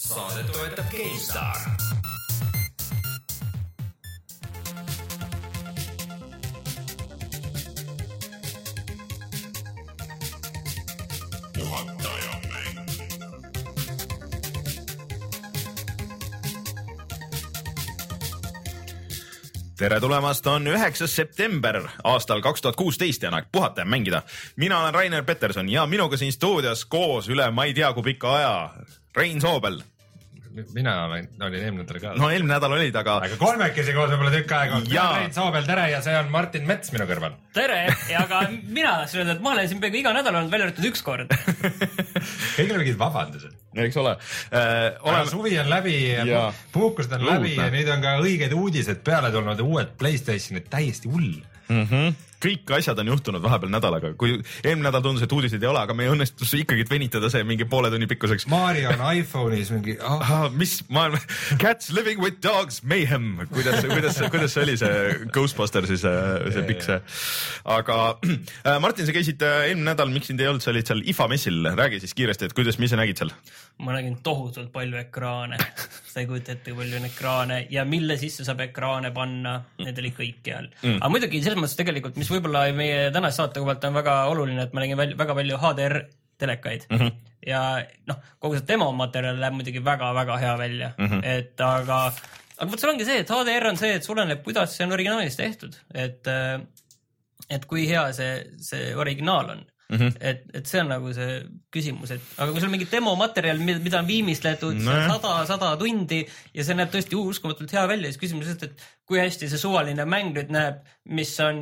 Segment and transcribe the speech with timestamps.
[0.00, 1.56] saadet toetab GameStar.
[19.80, 24.22] tere tulemast, on üheksas september aastal kaks tuhat kuusteist ja on aeg puhata ja mängida.
[24.56, 28.34] mina olen Rainer Peterson ja minuga siin stuudios koos üle ma ei tea kui pika
[28.36, 28.70] aja
[29.16, 29.82] Rein Soobel.
[30.74, 32.12] mina olen, olin eelmine nädal ka.
[32.18, 33.16] no eelmine nädal olid, aga.
[33.26, 34.90] aga kolmekesi koos võib-olla tükk aega olnud.
[34.90, 37.36] mina olen Rein Soobel, tere ja see on Martin Mets minu kõrval.
[37.54, 37.78] tere
[38.10, 40.88] ja ka mina tahtsin öelda, et ma olen siin peaaegu iga nädal olnud, välja arvatud
[40.90, 41.34] üks kord
[42.56, 43.54] kõigil on mingid vabandused.
[43.86, 44.98] eks ole äh,.
[45.06, 45.28] Oleme...
[45.30, 45.98] suvi on läbi
[46.30, 51.10] ja puhkused on läbi ja nüüd on ka õiged uudised peale tulnud, uued Playstationid, täiesti
[51.10, 51.86] hull mm.
[51.86, 55.82] -hmm kõik asjad on juhtunud vahepeal nädalaga, kui eelmine nädal tundus, et uudiseid ei ole,
[55.84, 58.46] aga meil õnnestus ikkagi venitada see mingi poole tunni pikkuseks.
[58.50, 60.18] Mario on iPhone'is mingi oh..
[60.30, 61.18] Ah, mis maailm,
[61.60, 65.00] Cats living with dogs mayhem, kuidas, kuidas, kuidas see oli see
[65.34, 66.20] Ghostbustersi see,
[66.54, 67.00] see pikk see.
[67.76, 71.02] aga äh, Martin, sa käisid äh, eelmine nädal, miks sind ei olnud, sa olid seal
[71.12, 73.34] IFA messil, räägi siis kiiresti, et kuidas, mis sa nägid seal?
[73.80, 75.58] ma nägin tohutult palju ekraane,
[76.10, 80.00] sa ei kujuta ette, kui palju on ekraane ja mille sisse saab ekraane panna, need
[80.02, 80.98] olid kõikjal mm..
[81.00, 84.74] aga muidugi selles mõttes tegelikult, mis võib-olla meie tänase saate kohalt on väga oluline, et
[84.74, 85.96] ma nägin väga palju HDR
[86.40, 87.16] telekaid mm -hmm.
[87.46, 87.62] ja
[88.08, 91.24] noh, kogu see demomaterjal näeb muidugi väga-väga hea välja mm, -hmm.
[91.24, 91.98] et aga,
[92.58, 95.36] aga vot seal ongi see, et HDR on see, et oleneb, kuidas see on originaalis
[95.36, 96.32] tehtud, et
[97.50, 98.32] et kui hea see,
[98.70, 100.12] see originaal on Mm -hmm.
[100.20, 104.00] et, et see on nagu see küsimus, et aga kui sul on mingi demomaterjal, mida
[104.00, 108.50] on viimistletud no, sada, sada tundi ja see näeb tõesti uskumatult hea välja, siis küsimus
[108.50, 110.82] on, et kui hästi see suvaline mäng nüüd näeb,
[111.14, 111.60] mis on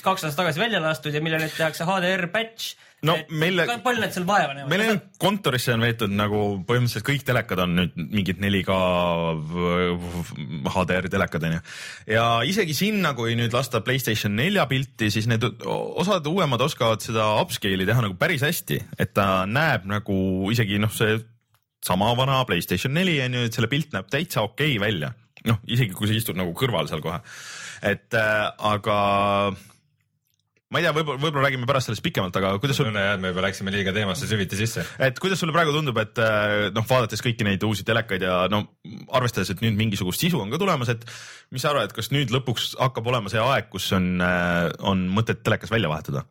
[0.00, 2.74] kaks aastat tagasi välja lastud ja millele tehakse HDR patch
[3.06, 3.64] no meile.
[3.84, 4.70] palju need seal vaeva näevad?
[4.72, 8.76] meile on kontorisse on veetud nagu põhimõtteliselt kõik telekad on nüüd mingid 4K
[10.74, 11.62] HDR telekad onju.
[12.12, 17.30] ja isegi sinna, kui nüüd lasta Playstation nelja pilti, siis need osad uuemad oskavad seda
[17.40, 20.16] upscale'i teha nagu päris hästi, et ta näeb nagu
[20.52, 21.18] isegi noh, see
[21.84, 25.14] sama vana Playstation neli onju, et selle pilt näeb täitsa okei okay välja.
[25.48, 27.20] noh, isegi kui sa istud nagu kõrval seal kohe.
[27.88, 28.96] et äh, aga
[30.70, 32.86] ma ei tea, võib-olla, võib-olla räägime pärast sellest pikemalt, aga kuidas sul.
[32.86, 34.84] tunne jah, et me juba läksime liiga teemasse süviti sisse.
[35.02, 38.62] et kuidas sulle praegu tundub, et äh, noh, vaadates kõiki neid uusi telekaid ja no
[39.16, 41.06] arvestades, et nüüd mingisugust sisu on ka tulemas, et
[41.50, 45.08] mis sa arvad, et kas nüüd lõpuks hakkab olema see aeg, kus on, äh, on
[45.16, 46.26] mõtet telekas välja vahetada?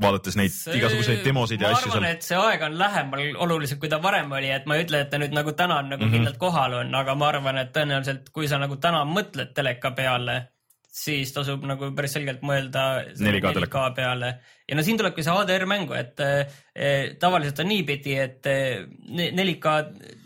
[0.00, 3.80] Vaadates neid see, igasuguseid demosid ja asju ma arvan, et see aeg on lähemal oluliselt,
[3.82, 6.00] kui ta varem oli, et ma ei ütle, et ta nüüd nagu täna on nagu
[6.00, 6.16] mm -hmm.
[6.16, 10.38] kindlalt kohal on, aga ma arvan, et tõenäoliselt, kui sa nagu täna mõtled teleka peale,
[10.92, 14.34] siis tasub nagu päris selgelt mõelda 4K, 4K peale.
[14.68, 19.76] ja no siin tulebki see HDR mängu, et eh, tavaliselt on niipidi, et eh, 4K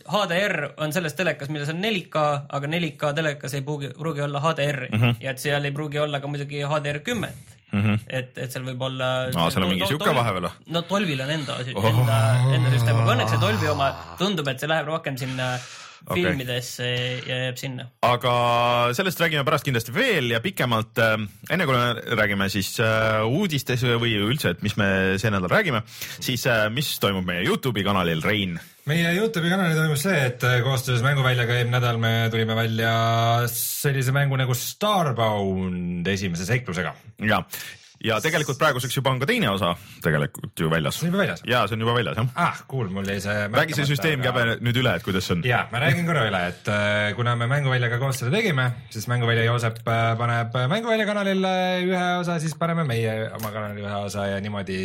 [0.07, 4.89] HDR on selles telekas, milles on 4K, aga 4K telekas ei pruugi, pruugi olla HDR-i
[4.93, 5.15] mm -hmm.
[5.21, 7.99] ja et seal ei pruugi olla ka muidugi HDR kümmet Mm -hmm.
[8.09, 9.07] et, et seal võib olla.
[9.35, 10.53] aa, seal on mingi sihuke vahepeal või?
[10.75, 12.21] no Dolbyl on enda, enda,
[12.55, 13.91] enda süsteem, aga õnneks see Dolby oma
[14.21, 15.57] tundub, et see läheb rohkem sinna
[16.05, 16.23] okay.
[16.23, 16.87] filmidesse
[17.27, 17.89] ja jääb sinna.
[18.07, 18.35] aga
[18.97, 20.99] sellest räägime pärast kindlasti veel ja pikemalt.
[21.03, 25.51] Äh, enne kui me räägime siis äh, uudistes või üldse, et mis me see nädal
[25.53, 25.83] räägime,
[26.21, 28.59] siis äh, mis toimub meie Youtube'i kanalil, Rein?
[28.87, 32.93] Meie Youtube'i kanalil toimus see, et koostöös Mänguväljaga eelmine nädal me tulime välja
[33.51, 36.93] sellise mängu nagu Starbound esimese seiklusega.
[37.27, 37.41] ja,
[38.07, 39.73] ja tegelikult praeguseks juba on ka teine osa
[40.05, 41.01] tegelikult ju väljas.
[41.01, 41.43] see on juba väljas?
[41.51, 42.29] ja see on juba väljas jah.
[42.45, 43.49] ah, cool, mul jäi see.
[43.57, 44.55] räägi see süsteemkäbe aga...
[44.69, 45.43] nüüd üle, et kuidas see on.
[45.49, 49.49] ja, ma räägin korra üle, et äh, kuna me Mänguväljaga koos seda tegime, siis Mänguvälja
[49.49, 51.57] Joosep äh, paneb Mänguvälja kanalile
[51.89, 54.79] ühe osa, siis paneme meie oma kanalile ühe osa ja niimoodi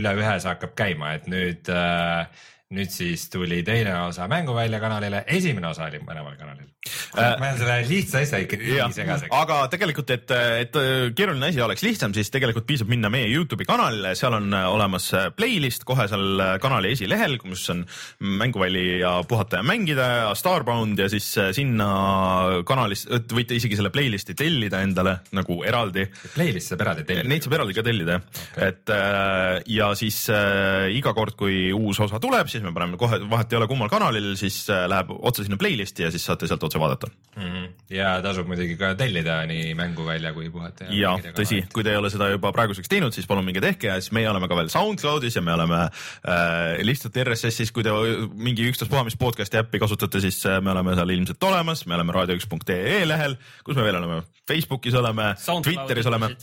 [0.00, 5.24] üle ühe see hakkab käima, et nüüd äh, nüüd siis tuli teine osa Mänguvälja kanalile,
[5.26, 6.71] esimene osa oli mõlemal kanalil.
[7.16, 9.32] Ma ajan selle lihtsa asja ikka nii segaseks.
[9.36, 10.78] aga tegelikult, et, et
[11.16, 15.86] keeruline asi oleks lihtsam, siis tegelikult piisab minna meie Youtube'i kanalile, seal on olemas playlist
[15.88, 17.84] kohe seal kanali esilehel, kus on
[18.42, 21.26] Mänguväli ja puhata ja mängida ja Starbound ja siis
[21.56, 21.88] sinna
[22.68, 26.06] kanalis, võite isegi selle playlist'i tellida endale nagu eraldi.
[26.34, 27.30] Playlist saab eraldi tellida?
[27.30, 31.72] Neid saab eraldi ka tellida jah okay., et äh, ja siis äh, iga kord, kui
[31.74, 35.12] uus osa tuleb, siis me paneme kohe, vahet ei ole, kummal kanalil, siis äh, läheb
[35.18, 37.42] otse sinna playlist'i ja siis saate sealt otse vaadata mm.
[37.42, 37.68] -hmm.
[37.90, 41.16] ja tasub muidugi ka tellida nii Mänguvälja kui Puhata ja.
[41.24, 43.98] ja tõsi, kui te ei ole seda juba praeguseks teinud, siis palun minge tehke ja
[44.00, 47.94] siis meie oleme ka veel SoundCloudis ja me oleme äh, lihtsalt RSS-is, kui te
[48.34, 52.12] mingi ükstaspuha mis podcast'i äppi kasutate, siis äh, me oleme seal ilmselt olemas, me oleme
[52.12, 56.34] raadio1.ee lehel, kus me veel oleme, Facebookis oleme, Twitteris oleme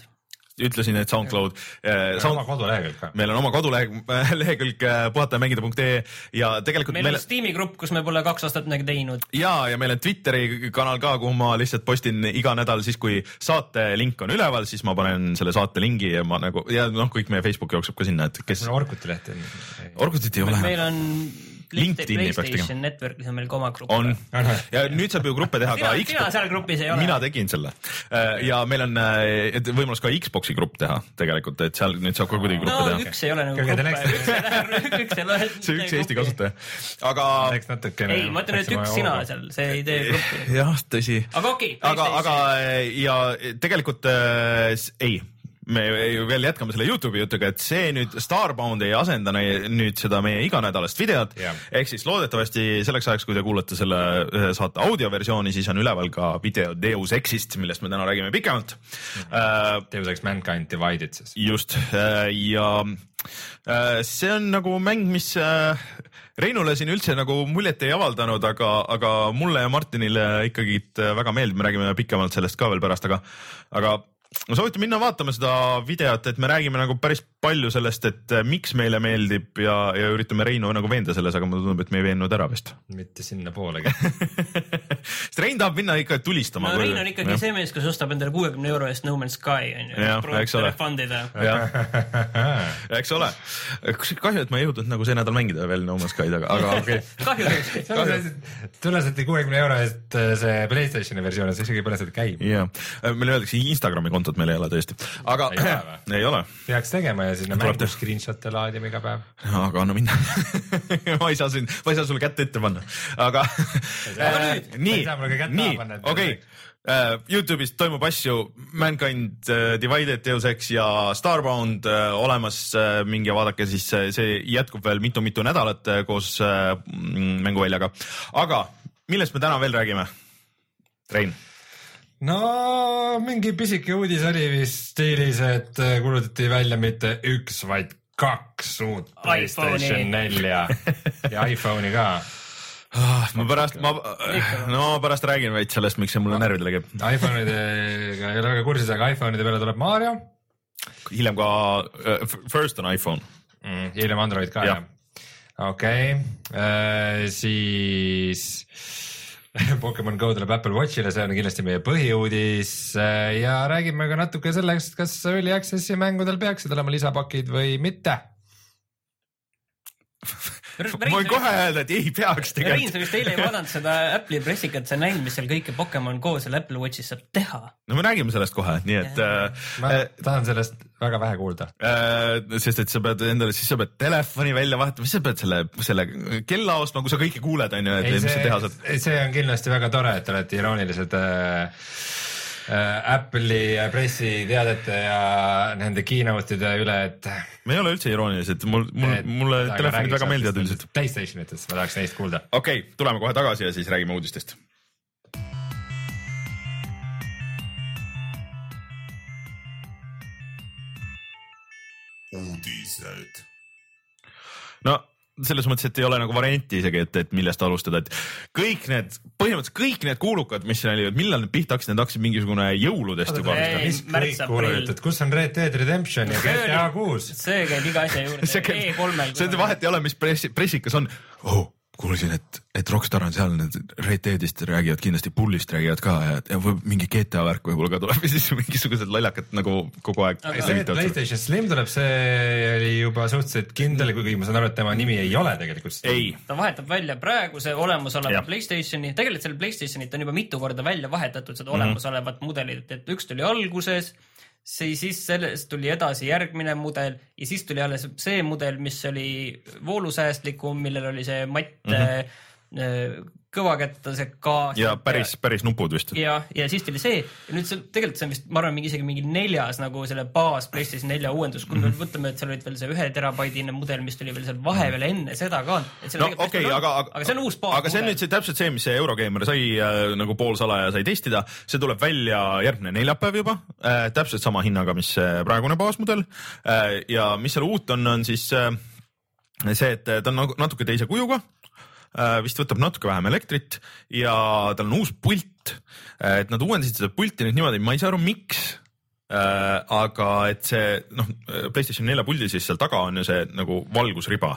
[0.63, 3.11] ütlesin, et SoundCloud äh, oma kodulehekülg ka.
[3.19, 6.03] meil on oma kodulehekülg lehekülg äh, puhatajamängida.ee
[6.39, 9.27] ja tegelikult meil meil on Steam'i grupp, kus me pole kaks aastat midagi teinud.
[9.35, 13.21] ja, ja meil on Twitteri kanal ka, kuhu ma lihtsalt postin iga nädal siis, kui
[13.39, 17.11] saate link on üleval, siis ma panen selle saate lingi ja ma nagu ja noh,
[17.13, 19.31] kõik meie Facebook jookseb ka sinna, et kes on Orkuti leht.
[19.99, 20.59] Orkutit ei ole.
[20.63, 20.99] meil on
[21.75, 22.49] LinkedIni peaks tegema.
[22.49, 23.91] PlayStation Networkis on meil ka oma grupp.
[23.93, 24.13] on
[24.73, 27.03] ja nüüd saab ju gruppe teha ka Xbox, seal grupis ei ole.
[27.03, 27.73] mina tegin selle
[28.45, 32.41] ja meil on äh, võimalus ka Xbox'i grupp teha tegelikult, et seal nüüd saab ka
[32.41, 33.13] kuidagi no gruppe teha.
[33.13, 35.49] üks ei ole nagu grupp, üks ei ei loe.
[35.65, 36.17] see üks Eesti.
[36.17, 36.53] kasutaja,
[37.11, 37.25] aga
[37.57, 38.17] eks natukene.
[38.17, 40.43] ei, ma ütlen, et üks sina seal, see ei tee gruppi.
[40.57, 42.37] jah, tõsi aga okei okay,, aga, aga
[42.97, 43.17] ja
[43.61, 44.73] tegelikult äh,
[45.05, 45.19] ei,
[45.73, 50.21] me ju veel jätkame selle Youtube'i jutuga, et see nüüd Starbound ei asenda nüüd seda
[50.25, 51.57] meie iganädalast videot Jah.
[51.75, 53.99] ehk siis loodetavasti selleks ajaks, kui te kuulate selle
[54.57, 58.75] saate audioversiooni, siis on üleval ka video Deus Exist, millest me täna räägime pikemalt
[59.29, 59.79] äh,.
[59.93, 61.33] Deus Ex Mankind Divided siis.
[61.37, 65.77] just äh, ja äh, see on nagu mäng, mis äh,
[66.39, 71.59] Reinule siin üldse nagu muljet ei avaldanud, aga, aga mulle ja Martinile ikkagi väga meeldib,
[71.59, 73.19] me räägime pikemalt sellest ka veel pärast, aga,
[73.75, 73.97] aga
[74.29, 75.51] ma soovitan minna vaatama seda
[75.85, 80.09] videot, et me räägime nagu päris palju sellest, et äh, miks meile meeldib ja, ja
[80.13, 82.73] üritame Reinu nagu veenda selles, aga mulle tundub, et me ei veennud ära vist.
[82.99, 83.89] mitte sinnapoolegi.
[83.89, 86.75] sest Rein tahab minna ikka tulistama.
[86.75, 89.73] no Rein on ikkagi see mees, kes ostab endale kuuekümne euro eest No Man's Sky
[89.79, 90.29] onju Jah,.
[90.43, 90.71] eks ole.
[90.77, 91.23] Fund ida.
[91.33, 91.73] jah,
[92.99, 93.31] eks ole.
[94.21, 96.75] kahju, et ma ei jõudnud nagu see nädal mängida veel No Man's Sky'd, aga, aga
[96.83, 97.85] okei okay..
[97.89, 98.33] kahju.
[98.83, 102.45] tunnustati kuuekümne euro eest äh, see Playstationi versioon, see isegi pole seda käib.
[102.45, 102.67] ja,
[103.09, 107.29] meile öeldakse Instagrami kontot meil ei ole tõesti, aga Ei ole ei ole, peaks tegema
[107.31, 109.25] ja sinna mängu screenshot'e laadima iga päev.
[109.63, 110.15] aga anna minna
[111.21, 112.83] ma ei saa siin, ma ei saa sulle kätte ette panna,
[113.17, 113.45] aga
[114.17, 114.57] saa.
[114.77, 116.33] nii kätt nii okei
[116.89, 123.67] Uh, Youtube'is toimub asju Mankind uh, Divided, Ex ja Starbound uh, olemas uh,, minge vaadake
[123.67, 123.83] siis,
[124.15, 126.79] see jätkub veel mitu-mitu nädalat uh, koos uh,
[127.43, 127.91] mänguväljaga.
[128.31, 128.63] aga
[129.11, 130.07] millest me täna veel räägime?
[131.11, 131.35] Rein
[132.27, 138.73] no mingi pisike uudis oli vist stiilis, et äh, kuulutati välja mitte üks, vaid kaks
[138.83, 140.65] uut Playstation nelja
[141.33, 142.07] ja iPhone'i ka.
[142.99, 143.29] ah,.
[143.39, 143.93] ma pärast, ma,
[144.71, 146.91] no pärast räägin veits sellest, miks see mulle närvidele käib.
[146.99, 150.17] iPhone'idega ei ole väga kursis, aga iPhone'ide peale tuleb Mario
[151.13, 151.49] hiljem ka
[151.87, 153.23] uh,, first on iPhone.
[153.63, 154.83] mm,, hiljem Android ka Jah.
[154.83, 155.69] jah?
[155.69, 158.65] okei okay., siis
[159.81, 162.71] Pokemon Go tuleb Apple Watchile, see on kindlasti meie põhiuudis
[163.39, 168.19] ja räägime ka natuke sellest, kas Early Access'i mängudel peaksid olema lisapakid või mitte.
[170.79, 172.93] ma võin kohe öelda, et ei peaks Rein, tegelikult.
[172.93, 176.21] sa vist eile ei vaadanud seda Apple'i pressikat, sa ei näinud, mis seal kõike Pokemon
[176.23, 177.61] Go seal Apple Watchis saab teha.
[177.89, 179.93] no me räägime sellest kohe, nii et äh, ma
[180.23, 181.69] tahan sellest väga vähe kuulda.
[181.83, 185.43] äh, sest et sa pead endale, siis sa pead telefoni välja vahetama, siis sa pead
[185.43, 186.07] selle, selle
[186.47, 188.79] kella ostma, kui sa kõike kuuled, on ju, et mis sa teha saad.
[189.07, 191.29] see on kindlasti väga tore, et te olete iroonilised äh,
[191.67, 192.28] äh,
[192.69, 195.19] Apple'i pressiteadete ja
[195.79, 197.29] nende keynote'ide üle, et
[197.65, 200.87] me ei ole üldse iroonilised, mul, mul, mulle telefonid väga meeldivad üldiselt.
[200.93, 202.43] Playstationitest, ma tahaks neist kuulda.
[202.51, 204.57] okei okay,, tuleme kohe tagasi ja siis räägime uudistest.
[212.29, 213.45] uudised.
[214.85, 214.99] no
[215.47, 218.11] selles mõttes, et ei ole nagu varianti isegi, et, et millest alustada, et
[218.55, 222.25] kõik need, põhimõtteliselt kõik need kuulukad, mis siin olid, millal need pihta hakkasid, need hakkasid
[222.25, 224.05] mingisugune jõuludest juba vist.
[224.11, 227.31] mis kõik kuulujutud, kus on Red Dead Redemption ja GTA kuus?
[227.39, 229.35] see käib iga asja juurde see käib, E3-l.
[229.39, 231.09] see vahet ei ole, mis pressi, pressikas on
[231.43, 231.67] oh,.
[231.99, 233.75] kuulsin, et, et Rockstar on seal, need
[234.05, 237.99] Red Deadist räägivad kindlasti Bullist räägivad ka ja, ja võib mingi GTA värk võib-olla ka
[238.05, 239.75] tuleb ja siis mingisugused lollakad nagu
[240.05, 240.39] kogu aeg.
[240.87, 245.19] Playstation Slim tuleb, see oli juba suhteliselt kindel, kuigi ma saan aru, et tema nimi
[245.19, 248.45] ei ole tegelikult ei, ta vahetab välja praeguse olemasoleva.
[248.47, 253.27] Playstationi, tegelikult selle Playstationit on juba mitu korda välja vahetatud, seda olemasolevat mudelit, et üks
[253.27, 254.13] tuli alguses,
[254.63, 259.29] see siis sellest tuli edasi järgmine mudel ja siis tuli alles see mudel, mis oli
[259.85, 263.29] voolusäästlikum, millel oli see matt mm -hmm.
[263.55, 264.75] Kõvakättased gaas.
[264.75, 264.81] Mhm.
[264.83, 266.11] ja päris, päris nupud vist.
[266.17, 268.91] ja, ja siis tuli see ja nüüd see tegelikult see on vist, ma arvan, mingi
[268.91, 271.97] isegi mingi neljas nagu selle baas PlayStation nelja uuendus, kui me Mhm.
[272.01, 275.35] mõtleme, et seal olid veel see ühe terabaidine mudel, mis tuli veel seal vahepeal enne
[275.35, 275.79] seda ka.
[276.19, 277.77] no okei okay,, aga, aga, aga see on uus baas.
[277.79, 281.03] aga see on nüüd see täpselt see, mis see Eurogeimer sai äh, nagu poolsalaja sai
[281.03, 285.15] testida, see tuleb välja järgmine neljapäev juba äh,, täpselt sama hinnaga, mis
[285.45, 286.21] praegune baasmudel
[286.65, 288.69] äh, ja mis seal uut on, on siis äh,
[289.73, 291.41] see, et ta on nagu natuke teise kujuga
[292.43, 294.33] vist võtab natuke vähem elektrit ja
[294.77, 295.75] tal on uus pult.
[296.19, 298.79] et nad uuendasid seda pulti nüüd niimoodi, ma ei saa aru, miks,
[299.29, 301.29] äh, aga et see noh,
[301.73, 304.55] Playstation nelja puldi siis seal taga on ju see nagu valgusriba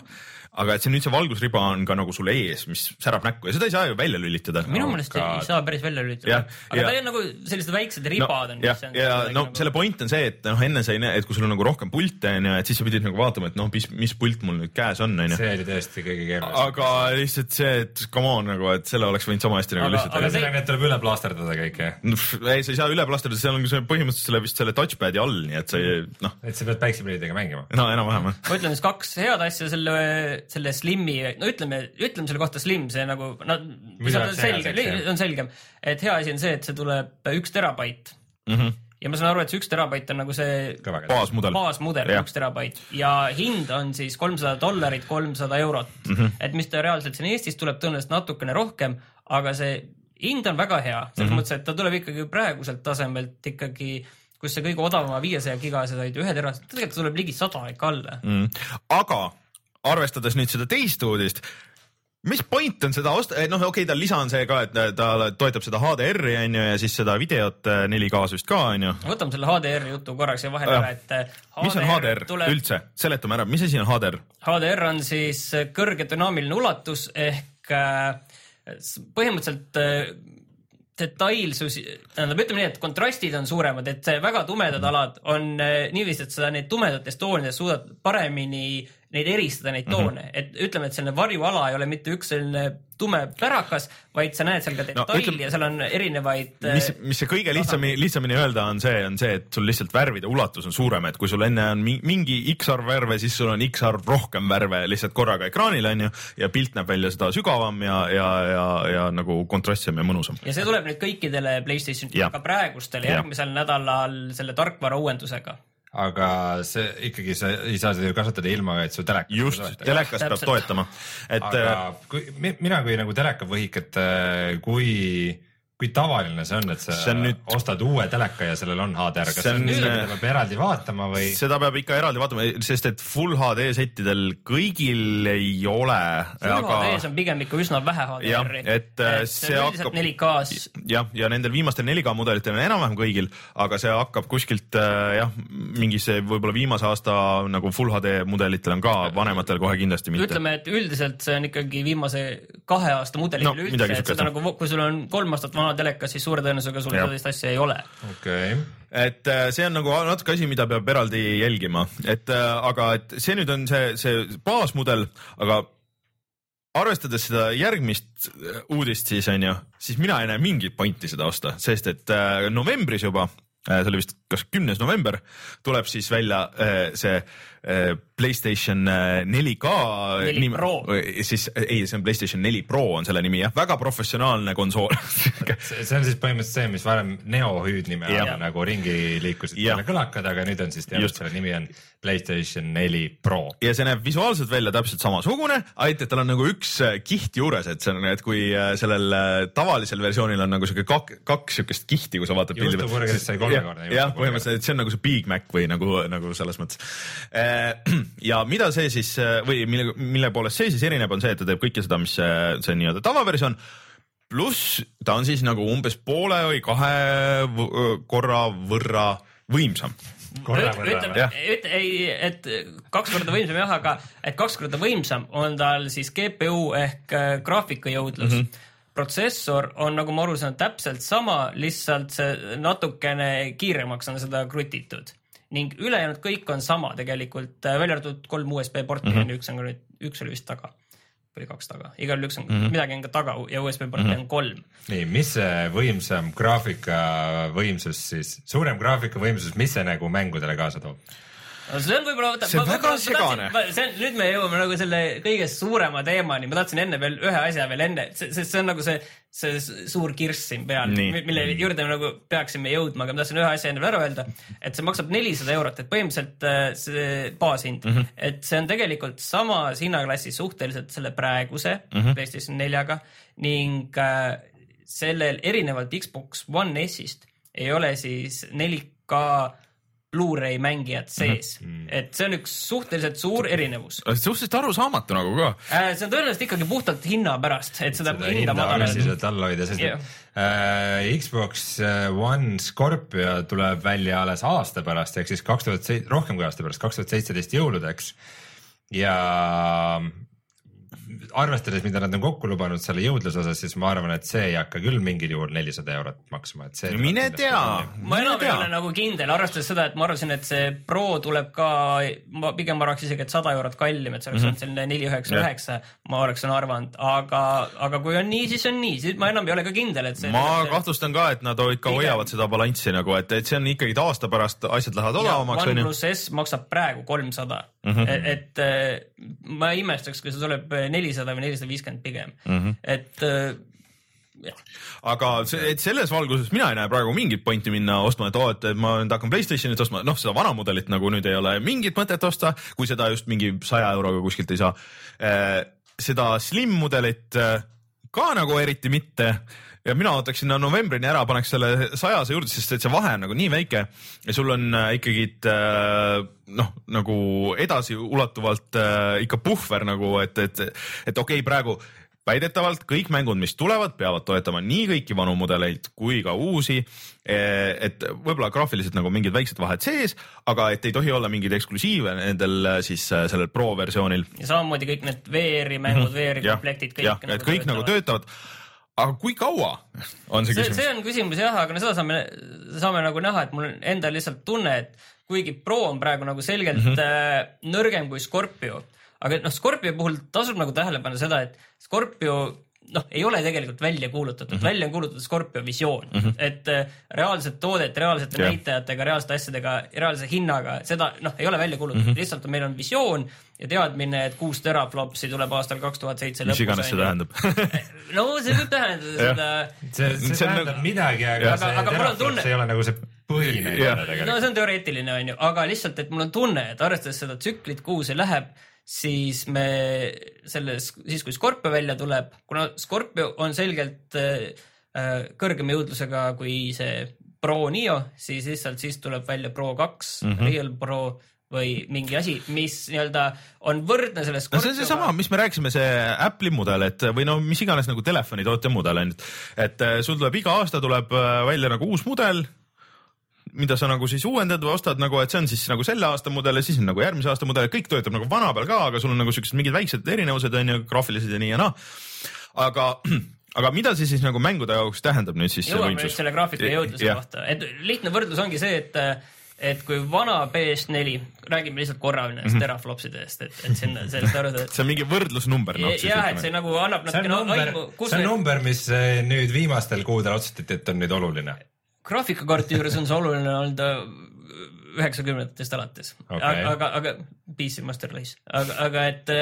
[0.52, 3.54] aga et see nüüd see valgusriba on ka nagu sul ees, mis särab näkku ja
[3.56, 4.64] seda ei saa ju välja lülitada.
[4.68, 8.52] minu meelest ei saa päris välja lülitada, aga ja, ta on nagu sellised väiksed ribad
[8.52, 8.66] no, on.
[8.66, 9.56] ja, ja no nagu...
[9.56, 11.64] selle point on see, et noh, enne sa ei näe, et kui sul on nagu
[11.64, 14.44] rohkem pilte on ju, et siis sa pidid nagu vaatama, et noh, mis, mis pult
[14.44, 15.38] mul nüüd käes on, on ju.
[15.40, 16.66] see oli tõesti kõige keerulisem.
[16.66, 20.18] aga lihtsalt see, et come on nagu, et selle oleks võinud sama hästi nagu lihtsalt.
[20.20, 21.90] aga sellega, et tuleb üle plaasterdada kõike.
[22.04, 25.40] ei, sa ei saa üle plaasterdada, seal on see põhimõtteliselt selle vist selle touchpad'i all,
[25.48, 26.36] nii et sa ei noh.
[26.44, 27.64] et sa pead päikseprillidega mängima.
[27.72, 28.40] no enam-vähem jah.
[28.50, 29.96] ma ütlen siis kaks head asja selle,
[30.50, 33.58] selle Slimi no ütleme, ütleme selle kohta Slim, see nagu, no
[34.06, 35.50] see on selge, on selgem,
[35.82, 38.14] et hea asi on see, et see tuleb üks terabait.
[38.48, 38.58] Mm.
[38.58, 40.76] -hmm ja ma saan aru, et see üks terabait on nagu see
[41.10, 42.78] baasmudel, baasmudel, üks terabait.
[42.94, 45.90] Ja hind on siis kolmsada dollarit, kolmsada eurot.
[46.06, 46.14] Mm.
[46.14, 46.30] -hmm.
[46.40, 48.94] et mis ta reaalselt siin Eestis tuleb tõenäoliselt natukene rohkem,
[49.26, 49.82] aga see
[50.22, 51.40] hind on väga hea, selles mm -hmm.
[51.42, 54.06] mõttes, et ta tuleb ikkagi praeguselt tasemelt ikkagi
[54.42, 58.18] kus see kõige odavama viiesaja gigase said ühe terase, tegelikult tuleb ligi sada ikka alla.
[58.22, 58.48] Mm..
[58.90, 59.20] aga
[59.88, 61.42] arvestades nüüd seda teist uudist,
[62.30, 65.30] mis point on seda osta, noh, okei okay,, tal lisa on see ka, et ta
[65.38, 68.92] toetab seda HDR-i on ju ja siis seda videot 4K-s vist ka on ju.
[69.08, 72.54] võtame selle HDR-i jutu korraks siia vahele ära, et HDR mis on HDR tuleb...
[72.54, 74.20] üldse, seletame ära, mis asi on HDR?
[74.46, 75.42] HDR on siis
[75.74, 78.38] kõrge dünaamiline ulatus ehk äh,
[79.16, 80.14] põhimõtteliselt äh,
[81.02, 81.78] detailsus,
[82.14, 86.34] tähendab, ütleme nii, et kontrastid on suuremad, et väga tumedad alad on äh, niiviisi, et
[86.34, 88.82] sa neid tumedatest toonidest suudad paremini
[89.12, 89.92] neid eristada, neid mhm.
[89.92, 90.38] toone mm, -hmm.
[90.40, 92.70] et ütleme, et selline varjuala ei ole mitte üks selline
[93.02, 96.52] tume pärakas, vaid sa näed seal ka detaili no, ütleme, ja seal on erinevaid.
[96.62, 99.94] mis, äh, mis see kõige lihtsamini, lihtsamini öelda on see, on see, et sul lihtsalt
[99.94, 103.50] värvide ulatus on suurem, et kui sul enne on mingi X arv värve, siis sul
[103.52, 106.12] on X arv rohkem värve lihtsalt korraga ekraanil on ju
[106.44, 110.38] ja pilt näeb välja seda sügavam ja, ja, ja, ja nagu kontrastsem ja mõnusam.
[110.46, 115.58] ja see tuleb nüüd kõikidele Playstationitele, aga praegustele järgmisel nädalal selle tarkvara uuendusega
[115.92, 116.26] aga
[116.64, 119.36] see ikkagi, sa ei saa seda ju kasutada ilma, et su telekas.
[119.36, 120.86] just, telekas peab toetama,
[121.28, 121.44] et.
[121.44, 124.92] aga äh, kui mina kui nagu telekavõhik, et äh, kui
[125.82, 127.40] kui tavaline see on, et sa on nüüd...
[127.56, 131.08] ostad uue teleka ja sellel on HDR, kas see on nii, et peab eraldi vaatama
[131.10, 131.32] või?
[131.34, 135.98] seda peab ikka eraldi vaatama, sest et full HD settidel kõigil ei ole.
[136.38, 136.76] full aga...
[136.84, 138.62] HD-s on pigem ikka üsna vähe HDR-i.
[138.62, 139.90] et, et äh, see hakkab.
[139.98, 140.68] 4K-s.
[140.92, 143.32] jah, ja nendel viimastel 4K mudelitel on enam-vähem kõigil,
[143.66, 145.34] aga see hakkab kuskilt äh, jah,
[145.82, 147.16] mingis võib-olla viimase aasta
[147.50, 150.30] nagu full HD mudelitel on ka, vanematel kohe kindlasti mitte.
[150.30, 152.24] ütleme, et üldiselt see on ikkagi viimase
[152.70, 156.14] kahe aasta mudel no, üleüldse, et seda nagu, kui sul on kolm aastat vana telekas,
[156.14, 157.80] siis suure tõenäosusega sul sellist asja ei ole.
[158.10, 158.54] okei.
[158.54, 158.62] Okay
[158.92, 163.14] et äh, see on nagu natuke asi, mida peab eraldi jälgima, et äh, aga et
[163.22, 165.06] see nüüd on see, see baasmudel,
[165.40, 165.62] aga
[166.76, 171.30] arvestades seda järgmist äh, uudist siis on ju, siis mina ei näe mingit pointi seda
[171.30, 172.14] osta, sest et
[172.52, 173.26] novembris juba,
[173.64, 175.22] see oli vist kas kümnes november,
[175.64, 176.44] tuleb siis välja
[176.98, 177.16] see
[178.22, 180.84] Playstation 4K äh, 4 nimi, Pro.
[181.26, 184.92] siis ei, see on Playstation 4 Pro on selle nimi jah, väga professionaalne konsool
[185.58, 190.28] see on siis põhimõtteliselt see, mis varem Neo hüüdnime all nagu ringi liikusid selle kõlakad,
[190.30, 191.66] aga nüüd on siis teada, et selle nimi on
[192.02, 193.42] Playstation 4 Pro.
[193.64, 197.38] ja see näeb visuaalselt välja täpselt samasugune, ainult et tal on nagu üks äh, kiht
[197.42, 198.44] juures, et see on, et kui
[198.78, 199.18] sellel
[199.54, 202.86] tavalisel versioonil on nagu siuke kak, kaks siukest kihti, kui sa vaatad pildi peal.
[202.86, 203.90] juhtupurgis sai kolmekordne.
[203.94, 206.78] jah, põhimõtteliselt, see on nagu see Big Mac või nagu, nagu selles mõttes
[208.20, 209.14] ja mida see siis
[209.46, 212.18] või mille, mille poolest see siis erineb, on see, et ta teeb kõike seda, mis
[212.18, 213.56] see, see nii-öelda tavaversioon
[214.32, 216.96] pluss ta on siis nagu umbes poole või kahe
[218.10, 219.06] korra võrra
[219.52, 219.94] võimsam.
[220.40, 222.46] ütleme, et ei, et
[222.94, 227.32] kaks korda võimsam jah, aga et kaks korda võimsam on tal siis GPU ehk äh,
[227.44, 228.44] graafikajõudlus mm.
[228.44, 234.42] -hmm protsessor on, nagu ma aru saan, täpselt sama, lihtsalt see natukene kiiremaks on seda
[234.52, 235.14] krutitud
[235.52, 239.36] ning ülejäänud kõik on sama tegelikult, äh, välja arvatud kolm USB porti mm, -hmm.
[239.38, 240.72] üks on ka nüüd, üks oli vist taga
[241.32, 242.72] või kaks taga, igal juhul üks on mm, -hmm.
[242.74, 244.20] midagi on ka taga ja USB porti mm -hmm.
[244.20, 244.64] on kolm.
[244.92, 246.98] nii, mis see võimsam graafika
[247.56, 250.98] võimsus siis, suurem graafika võimsus, mis see nagu mängudele kaasa toob?
[251.70, 252.48] See on võib-olla.
[252.48, 253.48] see on väga segane.
[253.72, 257.40] see on, nüüd me jõuame nagu selle kõige suurema teemani, ma tahtsin enne veel ühe
[257.40, 258.98] asja veel enne, sest see on nagu see,
[259.32, 263.48] see suur kirss siin peal, mille juurde me nagu peaksime jõudma, aga ma tahtsin ühe
[263.48, 264.26] asja enne veel ära öelda.
[264.60, 267.08] et see maksab nelisada eurot, et põhimõtteliselt äh, see
[267.40, 268.14] baashind mm, -hmm.
[268.30, 272.14] et see on tegelikult samas hinnaklassis suhteliselt selle praeguse mm -hmm.
[272.18, 273.00] PlayStation neljaga
[273.42, 274.38] ning äh,
[274.84, 279.18] sellel erinevalt Xbox One S-ist ei ole siis 4K
[280.12, 281.76] Blu-ray mängijad sees mm, Mhm.
[281.82, 281.86] -hmm.
[281.98, 285.48] et see on üks suhteliselt suur erinevus suhteliselt arusaamatu nagu ka.
[285.72, 285.94] äh,.
[285.96, 289.80] see on tõenäoliselt ikkagi puhtalt hinna pärast, et seda, seda hinda agressiivselt all hoida, sest
[289.80, 291.80] et äh, Xbox
[292.12, 296.62] One Scorpio tuleb välja alles aasta pärast ehk siis kaks tuhat seitse, rohkem kui aasta
[296.62, 298.12] pärast, kaks tuhat seitseteist jõuludeks
[298.92, 299.16] ja
[301.34, 304.54] arvestades, mida nad on kokku lubanud selle jõudluse osas, siis ma arvan, et see ei
[304.58, 306.92] hakka küll mingil juhul nelisada eurot maksma, et see.
[307.00, 307.58] mine tea,
[308.02, 308.68] ma enam ei ole tea.
[308.72, 311.68] nagu kindel, arvestades seda, et ma arvasin, et see Pro tuleb ka,
[312.32, 314.48] ma pigem arvaks isegi, et sada eurot kallim, et see oleks Mhm.
[314.52, 317.42] olnud selline neli üheksa üheksa, ma oleksin arvanud, aga,
[317.88, 320.16] aga kui on nii, siis on nii, siis ma enam ei ole ka kindel, et
[320.16, 320.30] see.
[320.30, 323.66] ma kahtlustan ka, et nad ikka Pigem- hoiavad seda balanssi nagu, et, et see on
[323.66, 325.66] ikkagi aasta pärast asjad lähevad odavamaks.
[325.66, 328.06] OnePlus S maksab praegu kolmsada, Mhm.
[328.08, 329.00] et äh,
[329.44, 330.70] ma ei imestaks, kui see tuleb
[331.02, 332.76] nelisada või nelisada viiskümmend pigem, Mhm.
[332.82, 333.52] et äh,
[334.42, 334.62] jah.
[335.12, 338.48] aga see, et selles valguses mina ei näe praegu mingit pointi minna ostma, et oo,
[338.54, 341.94] et ma nüüd hakkan Playstationit ostma, noh, seda vana mudelit nagu nüüd ei ole mingit
[341.98, 344.72] mõtet osta, kui seda just mingi saja euroga kuskilt ei saa.
[346.02, 347.62] seda Slim mudelit äh,
[348.12, 349.28] ka nagu eriti mitte
[349.86, 353.24] ja mina ootaks sinna novembrini ära, paneks selle sajase juurde, sest et see vahe on
[353.26, 353.86] nagu nii väike
[354.26, 356.20] ja sul on äh, ikkagi äh,
[356.58, 357.16] noh, nagu
[357.60, 360.62] edasiulatuvalt äh, ikka puhver nagu, et, et,
[361.06, 361.80] et okei okay,, praegu
[362.22, 366.76] väidetavalt kõik mängud, mis tulevad, peavad toetama nii kõiki vanu mudeleid kui ka uusi.
[367.26, 370.14] et võib-olla graafiliselt nagu mingid väiksed vahed sees,
[370.46, 374.22] aga et ei tohi olla mingeid eksklusiive nendel siis sellel pro versioonil.
[374.38, 376.46] ja samamoodi kõik need VR-i mängud, VR-i Mhm.
[376.46, 377.34] jah, komplektid, jah, kõik.
[377.34, 378.30] et kõik nagu töötavad.
[379.00, 379.72] Aga kui kaua
[380.28, 380.88] on see küsimus see?
[380.92, 382.18] on küsimus jah, aga no seda saame,
[382.82, 384.96] saame nagu näha, et mul on endal lihtsalt tunne, et
[385.30, 387.54] kuigi Pro on praegu nagu selgelt mm -hmm.
[387.72, 388.82] nõrgem kui Scorpio,
[389.20, 392.36] aga noh, Scorpio puhul tasub nagu tähele panna seda, et Scorpio
[392.92, 394.58] noh, ei ole tegelikult välja kuulutatud mm.
[394.58, 394.68] -hmm.
[394.68, 396.34] välja on kuulutatud Scorpio visioon mm, -hmm.
[396.38, 398.50] et äh, reaalset toodet reaalsete yeah.
[398.50, 402.12] näitajatega, reaalsete asjadega, reaalse hinnaga, seda noh, ei ole välja kuulutatud mm.
[402.12, 402.18] -hmm.
[402.18, 403.30] lihtsalt meil on visioon
[403.62, 407.30] ja teadmine, et kuus teraflopsi tuleb aastal kaks tuhat seitse mis iganes see tähendab
[408.16, 409.48] no see võib tähendada seda
[409.92, 411.58] see, see See on tähendab nagu- midagi, aga Jah.
[411.62, 412.96] see Aga- aga mul on tunne- teraflops ei ole nagu see
[413.32, 414.40] põhiline tunne no tegelikult.
[414.42, 418.02] see on teoreetiline, onju, aga lihtsalt, et mul on tunne, et arvestades seda tsüklit, kuhu
[418.04, 418.50] see läheb,
[418.84, 419.66] siis me
[420.44, 424.50] selles, siis kui Scorpio välja tuleb, kuna Scorpio on selgelt äh,
[425.40, 427.06] kõrgema jõudlusega kui see
[427.42, 430.32] Pro Neo, siis lihtsalt siis tuleb välja Pro kaks mm.
[430.34, 430.50] -hmm.
[430.50, 430.98] Real Pro
[431.52, 433.26] või mingi asi, mis nii-öelda
[433.68, 435.90] on võrdne selle no see on seesama, mis me rääkisime, see
[436.26, 439.20] Apple'i mudel, et või no mis iganes nagu telefonitootja mudel on ju,
[439.60, 442.44] et äh, sul tuleb iga aasta tuleb äh, välja nagu uus mudel
[443.52, 446.32] mida sa nagu siis uuendad või ostad nagu, et see on siis nagu selle aasta
[446.32, 449.02] mudel ja siis on nagu järgmise aasta mudel, kõik töötab nagu vana peal ka, aga
[449.02, 451.74] sul on nagu siuksed mingid väiksed erinevused on ju, graafilised ja nii ja naa.
[452.64, 452.88] aga,
[453.60, 457.12] aga mida see siis nagu mängude jaoks tähendab nüüd siis jõuame nüüd selle graafika jõudluse
[457.12, 458.96] kohta, et lihtne võrdlus ongi see, et
[459.62, 461.18] et kui vana PS4,
[461.50, 462.64] räägime lihtsalt korra nendest mm -hmm.
[462.64, 464.66] teraflopsidest, et, et sinna sellest aru saada.
[464.72, 465.94] see on mingi võrdlusnumber noh.
[466.02, 469.54] jah, et see nagu annab natukene number aimu,, kus see on number, mis eh, nüüd
[469.54, 471.56] viimastel kuudel otsustati, et on nüüd oluline.
[472.04, 474.04] graafikakaarti juures on see oluline olnud äh,
[474.98, 477.16] üheksakümnendatest alates okay., aga, aga
[477.56, 479.34] PC Master Race, aga, aga et,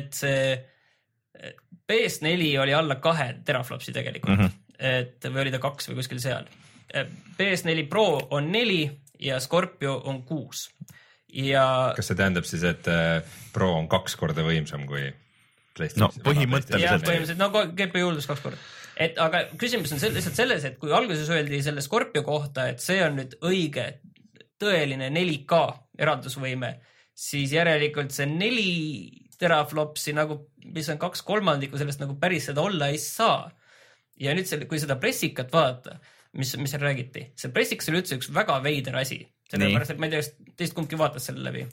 [0.00, 0.42] et see
[1.92, 4.76] PS4 oli alla kahe teraflopsi tegelikult mm, -hmm.
[4.78, 6.46] et või oli ta kaks või kuskil seal.
[7.38, 8.84] PS4 Pro on neli
[9.22, 10.68] ja Scorpio on kuus
[11.32, 11.64] ja
[11.96, 15.08] kas see tähendab siis, et eh, Pro on kaks korda võimsam kui
[15.76, 16.08] PlayStation?
[16.08, 16.84] No põhimõtteliselt.
[16.84, 18.60] jah, põhimõtteliselt no GPU juurdlus kaks korda.
[19.00, 22.84] et aga küsimus on sel- lihtsalt selles, et kui alguses öeldi selle Scorpio kohta, et
[22.84, 23.88] see on nüüd õige
[24.62, 25.62] tõeline 4K
[26.04, 26.76] eraldusvõime,
[27.14, 28.70] siis järelikult see neli
[29.40, 30.38] teraflopsi nagu,
[30.70, 33.50] mis on kaks kolmandikku sellest nagu päris seda olla ei saa.
[34.20, 35.96] ja nüüd selle, kui seda pressikat vaadata,
[36.38, 39.20] mis, mis seal räägiti, see pressikas oli üldse üks väga veider asi,
[39.52, 41.66] sellepärast et ma ei tea, kas teist kumbki vaatas selle läbi.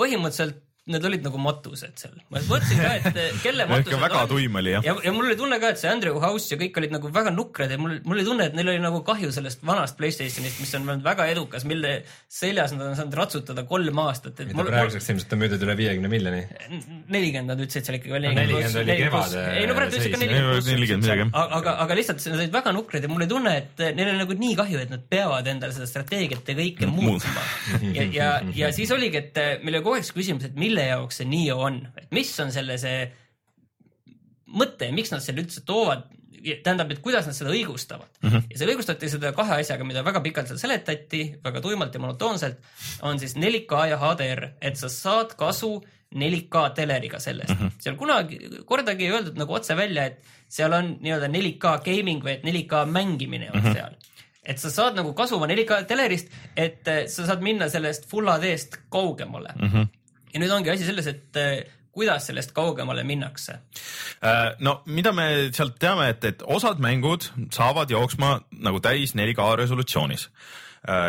[0.00, 4.58] põhimõtteliselt need olid nagu matused seal, ma mõtlesin ka, et kelle matused ikka väga tuim
[4.60, 4.86] oli jah.
[4.86, 7.34] ja, ja mul oli tunne ka, et see Andrew House ja kõik olid nagu väga
[7.34, 10.74] nukrad ja mul, mul oli tunne, et neil oli nagu kahju sellest vanast Playstationist, mis
[10.78, 12.00] on olnud väga edukas, mille
[12.30, 15.76] seljas nad on saanud ratsutada kolm aastat, et mida mul, praeguseks ilmselt on müüdud üle
[15.80, 16.42] viiekümne miljoni.
[17.10, 18.30] nelikümmend nad ütlesid seal ikka veel.
[18.30, 21.28] 40 oli kevade ei no praegu ütlesid ka nelikümmend nelikümmend midagi
[21.60, 24.36] aga, aga lihtsalt nad olid väga nukrad ja mul oli tunne, et neil on nagu
[24.40, 27.44] nii kahju, et nad peavad endale seda strateegiat ja kõike muutma.
[27.96, 31.20] ja, ja, ja siis oligi, et meil oli kogu aeg see küsimus, et mille jaoks
[31.20, 33.12] see nii on, et mis on selle see
[34.50, 36.08] mõte, miks nad selle üldse toovad,
[36.64, 38.28] tähendab, et kuidas nad seda õigustavad mm.
[38.30, 38.44] -hmm.
[38.50, 42.60] ja seal õigustati seda kahe asjaga, mida väga pikalt seal seletati, väga tuimalt ja monotoonselt,
[43.02, 45.74] on siis 4K ja HDR, et sa saad kasu
[46.14, 47.66] 4K teleriga sellest mm.
[47.66, 47.72] -hmm.
[47.78, 52.38] seal kunagi, kordagi ei öeldud nagu otse välja, et seal on nii-öelda 4K gaming või
[52.38, 53.74] et 4K mängimine on mm -hmm.
[53.74, 53.94] seal.
[54.42, 58.80] et sa saad nagu kasu oma 4K telerist, et sa saad minna sellest full HD-st
[58.88, 59.68] kaugemale mm.
[59.68, 59.86] -hmm.
[60.34, 63.58] Ja nüüd ongi asi selles, et eh, kuidas sellest kaugemale minnakse.
[64.22, 69.54] Äh, no mida me sealt teame, et, et osad mängud saavad jooksma nagu täis 4K
[69.64, 70.30] resolutsioonis.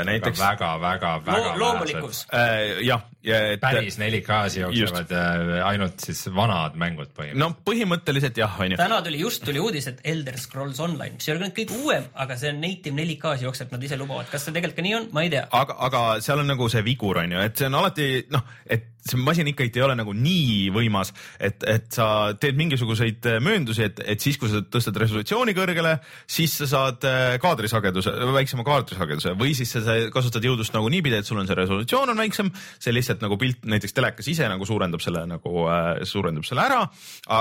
[0.05, 2.25] näiteks väga, väga, väga loomulikkus.
[2.35, 7.39] äh, jah, ja et päris 4K-s jooksevad äh, ainult siis vanad mängud põhimõtteliselt.
[7.39, 8.81] no põhimõtteliselt jah, onju.
[8.81, 12.11] täna tuli, just tuli uudis, et Elder Scrolls Online, mis ei ole küll kõige uuem,
[12.19, 14.27] aga see on native 4K-s jookseb, nad ise lubavad.
[14.33, 15.47] kas see tegelikult ka nii on, ma ei tea.
[15.63, 18.90] aga, aga seal on nagu see vigur on ju, et see on alati noh, et
[19.01, 21.11] see masin ikkagi ei ole nagu nii võimas,
[21.41, 25.95] et, et sa teed mingisuguseid äh, mööndusi, et, et siis, kui sa tõstad resolutsiooni kõrgele,
[26.29, 31.27] siis sa saad äh, kaadrisageduse, väiksema kaadrisageduse või siis sa kasutad jõudlust nagu niipidi, et
[31.27, 35.03] sul on see resolutsioon on väiksem, see lihtsalt nagu pilt näiteks telekas ise nagu suurendab
[35.03, 36.83] selle nagu äh, suurendab selle ära,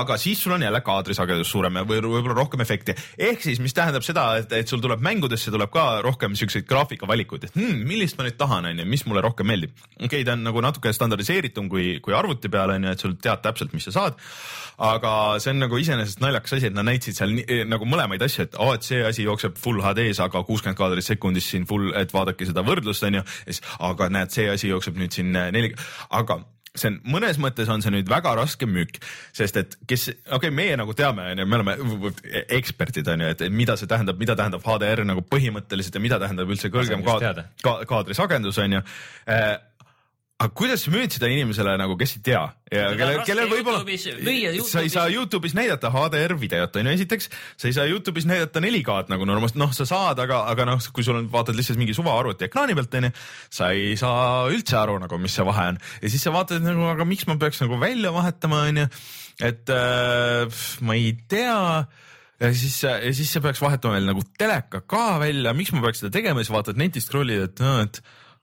[0.00, 2.96] aga siis sul on jälle kaadrisagedus suurem ja või võib-olla rohkem efekti.
[3.18, 7.48] ehk siis, mis tähendab seda, et, et sul tuleb mängudesse tuleb ka rohkem siukseid graafikavalikuid,
[7.48, 9.76] et hmm, millist ma nüüd tahan, onju, mis mulle rohkem meeldib.
[9.98, 10.92] okei okay,, ta on nagu natuke
[11.50, 14.20] standardiseeritum kui, kui arvuti peal onju, et sul tead täpselt, mis sa saad.
[14.80, 18.46] aga see on nagu iseenesest naljakas asi, et nad näitasid seal nii, nagu mõlemaid asju,
[18.46, 22.14] et aa, et see asi jookseb full HD-s, aga kuuskümmend kaadrit sekundis siin full, et
[22.14, 23.22] vaadake seda võrdlust onju.
[23.90, 25.74] aga näed, see asi jookseb nüüd siin neli,
[26.16, 26.40] aga
[26.78, 29.00] see on mõnes mõttes on see nüüd väga raske müük,
[29.36, 32.12] sest et kes, okei okay,, meie nagu teame, onju, me oleme
[32.60, 36.70] eksperdid onju, et mida see tähendab, mida tähendab HDR nagu põhimõtteliselt ja mida tähendab üldse
[36.72, 38.84] kõrgem kaad- ka, kaadrisagedus onju
[39.26, 39.56] äh,
[40.40, 42.40] aga kuidas sa müüd seda inimesele nagu, kes ei tea?
[42.72, 43.82] Ja on kellel, kellel võib-olla
[44.70, 45.52] sa ei saa Youtube'is.
[45.58, 47.28] Näidata HDR videot on ju, esiteks.
[47.60, 51.04] Sa ei saa Youtube'is näidata 4K-d nagu normaalselt, noh, sa saad, aga, aga noh, kui
[51.04, 53.10] sul on, vaatad lihtsalt mingi suvaarvuti ekraani pealt onju,
[53.52, 55.80] sa ei saa üldse aru nagu, mis see vahe on.
[56.00, 58.86] Ja siis sa vaatad nagu, aga miks ma peaks nagu välja vahetama onju,
[59.50, 61.58] et äh, ma ei tea.
[62.40, 66.00] Ja siis, ja siis sa peaks vahetama veel nagu teleka ka välja, miks ma peaks
[66.00, 68.00] seda tegema, siis vaatad netist scroll'id, et noh, et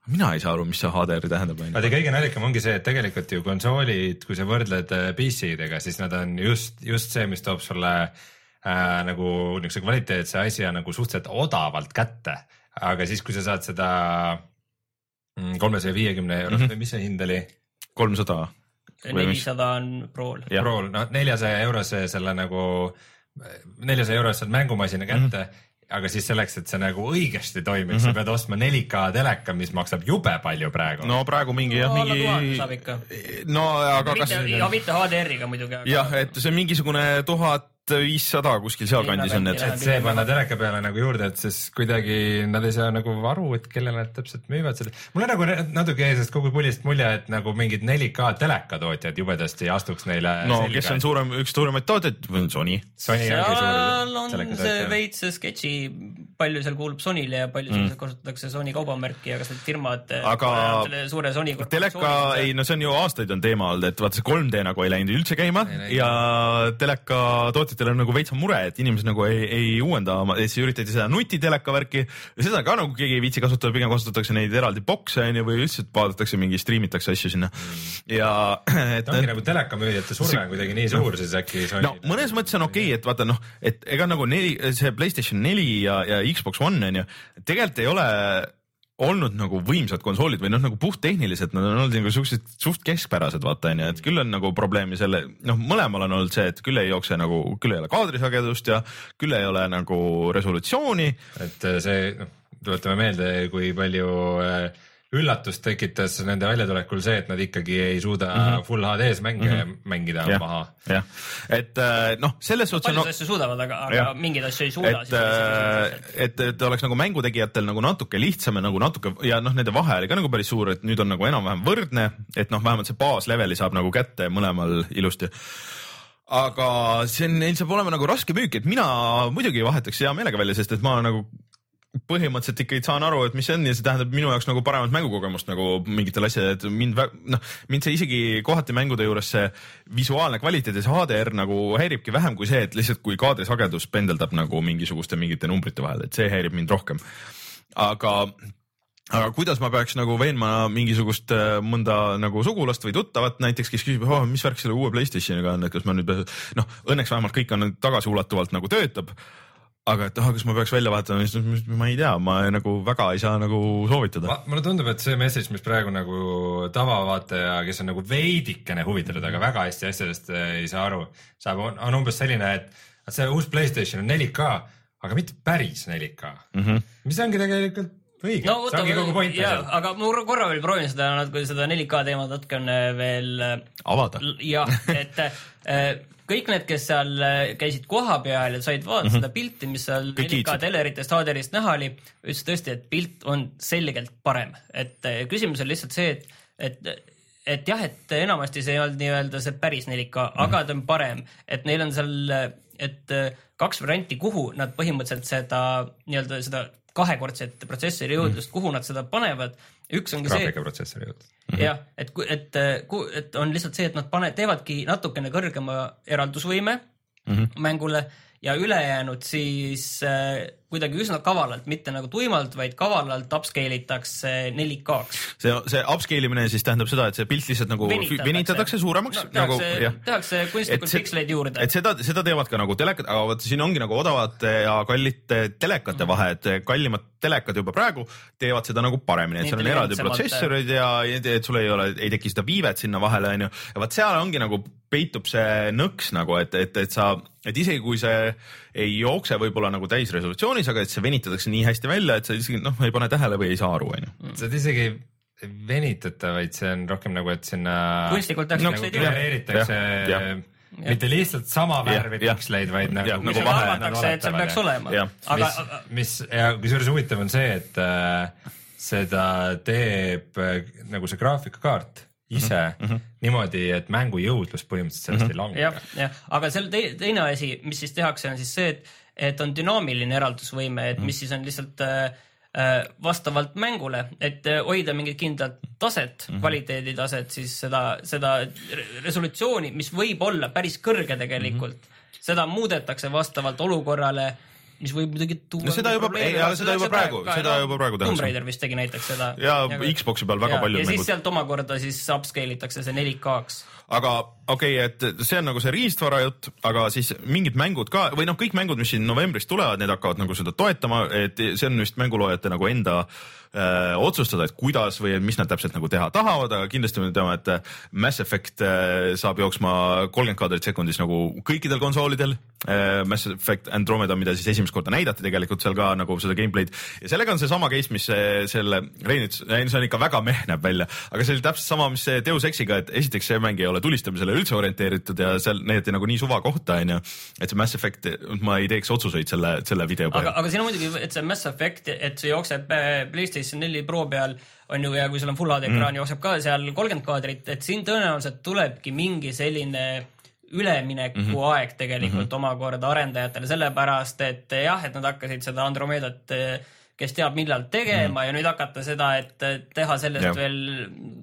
[0.08, 3.32] mina ei saa aru, mis see HDR tähendab vaata kõige naljakam ongi see, et tegelikult
[3.32, 7.60] ju konsoolid, kui sa võrdled äh, PC-dega, siis nad on just, just see, mis toob
[7.64, 12.38] sulle äh, nagu niisuguse kvaliteetse asja nagu suhteliselt odavalt kätte.
[12.80, 13.88] aga siis, kui sa saad seda
[15.58, 16.72] kolmesaja viiekümne eurost Mhm.
[16.72, 17.40] või mis see hind oli?
[17.94, 18.48] kolmsada.
[19.12, 20.42] nelisada on Prol.
[20.48, 22.92] Prol, no neljasaja eurose selle nagu,
[23.78, 25.42] neljasaja eurost saad mängumasina kätte mm.
[25.42, 28.12] -hmm aga siis selleks, et see nagu õigesti toimiks mm, -hmm.
[28.12, 32.04] sa pead ostma 4K teleka, mis maksab jube palju praegu no praegu mingi jah, No,
[32.04, 32.26] mingi
[33.48, 35.80] no aga kas mitte, ja mitte HDR-iga muidugi.
[35.88, 39.62] jah, et see on mingisugune tuhat viissada kuskil sealkandis on need.
[39.62, 43.52] et see panna teleka peale nagu juurde, et siis kuidagi nad ei saa nagu aru,
[43.58, 44.94] et kellele nad täpselt müüvad seda.
[45.14, 49.70] mul on nagu natuke jäi sellest kogu pullist mulje, et nagu mingid 4K telekatootjad jubedasti
[49.72, 50.34] astuks neile.
[50.50, 52.78] no kes on suurem, üks suuremaid tootjaid, Sony.
[52.98, 55.72] Sony seal on see veits sketši,
[56.38, 57.96] palju seal kuulub Sonyle ja palju mm.
[58.00, 60.12] kasutatakse Sony kaubamärki ja kas need firmad.
[60.32, 60.52] Aga
[60.86, 61.54] selle suure Sony.
[61.70, 64.84] teleka, ei no see on ju aastaid on teema olnud, et vaata see 3D nagu
[64.84, 66.08] ei läinud üldse käima Ei ja
[66.78, 67.20] teleka
[67.78, 71.06] tootjatel on nagu veits mure, et inimesed nagu ei, ei uuenda oma, siis üritati seda
[71.10, 75.22] nutiteleka värki ja seda ka nagu keegi ei viitsi kasutada, pigem kasutatakse neid eraldi bokse
[75.28, 77.50] onju või lihtsalt vaadatakse mingi striimitakse asju sinna.
[78.10, 78.30] Ja
[78.98, 82.58] et ta ongi nagu telekamüüjate surve on kuidagi nii suur siis äkki no mõnes mõttes
[82.58, 86.22] on okei okay,, et vaata noh, et ega nagu neli, see Playstation neli ja, ja
[86.34, 87.08] Xbox One on ju,
[87.44, 88.06] tegelikult ei ole
[88.98, 93.44] olnud nagu võimsad konsoolid või noh, nagu puhttehniliselt nad on olnud nagu siuksed suht keskpärased,
[93.46, 96.82] vaata onju, et küll on nagu probleemi selle, noh, mõlemal on olnud see, et küll
[96.82, 98.80] ei jookse nagu, küll ei ole kaadrisagedust ja
[99.20, 100.00] küll ei ole nagu
[100.34, 101.08] resolutsiooni.
[101.46, 102.34] Et äh, see, noh,
[102.64, 104.10] tuletame meelde, kui palju
[104.42, 108.64] äh, üllatust tekitas nende väljatulekul see, et nad ikkagi ei suuda mm -hmm.
[108.66, 109.76] full HD-s mänge mm -hmm.
[109.88, 111.04] mängida jah maha., jah,
[111.48, 115.00] et äh, noh, selles suhtes paljusid on asju suudavad, aga, aga mingeid asju ei suuda.
[115.02, 119.72] et, et, et oleks nagu mängutegijatel nagu natuke lihtsam ja nagu natuke ja noh, nende
[119.74, 122.86] vahe oli ka nagu päris suur, et nüüd on nagu enam-vähem võrdne, et noh, vähemalt
[122.86, 125.32] see baasleveli saab nagu kätte mõlemal ilusti
[126.28, 126.68] aga
[127.08, 128.84] see on, neil saab olema nagu raske müük, et mina
[129.32, 131.24] muidugi vahetaks hea meelega välja, sest et ma nagu
[132.08, 134.92] põhimõtteliselt ikkagi saan aru, et mis see on ja see tähendab minu jaoks nagu paremat
[134.94, 136.98] mängukogemust nagu mingitel asjadel, et mind
[137.34, 139.46] noh, mind see isegi kohati mängude juures see
[139.96, 144.36] visuaalne kvaliteet ja see HDR nagu häiribki vähem kui see, et lihtsalt kui kaadrisagedus pendeldab
[144.36, 147.02] nagu mingisuguste mingite numbrite vahel, et see häirib mind rohkem.
[147.76, 148.12] aga
[149.08, 153.84] aga kuidas ma peaks nagu veenma mingisugust äh, mõnda nagu sugulast või tuttavat näiteks, kes
[153.86, 156.12] küsib oh,, mis värk selle uue Playstationiga on, et kas ma nüüd,
[156.58, 159.14] noh, õnneks vähemalt kõik on tagasiulatuvalt nagu töötab
[159.92, 163.10] aga et ah, kas ma peaks välja vahetama, siis ma ei tea, ma nagu väga
[163.14, 164.40] ei saa nagu soovitada.
[164.50, 169.42] mulle tundub, et see message, mis praegu nagu tavavaataja, kes on nagu veidikene huvitatud, aga
[169.42, 171.04] väga hästi asjadest äh, ei saa aru,
[171.42, 174.48] saab, on umbes selline, et et see uus Playstation on 4K,
[175.06, 176.64] aga mitte päris 4K mm.
[176.64, 176.84] -hmm.
[177.08, 179.64] mis ongi tegelikult õige no see ongi kogu point asjal.
[179.78, 184.20] aga ma korra veel proovin seda natuke seda 4K teemat natukene veel äh, avada.
[184.42, 185.90] jah, et äh,
[186.28, 189.20] kõik need, kes seal äh, käisid kohapeal ja said vaadata mm -hmm.
[189.20, 190.16] seda pilti, mis seal Mhm.
[190.16, 190.60] Kõik 4K kiitsid.
[190.60, 191.90] teleritest, HDR-ist näha oli,
[192.22, 196.26] ütlesid tõesti, et pilt on selgelt parem, et äh, küsimus on lihtsalt see, et,
[196.58, 197.04] et
[197.48, 200.42] et jah, et enamasti see ei olnud nii-öelda see päris 4K mm, -hmm.
[200.44, 202.30] aga ta on parem, et neil on seal,
[202.78, 205.60] et äh, kaks varianti, kuhu nad põhimõtteliselt seda
[206.06, 206.66] nii-öelda seda
[206.98, 208.54] kahekordset protsessori jõudlust mm, -hmm.
[208.56, 209.56] kuhu nad seda panevad.
[209.94, 211.28] üks ongi see, graafikaprotsessori juurde.
[211.62, 212.56] jah, et, et,
[213.20, 217.34] et on lihtsalt see, et nad pane-, teevadki natukene kõrgema eraldusvõime mm.
[217.34, 217.60] -hmm.
[217.68, 218.06] mängule
[218.42, 225.20] ja ülejäänud siis äh, kuidagi üsna kavalalt, mitte nagu tuimalt, vaid kavalalt upscale itakse 4K-ks.
[225.40, 229.22] see, see upscale imine siis tähendab seda, et see pilt lihtsalt nagu venitatakse, venitatakse suuremaks
[229.22, 229.30] no,.
[229.38, 231.72] nagu tehakse jah, tehakse kunstlikult piksleid juurde et.
[231.72, 236.04] seda, seda teevad ka nagu telekad, aga vot siin ongi nagu odavate ja kallite telekate
[236.04, 236.10] Mhm.
[236.12, 238.04] vahe, et kallimad telekad juba praegu
[238.38, 240.20] teevad seda nagu paremini, et seal on eraldi Intelligentsemalt.
[240.20, 240.90] protsessorid ja
[241.32, 243.48] et sul ei ole, ei teki seda viivet sinna vahele, onju.
[243.74, 247.10] ja vot seal ongi nagu peitub see nõks nagu, et, et, et sa,
[247.44, 248.32] et isegi kui see
[248.78, 252.60] ei jookse võib-olla nagu täisresolutsioonis, aga et see venitatakse nii hästi välja, et sa isegi
[252.62, 254.34] noh, ei pane tähele või ei saa aru, onju.
[254.38, 254.84] seda isegi
[255.42, 257.74] ei venitata, vaid see on rohkem nagu, et sinna
[258.12, 259.76] kunstlikult tehakse nagu genereeritakse
[260.10, 260.26] jah.
[260.82, 264.96] mitte lihtsalt sama värvi piksleid, vaid nagu, Jah, nagu vahe- arvatakse, et seal peaks olema.
[265.36, 269.24] Aga mis, mis ja kusjuures huvitav on see, et äh, seda
[269.66, 270.60] teeb äh,
[270.90, 273.00] nagu see graafikakaart ise mm -hmm.
[273.24, 275.32] niimoodi, et mängu jõudlus põhimõtteliselt sellest mm -hmm.
[275.32, 278.68] ei lange jah, jah, aga seal te, teine asi, mis siis tehakse, on siis see,
[278.68, 282.04] et, et on dünaamiline eraldusvõime, et mis siis on lihtsalt äh,
[282.58, 286.40] äh, vastavalt mängule, et äh, hoida mingit kindlat taset mm, -hmm.
[286.40, 292.20] kvaliteeditaset, siis seda, seda re- resolutsiooni, mis võib olla päris kõrge tegelikult mm, -hmm.
[292.20, 294.34] seda muudetakse vastavalt olukorrale
[294.80, 297.78] mis võib muidugi tuua No seda juba- probleeme, ei, aga seda juba praegu- seda juba
[297.80, 298.14] praegu tehakse.
[298.14, 299.34] Tomb Raider vist tegi näiteks seda.
[299.42, 299.56] ja
[299.94, 304.12] Xbox'i peal väga paljud ja siis sealt omakorda siis upscale itakse see 4K-ks aga
[304.48, 308.28] okei okay,, et see on nagu see riistvara jutt, aga siis mingid mängud ka või
[308.28, 311.80] noh, kõik mängud, mis siin novembris tulevad, need hakkavad nagu seda toetama, et see on
[311.82, 316.54] vist mänguloojate nagu enda äh, otsustada, et kuidas või mis nad täpselt nagu teha tahavad,
[316.56, 319.72] aga kindlasti me teame, et Mass Effect äh, saab jooksma
[320.12, 323.04] kolmkümmend kaadrit sekundis nagu kõikidel konsoolidel äh,.
[323.08, 326.72] Mass Effect Andromeda, mida siis esimest korda näidati tegelikult seal ka nagu seda gameplay'd
[327.02, 330.40] ja sellega on seesama case, mis see, selle Rein ütles, see on ikka väga meh
[330.48, 333.60] näeb välja, aga see oli täpselt sama, mis see Deus Exiga, et esiteks see mäng
[333.60, 336.98] ei ole tulistamisele üldse orienteeritud ja seal näidati nagu nii suva kohta onju,
[337.40, 338.10] et see Mass Effect,
[338.44, 340.34] ma ei teeks otsuseid selle, selle video aga, peale.
[340.42, 344.04] aga siin on muidugi, et see Mass Effect, et see jookseb äh, PlayStation 4 Pro
[344.10, 344.36] peal
[344.68, 347.48] on ju ja kui sul on full HD ekraan mm., jookseb ka seal kolmkümmend kaadrit,
[347.48, 349.84] et siin tõenäoliselt tulebki mingi selline
[350.52, 351.52] ülemineku mm -hmm.
[351.52, 352.36] aeg tegelikult mm -hmm.
[352.36, 356.60] omakorda arendajatele, sellepärast et jah, et nad hakkasid seda Andromedat eh,
[356.98, 358.26] kes teab, millal tegema mm.
[358.26, 360.32] ja nüüd hakata seda, et teha sellest ja.
[360.34, 360.56] veel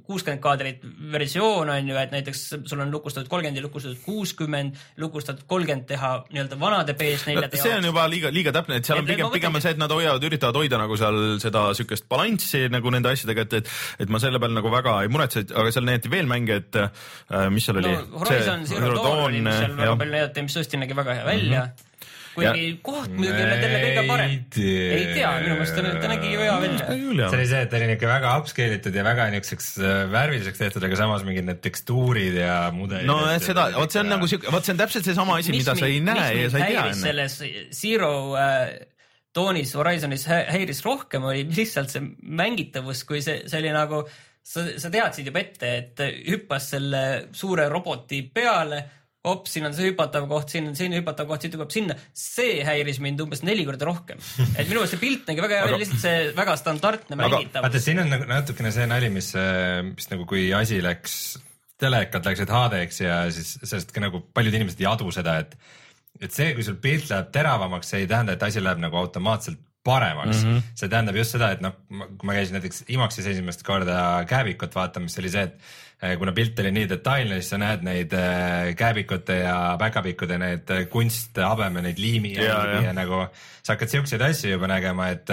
[0.08, 5.44] kuuskümmend kaadrit versioon on ju, et näiteks sul on lukustatud kolmkümmend ja lukustatud kuuskümmend, lukustatud
[5.50, 9.12] kolmkümmend teha nii-öelda vanade PS4-de see on juba liiga, liiga täpne, et seal on Et-
[9.12, 12.66] et pigem pigem on see, et nad hoiavad, üritavad hoida nagu seal seda siukest balanssi
[12.72, 13.74] nagu nende asjadega, et, et,
[14.06, 17.50] et ma selle peal nagu väga ei muretse, aga seal näidati veel mänge, et äh,
[17.52, 20.80] mis seal oli no Horizon Zero Dawn oli, mis seal väga palju näidati, mis tõesti
[20.80, 21.76] nägi väga hea välja mm.
[21.76, 21.92] -hmm.
[22.36, 24.34] Kuigi koht muidugi ei ole talle kõige parem.
[24.56, 24.88] tea.
[24.95, 26.88] ei tea, minu meelest ta, ta nägi ju hea välja.
[26.89, 30.63] See oli see, et ta oli niuke väga upscale itud ja väga niukseks äh, värviliseks
[30.65, 33.08] tehtud, aga samas mingid need tekstuurid ja mudelid.
[33.10, 35.78] no et seda, vot see on nagu siuke, vot see on täpselt seesama asi, mida
[35.78, 37.02] sa ei näe ja sa ei tea enne.
[37.02, 37.39] selles
[37.76, 38.76] Zero äh,
[39.36, 42.04] toonis Horizonis hä- häiris rohkem, oli lihtsalt see
[42.39, 44.04] mängitavus, kui see, see oli nagu,
[44.45, 47.02] sa, sa teadsid juba ette, et hüppas selle
[47.36, 48.84] suure roboti peale,
[49.26, 51.98] hops, siin on see hüpatav koht, siin on selline hüpatav koht, siit hüppab sinna.
[52.16, 54.22] see häiris mind umbes neli korda rohkem.
[54.56, 57.84] et minu meelest see pilt nägi väga hea välja, lihtsalt see väga standardne mängitavus vaata,
[57.88, 59.32] siin on nagu natukene see nali, mis,
[59.92, 61.20] mis nagu kui asi läks,
[61.82, 65.58] telekad läksid HD-ks ja siis sellest ka nagu paljud inimesed ei adu seda, et
[66.24, 69.60] et see, kui sul pilt läheb teravamaks, see ei tähenda, et asi läheb nagu automaatselt
[69.86, 70.52] paremaks mm.
[70.52, 70.62] -hmm.
[70.76, 73.98] see tähendab just seda, et noh, kui ma käisin näiteks IMAX-is esimest korda
[74.30, 75.60] kääbikut vaatamas, see oli see, et
[76.19, 80.86] kuna pilt oli nii detailne, siis sa näed neid eh, kääbikute ja päkapikkude need eh,
[80.91, 82.93] kunsthabeme, neid liimi ja, Ja, ja, ja.
[82.93, 83.23] nagu
[83.65, 85.31] sa hakkad siukseid asju juba nägema, et,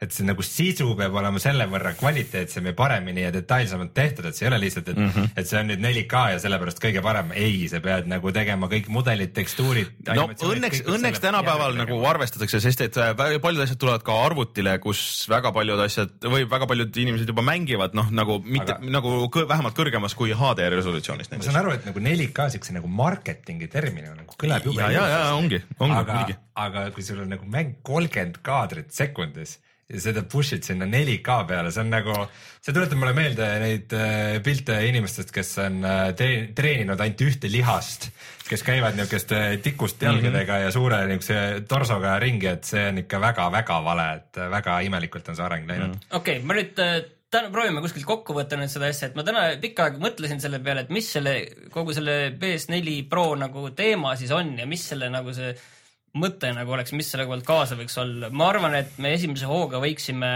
[0.00, 4.38] et see nagu sisu peab olema selle võrra kvaliteetsem ja paremini ja detailsemalt tehtud, et
[4.38, 5.34] see ei ole lihtsalt, et mm, -hmm.
[5.36, 7.34] et see on nüüd 4K ja sellepärast kõige parem.
[7.36, 9.90] ei, sa pead nagu tegema kõik mudelid, tekstuurid.
[10.16, 12.96] no õnneks, õnneks tänapäeval nagu arvestatakse, sest et
[13.42, 17.92] paljud asjad tulevad ka arvutile, kus väga paljud asjad või väga paljud inimesed juba mängivad,
[17.98, 21.72] noh nagu mitte Aga- nagu kõ, vähemalt kõrgel kõrgemas kui HD resolutsioonist ma saan aru,
[21.78, 25.96] et nagu 4K siukse nagu marketingi terminina nagu kõlab jube ja, ja, ja ongi, ongi
[26.02, 30.84] aga muidugi., aga kui sul on nagu mäng kolmkümmend kaadrit sekundis ja seda push'id sinna
[30.88, 32.14] 4K peale, see on nagu,
[32.60, 37.48] see tuletab mulle meelde neid äh, pilte inimestest, kes on äh, tre- treeninud ainult ühte
[37.48, 38.10] lihast,
[38.48, 40.66] kes käivad niisuguste tikust jalgadega mm -hmm.
[40.66, 45.40] ja suure niisuguse torsoga ringi, et see on ikka väga-väga vale, et väga imelikult on
[45.40, 45.94] see areng läinud mm.
[45.94, 46.16] -hmm.
[46.20, 47.00] okei okay,, ma nüüd äh,
[47.32, 50.60] täna proovime kuskilt kokku võtta nüüd seda asja, et ma täna pikka aega mõtlesin selle
[50.64, 51.34] peale, et mis selle
[51.74, 55.52] kogu selle PS4 Pro nagu teema siis on ja mis selle nagu see
[56.18, 58.32] mõte nagu oleks, mis selle pealt kaasa võiks olla.
[58.32, 60.32] ma arvan, et me esimese hooga võiksime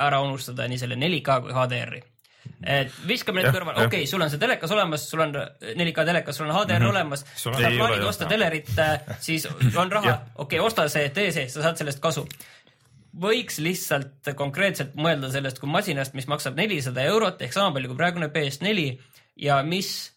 [0.00, 2.02] ära unustada nii selle 4K kui HDR-i.
[2.68, 6.36] et viskame need kõrvale, okei okay,, sul on see telekas olemas, sul on 4K telekas,
[6.36, 6.90] sul on HDR mm -hmm.
[6.90, 8.68] olemas, sa plaanid osta telerit,
[9.20, 10.20] siis on raha.
[10.34, 12.28] Okei okay,, osta see, tee see, sa saad sellest kasu
[13.16, 17.96] võiks lihtsalt konkreetselt mõelda sellest kui masinast, mis maksab nelisada eurot ehk sama palju kui
[17.98, 18.98] praegune PS4
[19.36, 20.12] ja mis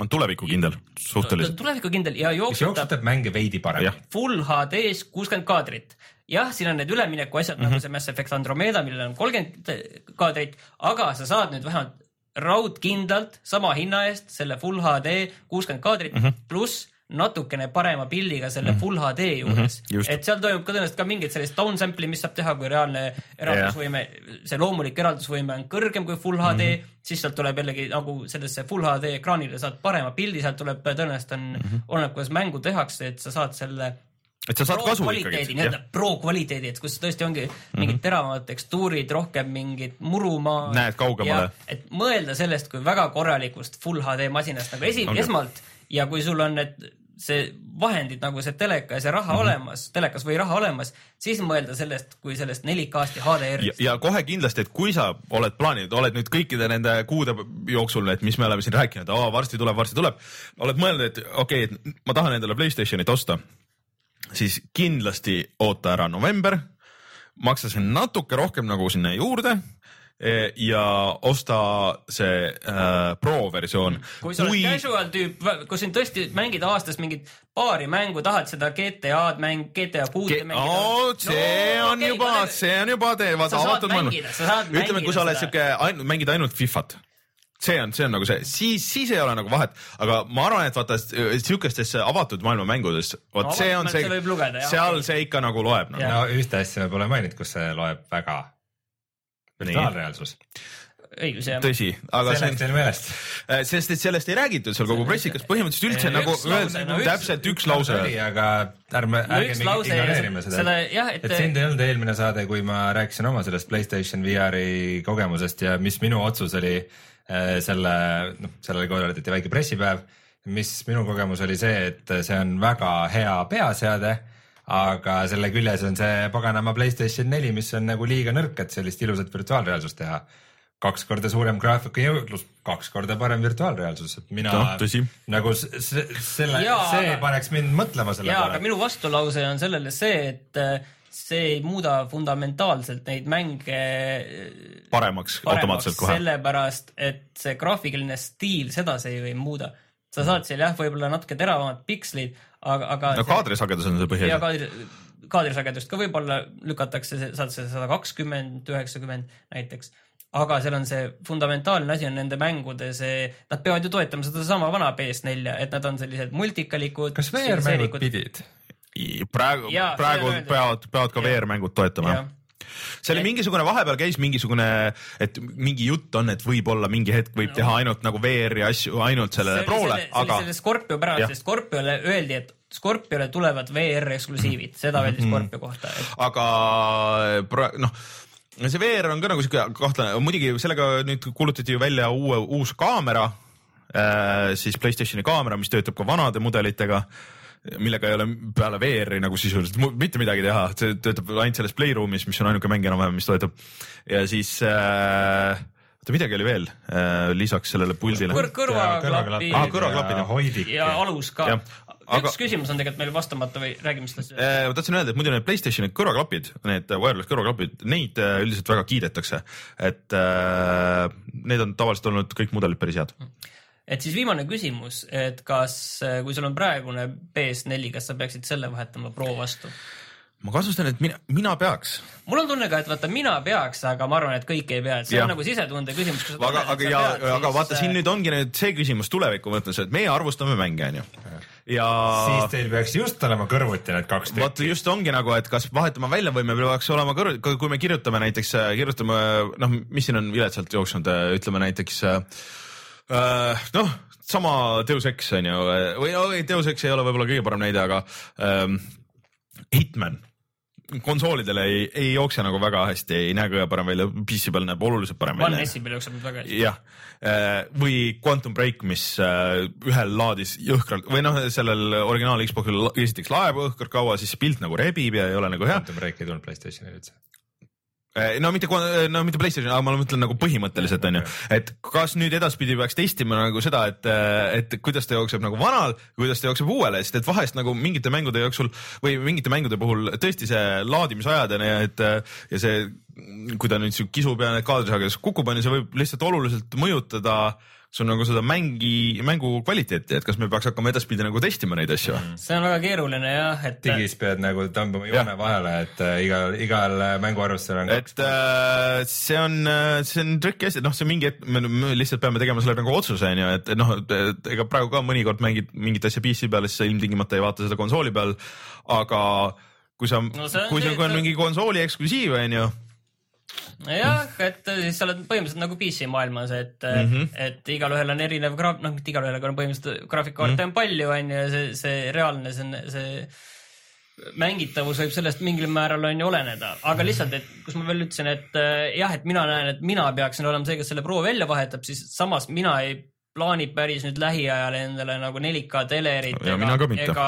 [0.00, 1.56] on tulevikukindel suhteliselt.
[1.56, 5.96] tulevikukindel ja jooksutab jooksutab mänge veidi paremini full HD-s kuuskümmend kaadrit.
[6.28, 7.66] jah, siin on need ülemineku asjad mm -hmm.
[7.66, 7.72] Mhm.
[7.72, 11.92] nagu see Mass Effect Andromeda, millel on kolmkümmend kaadrit, aga sa saad nüüd vähemalt
[12.36, 16.26] raudkindlalt sama hinna eest selle full HD kuuskümmend kaadrit mm Mhm.
[16.28, 16.48] -hmm.
[16.48, 18.80] pluss natukene parema pildiga selle mm -hmm.
[18.80, 19.96] full HD juures mm.
[19.96, 20.12] -hmm.
[20.14, 23.04] et seal toimub ka tõenäoliselt ka mingit sellist downsample'i, mis saab teha, kui reaalne
[23.38, 24.06] eraldusvõime,
[24.44, 27.02] see loomulik eraldusvõime on kõrgem kui full HD mm, -hmm.
[27.02, 31.32] siis sealt tuleb jällegi nagu sellesse full HD ekraanile saad parema pildi, sealt tuleb tõenäoliselt
[31.32, 31.84] on mm, -hmm.
[31.88, 33.94] oleneb, kuidas mängu tehakse, et sa saad selle
[34.48, 35.54] et sa saad kasu kvaliteedi, ikkagi.
[35.54, 37.44] nii-öelda pro kvaliteedi, et kus tõesti ongi
[37.78, 40.72] mingid teravamad tekstuurid, rohkem mingit murumaa.
[40.74, 41.52] Näed kaugemale..
[41.68, 46.24] et mõelda sellest kui väga korralikust full HD masinast nagu esi- Ongi., esmalt ja kui
[46.26, 49.42] sul on need, see vahendid nagu see teleka ja see raha mm -hmm.
[49.42, 53.80] olemas, telekas või raha olemas, siis mõelda sellest kui sellest 4K-st ja ja, HDR-ist.
[53.80, 57.34] ja kohe kindlasti, et kui sa oled plaaninud, oled nüüd kõikide nende kuude
[57.68, 60.18] jooksul, et mis me oleme siin rääkinud, varsti tuleb, varsti tuleb,
[60.58, 63.38] oled mõelnud, et okei okay,, et ma tahan endale Playstationit osta,
[64.32, 66.58] siis kindlasti oota ära november,
[67.36, 69.58] maksa see natuke rohkem nagu sinna juurde
[70.56, 70.82] ja
[71.22, 71.58] osta
[72.08, 73.98] see äh, pro versioon.
[74.22, 78.70] kui sa oled casual tüüp, kui sind tõesti mängid aastas mingit paari mängu, tahad seda
[78.76, 83.14] GTA-d mäng, GTA kuute Ke- mängida oo, see on okei, juba paneme-, see on juba
[83.18, 84.12] tee, vaata avatud maailm.
[84.70, 85.66] ütleme, kui sa oled siuke
[86.06, 86.96] mängid ainult Fifat,
[87.62, 90.70] see on, see on nagu see, siis, siis ei ole nagu vahet, aga ma arvan,
[90.70, 94.06] et vaata siukestesse avatud maailma mängudes, vot No see on see
[94.70, 98.40] seal see ikka nagu loeb no ühte asja pole maininud, kus see loeb väga.
[99.66, 100.36] virtuaalreaalsus,
[101.22, 101.60] õigus jah.
[101.60, 103.08] tõsi, aga see on läks teil meelest.
[103.52, 106.84] Äh, sest et sellest ei räägitud seal kogu pressikas, põhimõtteliselt üldse Üks nagu lause, öeldi
[106.88, 107.98] no üks- täpselt üks lause.
[108.00, 108.46] oli, aga
[109.02, 112.46] ärme, No ärge ja ignoreerime seda, seda- jah, et- et sind ei olnud eelmine saade,
[112.48, 117.94] kui ma rääkisin oma sellest Playstation VR-i kogemusest ja mis minu otsus oli äh, selle,
[118.40, 120.00] noh, sellel korraldati väike pressipäev,
[120.46, 124.16] mis minu kogemus oli see, et see on väga hea peaseade,
[124.72, 129.02] aga selle küljes on see paganama Playstation neli, mis on nagu liiga nõrk, et sellist
[129.04, 130.22] ilusat virtuaalreaalsust teha
[130.82, 135.02] kaks korda suurem graafiku jõudlus, kaks korda parem virtuaalreaalsus, et mina tõsi.
[135.30, 138.64] nagu selle, see aga- paneks mind mõtlema selle ja, aga peale.
[138.66, 145.40] minu vastulause on sellele see, et äh, see ei muuda fundamentaalselt neid mänge äh, paremaks
[145.46, 146.16] automaatselt kohe.
[146.16, 149.70] sellepärast, et see graafiline stiil, seda see ju ei muuda.
[150.12, 154.10] sa saad seal jah, võib-olla natuke teravamad pikslid, aga, aga no kaadrisagedus on see ja
[154.12, 154.38] põhiasi.
[154.42, 154.88] kaadri,
[155.32, 159.92] kaadrisagedust ka võib-olla lükatakse, saad see sada kakskümmend, üheksakümmend näiteks.
[160.42, 164.70] aga seal on see fundamentaalne asi on nende mängude see, nad peavad ju toetama sedasama
[164.72, 167.16] vana PS4-a, et nad on sellised multikalikud.
[167.18, 168.44] kas VR-mängud pidid?
[169.32, 171.24] praegu praegu peavad, peavad ka.
[171.24, 172.30] VR-mängud toetama jah,
[173.00, 174.66] see oli mingisugune, vahepeal käis mingisugune,
[175.20, 179.32] et mingi jutt on, et võib-olla mingi hetk võib teha ainult nagu VR-i asju ainult
[179.38, 185.02] sellele Prole, aga selle Scorpio pärast, sest Scorpiole öeldi, et Scorpiole tulevad VR eksklusiivid, seda
[185.04, 185.30] öeldi Mhm.
[185.30, 186.46] Scorpio kohta, et aga
[187.50, 187.90] pra- noh,
[188.68, 192.72] see VR on ka nagu siuke kahtlane, muidugi sellega nüüd kuulutati ju välja uue, uus
[192.78, 193.26] kaamera
[193.94, 197.02] äh,, siis Playstationi kaamera, mis töötab ka vanade mudelitega
[197.78, 202.26] millega ei ole peale VR-i nagu sisuliselt mitte midagi teha, see töötab ainult selles Playroom'is,
[202.26, 203.54] mis on ainuke mäng enam-vähem, mis töötab.
[204.10, 205.62] ja siis äh,,
[206.02, 210.28] oota midagi oli veel äh, lisaks sellele puldile kõr-, kõrvaklapid Aa, kõrvaklapid, jah.
[210.32, 211.52] hoidik ja alus ka.
[212.12, 214.34] Aga- üks küsimus on tegelikult meil vastamata või räägime sellest.
[214.34, 218.68] Äh, ma tahtsin öelda, et muidu need Playstationi kõrvaklapid, need wireless kõrvaklapid, neid äh, üldiselt
[218.74, 219.40] väga kiidetakse,
[219.78, 221.06] et äh,
[221.46, 223.14] need on tavaliselt olnud kõik mudelid päris head.
[223.92, 225.74] Et siis viimane küsimus, et kas,
[226.24, 229.70] kui sul on praegune PS4, kas sa peaksid selle vahetama Pro vastu?
[230.42, 232.00] ma kahtlustan, et mina, mina peaks.
[232.26, 234.98] mul on tunne ka, et vaata, mina peaks, aga ma arvan, et kõik ei pea,
[235.02, 235.26] et see Jah.
[235.26, 236.24] on nagu sisetunde küsimus.
[236.34, 237.02] aga, aga ja,
[237.36, 240.88] aga vaata siin äh, nüüd ongi nüüd see küsimus tuleviku mõttes, et meie arvustame mänge,
[240.88, 241.04] onju.
[241.76, 241.86] ja
[242.26, 244.72] siis teil peaks just olema kõrvuti need kaks vot tükki.
[244.72, 248.24] just ongi nagu, et kas vahetama välja või me peaks olema kõrv, kui me kirjutame
[248.26, 249.20] näiteks, kirjutame
[249.62, 251.06] noh, mis siin on viletsalt jooksnud,
[251.38, 252.42] ütleme näiteks äh,
[253.10, 254.56] noh, sama
[254.88, 255.62] Deus Ex on ju,
[256.02, 258.02] või no, ei, Deus Ex ei ole võib-olla kõige parem näide, aga
[258.42, 258.78] ähm,
[259.74, 260.20] Hitman
[261.00, 264.82] konsoolidele ei, ei jookse nagu väga hästi, ei näe kõige parem välja, PC peal näeb
[264.84, 265.68] oluliselt parem One välja.
[265.70, 266.58] S-i peal jookseb nüüd väga hästi.
[266.60, 266.78] jah,
[267.80, 273.60] või Quantum Break, mis äh, ühel laadis jõhkralt või noh, sellel originaal Xbox'il esiteks laeb
[273.62, 275.80] jõhkralt kaua, siis pilt nagu rebib ja ei ole nagu hea.
[275.80, 277.16] Quantum Break ei tulnud Playstationile üldse.
[278.14, 278.68] No mitte,
[279.08, 281.22] no mitte Playstation, aga ma mõtlen nagu põhimõtteliselt onju,
[281.56, 284.08] et kas nüüd edaspidi peaks testima nagu seda, et,
[284.58, 288.12] et kuidas ta jookseb nagu vanal, kuidas ta jookseb uuele, sest et vahest nagu mingite
[288.12, 288.68] mängude jooksul
[289.04, 292.04] või mingite mängude puhul tõesti see laadimisajad on ju, et
[292.52, 292.84] ja see,
[293.56, 296.76] kui ta nüüd siuke kisub ja need kaadrisagedus kukub, on ju, see võib lihtsalt oluliselt
[296.80, 297.38] mõjutada
[297.92, 301.90] sul nagu seda mängi, mängu kvaliteeti, et kas me peaks hakkama edaspidi nagu testima neid
[301.92, 302.38] asju mm.?
[302.40, 306.56] see on väga keeruline jah, et digis pead nagu tõmbama joone vahele, et äh, igal,
[306.64, 309.58] igal äh, mänguarvustusel on kaks et äh, see on,
[310.08, 311.60] see on triki asi, noh, see mingi hetk me,
[311.98, 315.68] lihtsalt peame tegema selle nagu otsuse onju, et noh, et ega praegu ka mõnikord mängid
[315.76, 318.32] mingit asja PC peal, siis sa ilmtingimata ei vaata seda konsooli peal.
[318.88, 319.20] aga
[320.00, 322.64] kui sa No see on kui see, see on et- mingi konsooli eksklusiiv onju,
[323.86, 327.08] jah, et siis sa oled põhimõtteliselt nagu PC maailmas, et mm.
[327.12, 327.30] -hmm.
[327.46, 330.60] et igalühel on erinev graaf-, noh, mitte igalühel, aga on põhimõtteliselt graafikukaarte Mhm.
[330.60, 330.68] mm -hmm.
[330.68, 333.26] on palju, onju, ja see, see reaalne, see, see
[334.38, 338.28] mängitavus võib sellest mingil määral on ju oleneda, aga lihtsalt, et kus ma veel ütlesin,
[338.30, 341.48] et äh, jah, et mina näen, et mina peaksin olema see, kes selle Pro välja
[341.48, 343.00] vahetab, siis samas mina ei
[343.32, 347.06] plaani päris nüüd lähiajal endale nagu 4K telerit Ja mitte.
[347.06, 347.26] ega,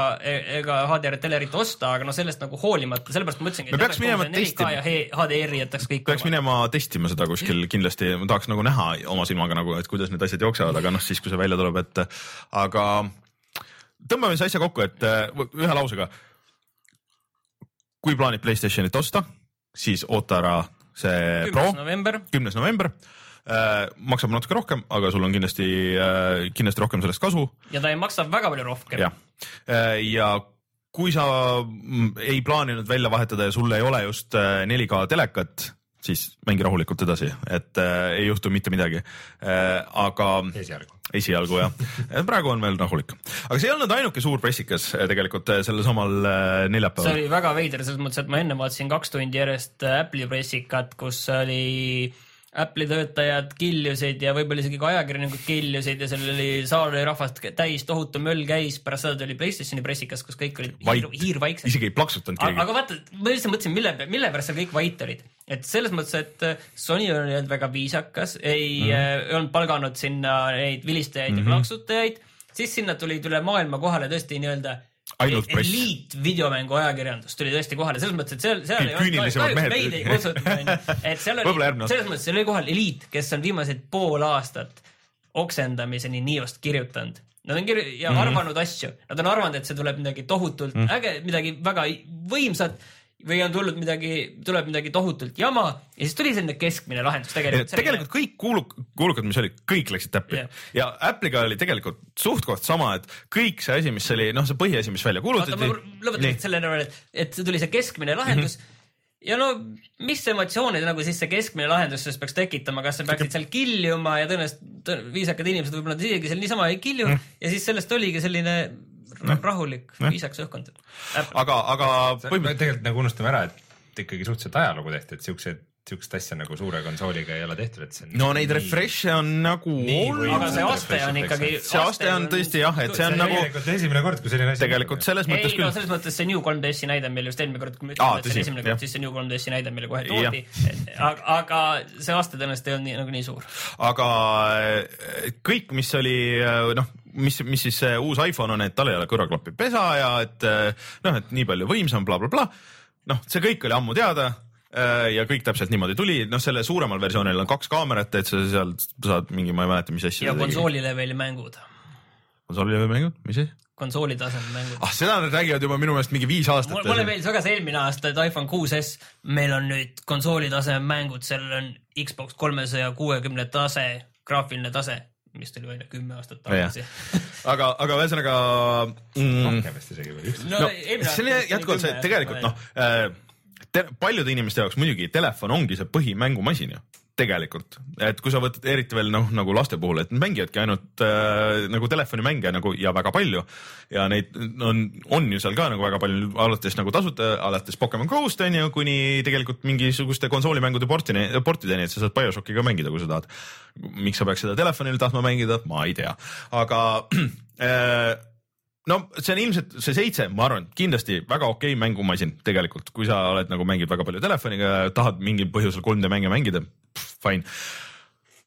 [0.59, 4.27] ega HDR telerit osta, aga noh, sellest nagu hoolimata, sellepärast ma mõtlesingi, Me peaks minema
[4.29, 4.73] 4K testima.
[5.23, 9.57] HDR-i jätaks kõik peaks minema testima seda kuskil kindlasti, ma tahaks nagu näha oma silmaga
[9.57, 12.05] nagu, et kuidas need asjad jooksevad, aga noh, siis kui see välja tuleb, et
[12.65, 12.87] aga
[14.05, 16.11] tõmbame siis asja kokku, et ühe lausega.
[18.05, 19.25] kui plaanid Playstationit osta,
[19.73, 20.57] siis oota ära
[20.95, 21.71] see Pro
[22.31, 22.93] kümnes november.
[23.45, 25.67] Maksab natuke rohkem, aga sul on kindlasti
[26.01, 29.03] äh,, kindlasti rohkem sellest kasu ja ta ei maksa väga palju rohkem.
[29.05, 29.13] jah
[29.69, 30.01] äh,.
[30.09, 30.39] ja
[30.95, 31.25] kui sa
[31.61, 35.73] mm, ei plaaninud välja vahetada ja sul ei ole just äh, 4K telekat,
[36.05, 39.81] siis mängi rahulikult edasi, et äh, ei juhtu mitte midagi äh,.
[40.05, 40.29] aga
[40.61, 41.01] esialgu.
[41.13, 41.73] esialgu jah,
[42.29, 43.17] praegu on veel rahulik,
[43.49, 47.19] aga see ei olnud ainuke suur pressikas äh, tegelikult äh, sellel samal äh, see neljapäeval.
[47.19, 50.95] oli väga veider selles mõttes, et ma enne vaatasin kaks tundi järjest äh, Apple'i pressikat,
[51.01, 51.65] kus oli
[52.55, 57.41] Apple'i töötajad killusid ja võib-olla isegi ka ajakirjanikud killusid ja seal oli, saal oli rahvast
[57.59, 61.71] täis, tohutu möll käis, pärast seda tuli Playstationi pressikas, kus kõik olid hiir, hiirvaiksed.
[61.73, 62.63] isegi ei plaksutanud aga, keegi.
[62.63, 65.25] aga vaata, ma lihtsalt mõtlesin, mille, mille pärast seal kõik vait olid.
[65.49, 68.87] et selles mõttes, et äh, Sony oli olnud väga viisakas, ei Mhm.
[68.87, 69.31] mm -hmm.
[69.31, 71.49] äh, olnud palganud sinna neid vilistajaid mm -hmm.
[71.49, 72.21] ja plaksutajaid,
[72.53, 74.79] siis sinna tulid üle maailma kohale tõesti nii-öelda
[75.23, 75.69] Ainult press.
[75.69, 79.95] eliit videomängu ajakirjandus tuli tõesti kohale, selles mõttes, et seal, seal Kõik küünilisemad mehed meid
[79.99, 80.49] ei kutsutud,
[81.13, 84.83] et seal oli selles mõttes seal oli kohal eliit, kes on viimased pool aastat
[85.45, 87.21] oksendamiseni niivast kirjutanud.
[87.45, 88.21] Nad on kirju- ja mm -hmm.
[88.21, 90.97] arvanud asju, nad on arvanud, et see tuleb midagi tohutult mm -hmm.
[90.97, 91.85] äge, midagi väga
[92.31, 92.79] võimsat
[93.25, 94.11] või on tulnud midagi,
[94.45, 95.65] tuleb midagi tohutult jama
[95.95, 97.73] ja siis tuli selline keskmine lahendus tegelikult.
[97.73, 100.61] tegelikult kõik kuuluk-, kuulukad, mis olid, kõik läksid täppi Jah.
[100.77, 104.93] ja Apple'iga oli tegelikult suht-koht sama, et kõik see asi, mis oli noh, see põhiasi,
[104.95, 105.73] mis välja kuulutati.
[106.05, 108.65] lõpetan selle ära, et, et see tuli see keskmine lahendus mm.
[108.65, 109.29] -hmm.
[109.31, 109.51] ja no
[110.05, 114.19] mis emotsioonid nagu siis see keskmine lahendus siis peaks tekitama, kas sa peaksid seal kiljuma
[114.21, 117.93] ja tõenäoliselt tõ- viisakad inimesed võib-olla isegi seal niisama ei kilju mm ja siis sellest
[117.93, 118.59] oligi selline
[119.43, 120.73] rahulik, viisakas õhkkond.
[121.35, 121.87] aga, aga
[122.25, 126.57] põhimõtteliselt tegelikult nagu unustame ära, et ikkagi suhteliselt ajalugu tehti, et siukseid, siukest asja nagu
[126.57, 128.15] suure konsooliga ei ole tehtud, et see on.
[128.17, 128.53] no neid.
[128.57, 130.31] refresh'e on nagu olnud.
[130.33, 131.51] aga see aste on ikkagi.
[131.67, 133.43] see aste on tõesti jah, et see on nagu
[133.75, 134.65] esimene kord, kui selline asi.
[134.65, 135.75] tegelikult selles mõttes ei no küll.
[135.77, 138.41] selles mõttes see New 3DS-i näide, mille just eelmine kord, kui me ütlesime, et see
[138.41, 140.45] on esimene kord, siis see New 3DS-i näide, mille kohe toodi.
[140.97, 143.49] aga, aga see aste tõenäoliselt ei olnud nii, nagu nii suur.
[143.93, 144.11] aga
[144.57, 148.91] äh, kõik, mis oli äh, noh, mis, mis siis see uus iPhone on, et tal
[148.91, 152.49] ei ole kõrvaklapi pesa ja et äh, noh, et nii palju võimsam bla,, blablabla.
[153.13, 157.03] noh, see kõik oli ammu teada äh, ja kõik täpselt niimoodi tuli, noh, selle suuremal
[157.03, 160.31] versioonil on kaks kaamerat, et sa seal saad mingi, ma ei mäleta, mis asja.
[160.31, 161.61] ja konsooli leveli mängud,
[162.51, 163.53] konsooli mängud, mis asi?
[163.75, 164.79] konsooli tasemel mängud.
[164.81, 166.77] ah, seda nad räägivad juba minu meelest mingi viis aastat.
[166.77, 168.99] mulle mulle meeldis väga see eelmine aasta, et iPhone 6S,
[169.39, 171.73] meil on nüüd konsooli tasemel mängud, sellel on
[172.05, 173.89] Xbox kolmesaja kuuekümne tase,
[174.27, 175.01] graafiline tase.
[175.41, 176.85] Mis tuli välja kümme aastat tagasi.
[177.53, 178.35] aga, aga ühesõnaga
[178.91, 179.45] mm,.
[179.49, 180.45] rohkem vist isegi või üks.
[180.49, 180.73] no, no
[181.11, 183.07] see on jätkuvalt see, tegelikult noh äh,,
[183.73, 186.83] te, paljude inimeste jaoks muidugi telefon ongi see põhimängumasin ju
[187.15, 191.69] tegelikult, et kui sa võtad eriti veel noh, nagu laste puhul, et mängivadki ainult äh,
[191.71, 193.45] nagu telefonimänge nagu ja väga palju.
[193.95, 194.81] Ja neid on,
[195.15, 198.67] on ju seal ka nagu väga palju alates nagu tasuta, alates Pokemon Go'st on ju,
[198.75, 198.97] kuni
[199.27, 203.31] tegelikult mingisuguste konsoolimängude portini, portideni, et sa saad BioShocki ka mängida, kui sa tahad.
[203.95, 206.17] miks sa peaks seda telefonil tahtma mängida, ma ei tea,
[206.55, 206.81] aga
[207.69, 208.15] äh,
[208.91, 213.23] no see on ilmselt see seitse, ma arvan, kindlasti väga okei mängumasin tegelikult, kui sa
[213.33, 216.65] oled nagu mängid väga palju telefoniga tahad mingil põhjusel 3D mänge mängida,
[217.25, 217.47] fine.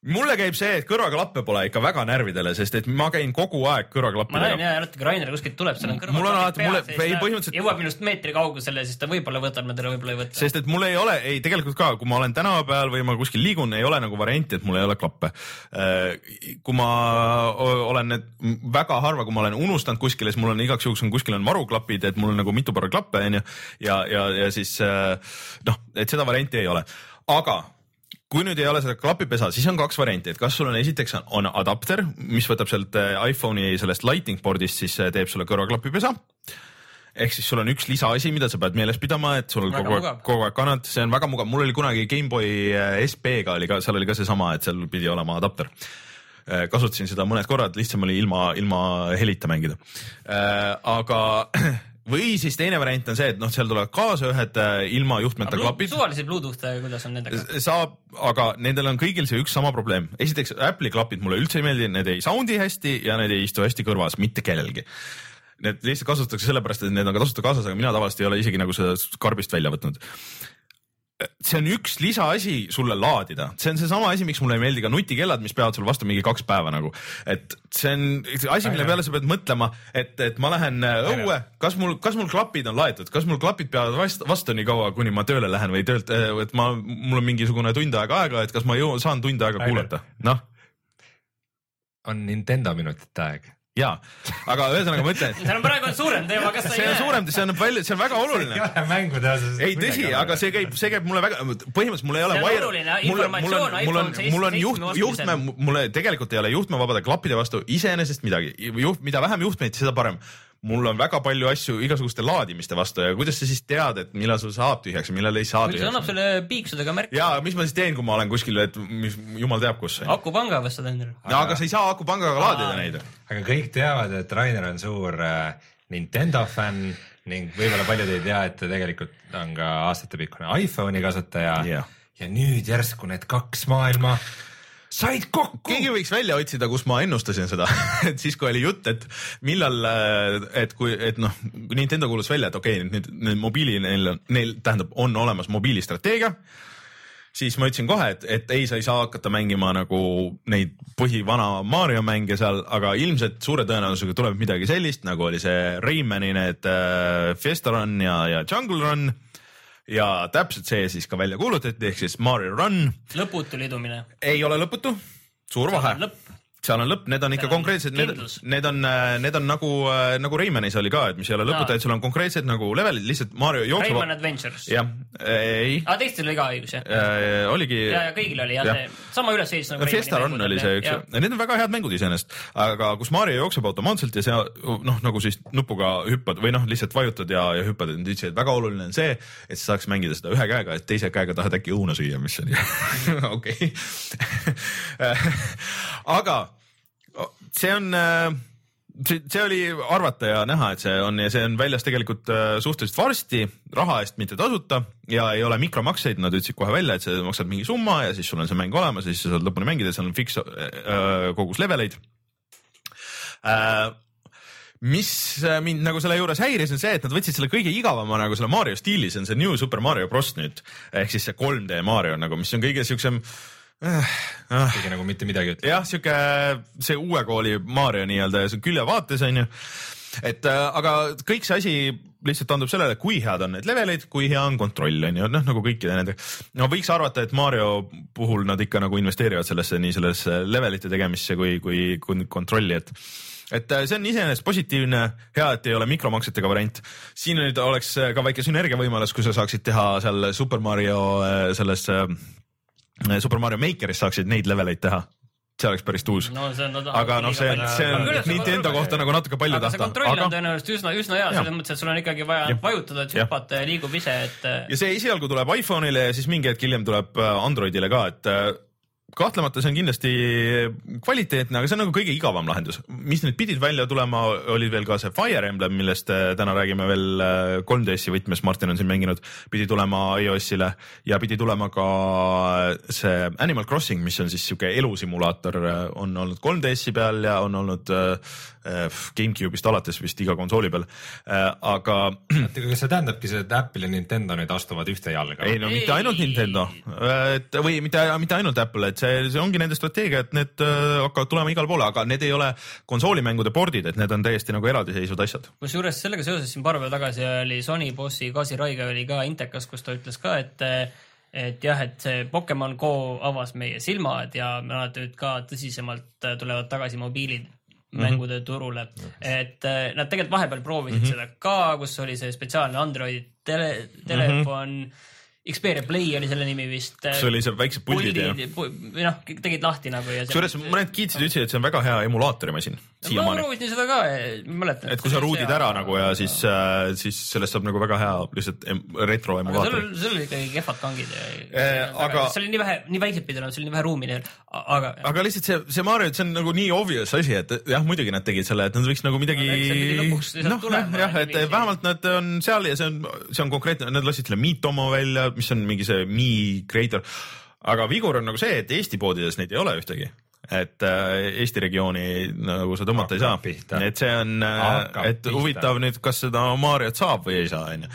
[0.05, 3.87] Mulle käib see, et kõrvaklappe pole ikka väga närvidele, sest et ma käin kogu aeg
[3.87, 4.57] ma näen kõrvaklappidega.
[4.61, 6.13] ja kui Rainer kuskilt tuleb, seal on kõrval.
[6.13, 9.79] Mul on alati- mulle- ei, põhimõtteliselt- jõuab minust meetri kaugusele, siis ta võib-olla võtab nad
[9.79, 10.33] ära, võib-olla ei võta.
[10.37, 13.15] sest et mul ei ole, ei tegelikult ka, kui ma olen tänava peal või ma
[13.17, 15.31] kuskil liigun, ei ole nagu varianti, et mul ei ole klappe.
[16.63, 18.23] kui ma olen need
[18.71, 21.45] väga harva, kui ma olen unustanud kuskile, siis mul on igaks juhuks on kuskil on
[21.45, 23.41] varuklapid, et mul on nagu mitu paari klappe onju
[23.79, 25.17] ja, ja, ja siis äh,
[25.65, 26.83] noh, et seda varianti ei ole,
[27.27, 27.63] aga
[28.31, 31.15] kui nüüd ei ole seda klapipesa, siis on kaks varianti, et kas sul on esiteks
[31.19, 35.47] on, on adapter, mis võtab sealt äh, iPhone'i sellest lightning board'ist, siis äh, teeb sulle
[35.47, 36.11] kõrvaklapipesa
[37.17, 39.95] ehk siis sul on üks lisaasi, mida sa pead meeles pidama, et sul Väga kogu
[39.97, 43.69] aeg kogu aeg kannad, see on väga mugav, mul oli kunagi GameBoy äh, SP-ga oli
[43.71, 45.71] ka, seal oli ka seesama, et seal pidi olema adapter.
[46.71, 48.77] kasutasin seda mõned korrad, lihtsam oli ilma, ilma
[49.19, 49.75] helita mängida.
[50.87, 51.17] aga
[52.11, 55.59] või siis teine variant on see, et noh, seal tulevad kaasa ühed äh, ilma juhtmeta
[55.59, 57.61] klapid suvalisi Bluetooth'e, kuidas on nendega?
[57.63, 57.97] saab,
[58.31, 60.09] aga nendel on kõigil see üks sama probleem.
[60.23, 63.65] esiteks Apple'i klapid mulle üldse ei meeldi, need ei sound'i hästi ja need ei istu
[63.65, 64.85] hästi kõrvas mitte kellelgi.
[65.65, 68.37] Need lihtsalt kasutatakse sellepärast, et need on ka tasuta kaasas, aga mina tavaliselt ei ole
[68.43, 69.97] isegi nagu seda karbist välja võtnud.
[71.17, 74.91] See on üks lisaasi sulle laadida, see on seesama asi, miks mulle ei meeldi ka
[74.93, 76.91] nutikellad, mis peavad sul vastu mingi kaks päeva nagu.
[77.25, 78.03] et see on
[78.53, 82.19] asi, mille peale sa pead mõtlema, et, et ma lähen äh, õue, kas mul, kas
[82.19, 85.49] mul klapid on laetud, kas mul klapid peavad vastu, vastu nii kaua, kuni ma tööle
[85.49, 89.01] lähen või töölt, et ma, mul on mingisugune tund aega aega, et kas ma jõuan,
[89.01, 90.45] saan tund aega kuulata, noh.
[92.07, 93.53] On Nintendo minutite aeg.
[93.77, 93.91] ja,
[94.49, 96.93] aga ühesõnaga ma ütlen, seal on praegu on suurem teema, kas sa see ei on
[96.95, 97.01] näe?
[97.03, 99.59] suurem, see on palju, see on väga ei oluline ole mängude osas.
[99.67, 102.49] ei tõsi, aga see käib, see käib mulle väga, põhimõtteliselt mul ei ole See on
[102.49, 105.37] wire- oluline mul on- mul on, informatsioon mul on mul on 7 juht, juhtme,
[105.69, 110.17] mulle tegelikult ei ole juhtmevabade klappide vastu iseenesest midagi, juht, mida vähem juhtmeid, seda parem.
[110.65, 114.39] Mul on väga palju asju igasuguste laadimiste vastu ja kuidas sa siis tead, et millal
[114.41, 116.09] sul saab tühjaks ja millal ei saa see annab tühjaks?
[116.09, 117.17] sulle piiksudega märku.
[117.17, 119.99] ja mis ma siis teen, kui ma olen kuskil, et mis jumal teab kus.
[120.05, 121.13] no akupanga vastad endale.
[121.23, 122.97] aga sa ei saa akupangaga laadida neid.
[123.29, 126.89] aga kõik teavad, et Rainer on suur äh, Nintendo fänn
[127.27, 131.95] ning võib-olla paljud ei tea, et ta tegelikult on ka aastatepikkune iPhone'i kasutaja Jah.
[132.19, 134.17] ja nüüd järsku need kaks maailma
[134.97, 135.61] said kokku.
[135.67, 137.67] keegi võiks välja otsida, kus ma ennustasin seda,
[138.09, 139.05] et siis, kui oli jutt, et
[139.47, 139.83] millal,
[140.57, 141.33] et kui, et noh,
[141.75, 146.33] Nintendo kuulus välja, et okei okay,, nüüd, nüüd mobiili neil neil tähendab, on olemas mobiilistrateegia.
[147.37, 149.99] Siis ma ütlesin kohe, et, et ei, sa ei saa hakata mängima nagu
[150.49, 155.75] neid põhivana Mario mänge seal, aga ilmselt suure tõenäosusega tuleb midagi sellist, nagu oli see
[155.83, 159.11] Raymani need äh, Fiesta Run ja, ja Jungle Run
[159.87, 164.03] ja täpselt see siis ka välja kuulutati, ehk siis Mario Run lõputu lidumine.
[164.21, 164.95] ei ole lõputu,
[165.51, 166.33] suur vahe, lõpp.
[166.67, 168.13] Seal on lõpp, need on ikka on konkreetsed, need
[168.55, 168.81] need on,
[169.23, 169.71] need on nagu,
[170.21, 171.79] nagu Raymanis oli ka, et mis ei ole lõputu, Aa.
[171.79, 174.15] et sul on konkreetsed nagu levelid, lihtsalt Mario jookseb Rayman.
[174.17, 174.67] Adventures.
[174.71, 174.89] jah,
[175.23, 176.85] ei aa, teistel oli ka õigus jah?
[176.85, 177.81] äh,, oligi.
[177.89, 178.87] ja, ja kõigil oli jah see
[179.17, 179.87] sama ülesehitus nagu.
[179.89, 182.35] Fiesta Run oli see üks, need on väga head mängud iseenesest,
[182.67, 184.35] aga kus Mario jookseb automaatselt ja see
[184.87, 188.33] noh, nagu siis nupuga hüppad või noh, lihtsalt vajutad ja, ja hüppad, et nad ütlesid,
[188.33, 189.15] et väga oluline on see,
[189.47, 192.37] et sa saaks mängida seda ühe käega, et teise käega tahad äkki õuna süüa, mis
[192.43, 192.57] oli
[193.37, 193.71] okei.
[196.19, 196.37] aga
[197.55, 198.33] see on äh,
[199.05, 202.57] see, see oli arvata ja näha, et see on ja see on väljas tegelikult äh,
[202.63, 203.43] suhteliselt varsti,
[203.75, 204.81] raha eest mitte tasuta
[205.11, 208.29] ja ei ole mikromakseid, nad ütlesid kohe välja, et sa maksad mingi summa ja siis
[208.29, 211.31] sul on see mäng olemas ja siis sa saad lõpuni mängida, seal on fiks äh,
[211.37, 211.97] kogus leveleid.
[214.77, 215.09] Mis
[215.63, 218.49] mind nagu selle juures häiris, on see, et nad võtsid selle kõige igavama nagu selle
[218.51, 220.59] Mario stiili, see on see New Super Mario Bros nüüd.
[220.93, 223.37] Ehk siis see 3D Mario nagu, mis on kõige siuksem äh,
[223.77, 225.69] keegi nagu mitte midagi ütleb.
[225.69, 226.17] jah, sihuke
[226.81, 229.45] see uue kooli Mario nii-öelda ja see on küljevaates onju.
[230.25, 230.93] et äh, aga
[231.27, 231.73] kõik see asi
[232.27, 235.61] lihtsalt tundub sellele, kui head on need levelid, kui hea on kontroll onju, noh nagu
[235.63, 236.17] kõikide nende.
[236.57, 241.37] no võiks arvata, et Mario puhul nad ikka nagu investeerivad sellesse nii sellesse levelite tegemisse
[241.37, 242.93] kui, kui, kui kontrolli, et
[243.47, 245.03] et äh, see on iseenesest positiivne,
[245.37, 246.81] hea, et ei ole mikromaksetega variant.
[247.15, 251.37] siin nüüd oleks äh, ka väike sünergiavõimalus, kui sa saaksid teha seal Super Mario äh,
[251.55, 252.09] selles äh,
[253.23, 255.03] Super Mario Makeris saaksid neid leveleid teha.
[255.57, 256.27] See oleks päris tuus.
[256.29, 259.71] No see no, aga noh, see on, see on Nintendo kohta nagu natuke palju aga
[259.73, 262.51] see tahta, kontroll on tõenäoliselt üsna, üsna hea selles mõttes, et sul on ikkagi vaja
[262.51, 262.59] Jah.
[262.61, 263.25] vajutada, et Jah.
[263.25, 266.85] hüpata ja liigub ise, et ja see esialgu tuleb iPhone'ile ja siis mingi hetk hiljem
[266.85, 268.51] tuleb äh, Androidile ka, et äh,
[269.17, 270.11] kahtlemata see on kindlasti
[271.03, 272.79] kvaliteetne, aga see on nagu kõige igavam lahendus.
[272.87, 276.87] mis nüüd pidid välja tulema, oli veel ka see Fire Emblem, millest äh, täna räägime
[276.89, 279.21] veel äh, 3DS-i võtmes, Martin on siin mänginud,
[279.53, 280.71] pidi tulema iOS-ile
[281.09, 281.87] ja pidi tulema ka
[282.93, 285.59] see Animal Crossing, mis on siis sihuke elusimulaator,
[285.95, 288.35] on olnud 3DS-i peal ja on olnud äh,
[288.67, 290.85] äh, GameCube'ist alates vist iga konsooli peal.
[291.27, 291.97] Äh,, aga
[292.47, 295.47] et kas see tähendabki seda, et Apple ja Nintendo nüüd astuvad ühte jalga?
[295.47, 296.67] ei no mitte ainult Nintendo,
[297.35, 301.01] et või mitte, mitte ainult Apple, et see, see ongi nende strateegia, et need äh,
[301.05, 302.51] hakkavad tulema igale poole, aga need ei ole
[302.89, 305.51] konsoolimängude pordid, et need on täiesti nagu eraldiseisvad asjad.
[305.63, 309.67] kusjuures sellega seoses siin paar päeva tagasi oli Sony bossi Kaasi Raiga oli ka intekas,
[309.67, 310.65] kus ta ütles ka, et
[311.37, 316.69] et jah, et see Pokemon Go avas meie silmad ja nad nüüd ka tõsisemalt tulevad
[316.71, 317.45] tagasi mobiilid
[317.97, 318.87] mängude turule,
[319.21, 321.11] et eh, nad tegelikult vahepeal proovisid mm -hmm.
[321.11, 325.15] seda ka, kus oli see spetsiaalne Androidi tele, telefon mm, -hmm.
[325.53, 326.99] Xperia Play oli selle nimi vist.
[327.03, 330.25] see oli seal väiksed puldid ja või noh, tegid lahti nagu ja.
[330.27, 333.41] kusjuures mõned kiitsid, ütlesid, et see on väga hea emulaatorimasin ma siiamaani.
[333.43, 333.97] proovisin seda ka,
[334.49, 334.89] mäletan.
[334.91, 336.33] et kui sa ruudid ära nagu ja siis,
[336.97, 338.65] siis sellest saab nagu väga hea lihtsalt
[339.09, 339.83] retro emulaator.
[339.93, 343.37] sul oli ikkagi kehvad kangid ja Eh, aga- see oli nii vähe, nii väiksed pidid
[343.41, 346.33] olema, sul oli nii vähe ruumi neil, aga aga lihtsalt see, see Mario, see on
[346.39, 349.45] nagu nii obvious asi, et jah, muidugi nad tegid selle, et nad võiks nagu midagi
[350.25, 350.67] see noh,
[350.97, 354.41] jah, et vähemalt nad on seal ja see on, see on konkreetne, nad lasid selle
[354.41, 357.05] Miitomo välja, mis on mingi see Mi Creator.
[357.67, 360.09] aga vigur on nagu see, et Eesti poodides neid ei ole ühtegi
[360.51, 363.35] et äh, Eesti regiooni nagu sa tõmmata ei saa.
[363.83, 367.91] Et see on, Hakkab et huvitav nüüd, kas seda Mariot saab või ei saa, onju.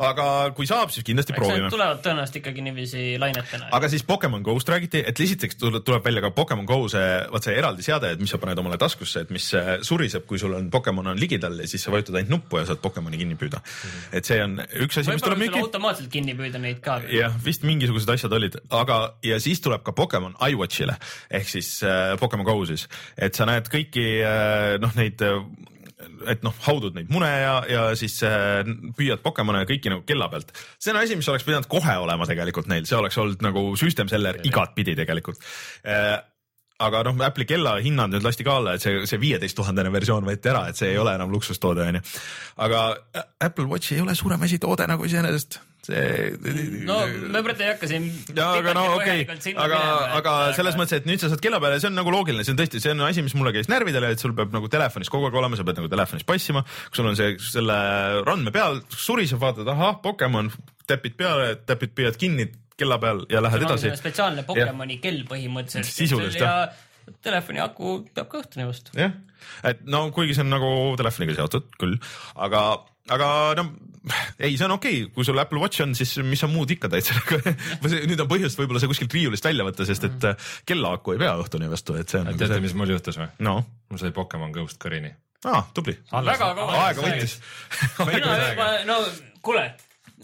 [0.00, 0.26] Aga
[0.56, 3.68] kui saab, siis kindlasti eks proovime tulevad tõenäoliselt ikkagi niiviisi lainetena.
[3.76, 7.56] aga siis Pokemon Go'st räägiti, et esiteks tuleb välja ka Pokemon Go see, vot see
[7.58, 9.48] eraldi seade, et mis sa paned omale taskusse, et mis
[9.86, 12.80] suriseb, kui sul on Pokemon on ligidal ja siis sa vajutad ainult nuppu ja saad
[12.84, 13.62] Pokemoni kinni püüda.
[14.12, 15.62] et see on üks asi, mis tuleb müüki.
[15.66, 17.00] automaatselt kinni püüda neid ka.
[17.12, 20.96] jah, vist mingisugused asjad olid, aga, ja siis tuleb ka Pokemon iWatchile
[21.30, 25.42] ehk siis äh, Pokemon Go siis, et sa näed kõiki äh, noh, neid äh,
[26.30, 28.62] et noh, haudud neid mune ja, ja siis äh,
[28.98, 30.52] püüad Pokemone kõiki nagu kella pealt.
[30.78, 34.10] see on asi, mis oleks pidanud kohe olema tegelikult neil, see oleks olnud nagu system
[34.12, 35.42] seller igatpidi tegelikult
[35.86, 36.20] äh,
[36.82, 40.26] aga noh, Apple'i kella hinnad nüüd lasti ka alla, et see, see viieteist tuhandene versioon
[40.26, 42.02] võeti ära, et see ei ole enam luksustoode, onju.
[42.66, 42.84] aga
[43.40, 46.84] Apple Watch ei ole suurem asi toode nagu iseenesest, see.
[46.86, 48.06] no me praegu ei hakka siin.
[48.38, 49.80] ja aga no okei okay., aga,
[50.18, 52.60] aga selles mõttes, et nüüd sa saad kella peale, see on nagu loogiline, see on
[52.60, 55.38] tõesti, see on asi, mis mulle käis närvidele, et sul peab nagu telefonis kogu aeg
[55.42, 56.64] olema, sa pead nagu telefonis passima.
[56.88, 57.78] kui sul on see, selle
[58.26, 60.52] randme peal suriseb, vaatad, ahah, Pokemon,
[60.90, 63.92] täpid peale, täpid, püüad kinni kella peal ja lähed edasi.
[63.98, 65.92] spetsiaalne Pokemoni kell põhimõtteliselt.
[65.92, 66.72] Sisuliselt, jah.
[66.72, 68.94] ja telefoni aku peab ka õhtuni vastu.
[68.98, 69.14] jah,
[69.66, 70.70] et no kuigi see on nagu
[71.00, 71.98] telefoniga seotud küll,
[72.46, 72.62] aga,
[73.12, 73.28] aga
[73.58, 73.66] no
[74.38, 76.90] ei, see on okei okay., kui sul Apple Watch on, siis mis sa muud ikka
[76.92, 80.26] teed sellega või see nüüd on põhjust võib-olla see kuskilt riiulist välja võtta, sest et
[80.32, 82.64] äh, kella aku ei pea õhtuni vastu, et see on nagu teate, see.
[82.66, 83.28] mis mul juhtus või?
[83.46, 83.60] no,
[83.92, 85.12] mul sai Pokemon Ghost kõrini.
[85.46, 85.94] aa, tubli.
[86.12, 87.38] Väga kaua aega võttis.
[88.10, 88.98] mina juba, no
[89.44, 89.68] kuule,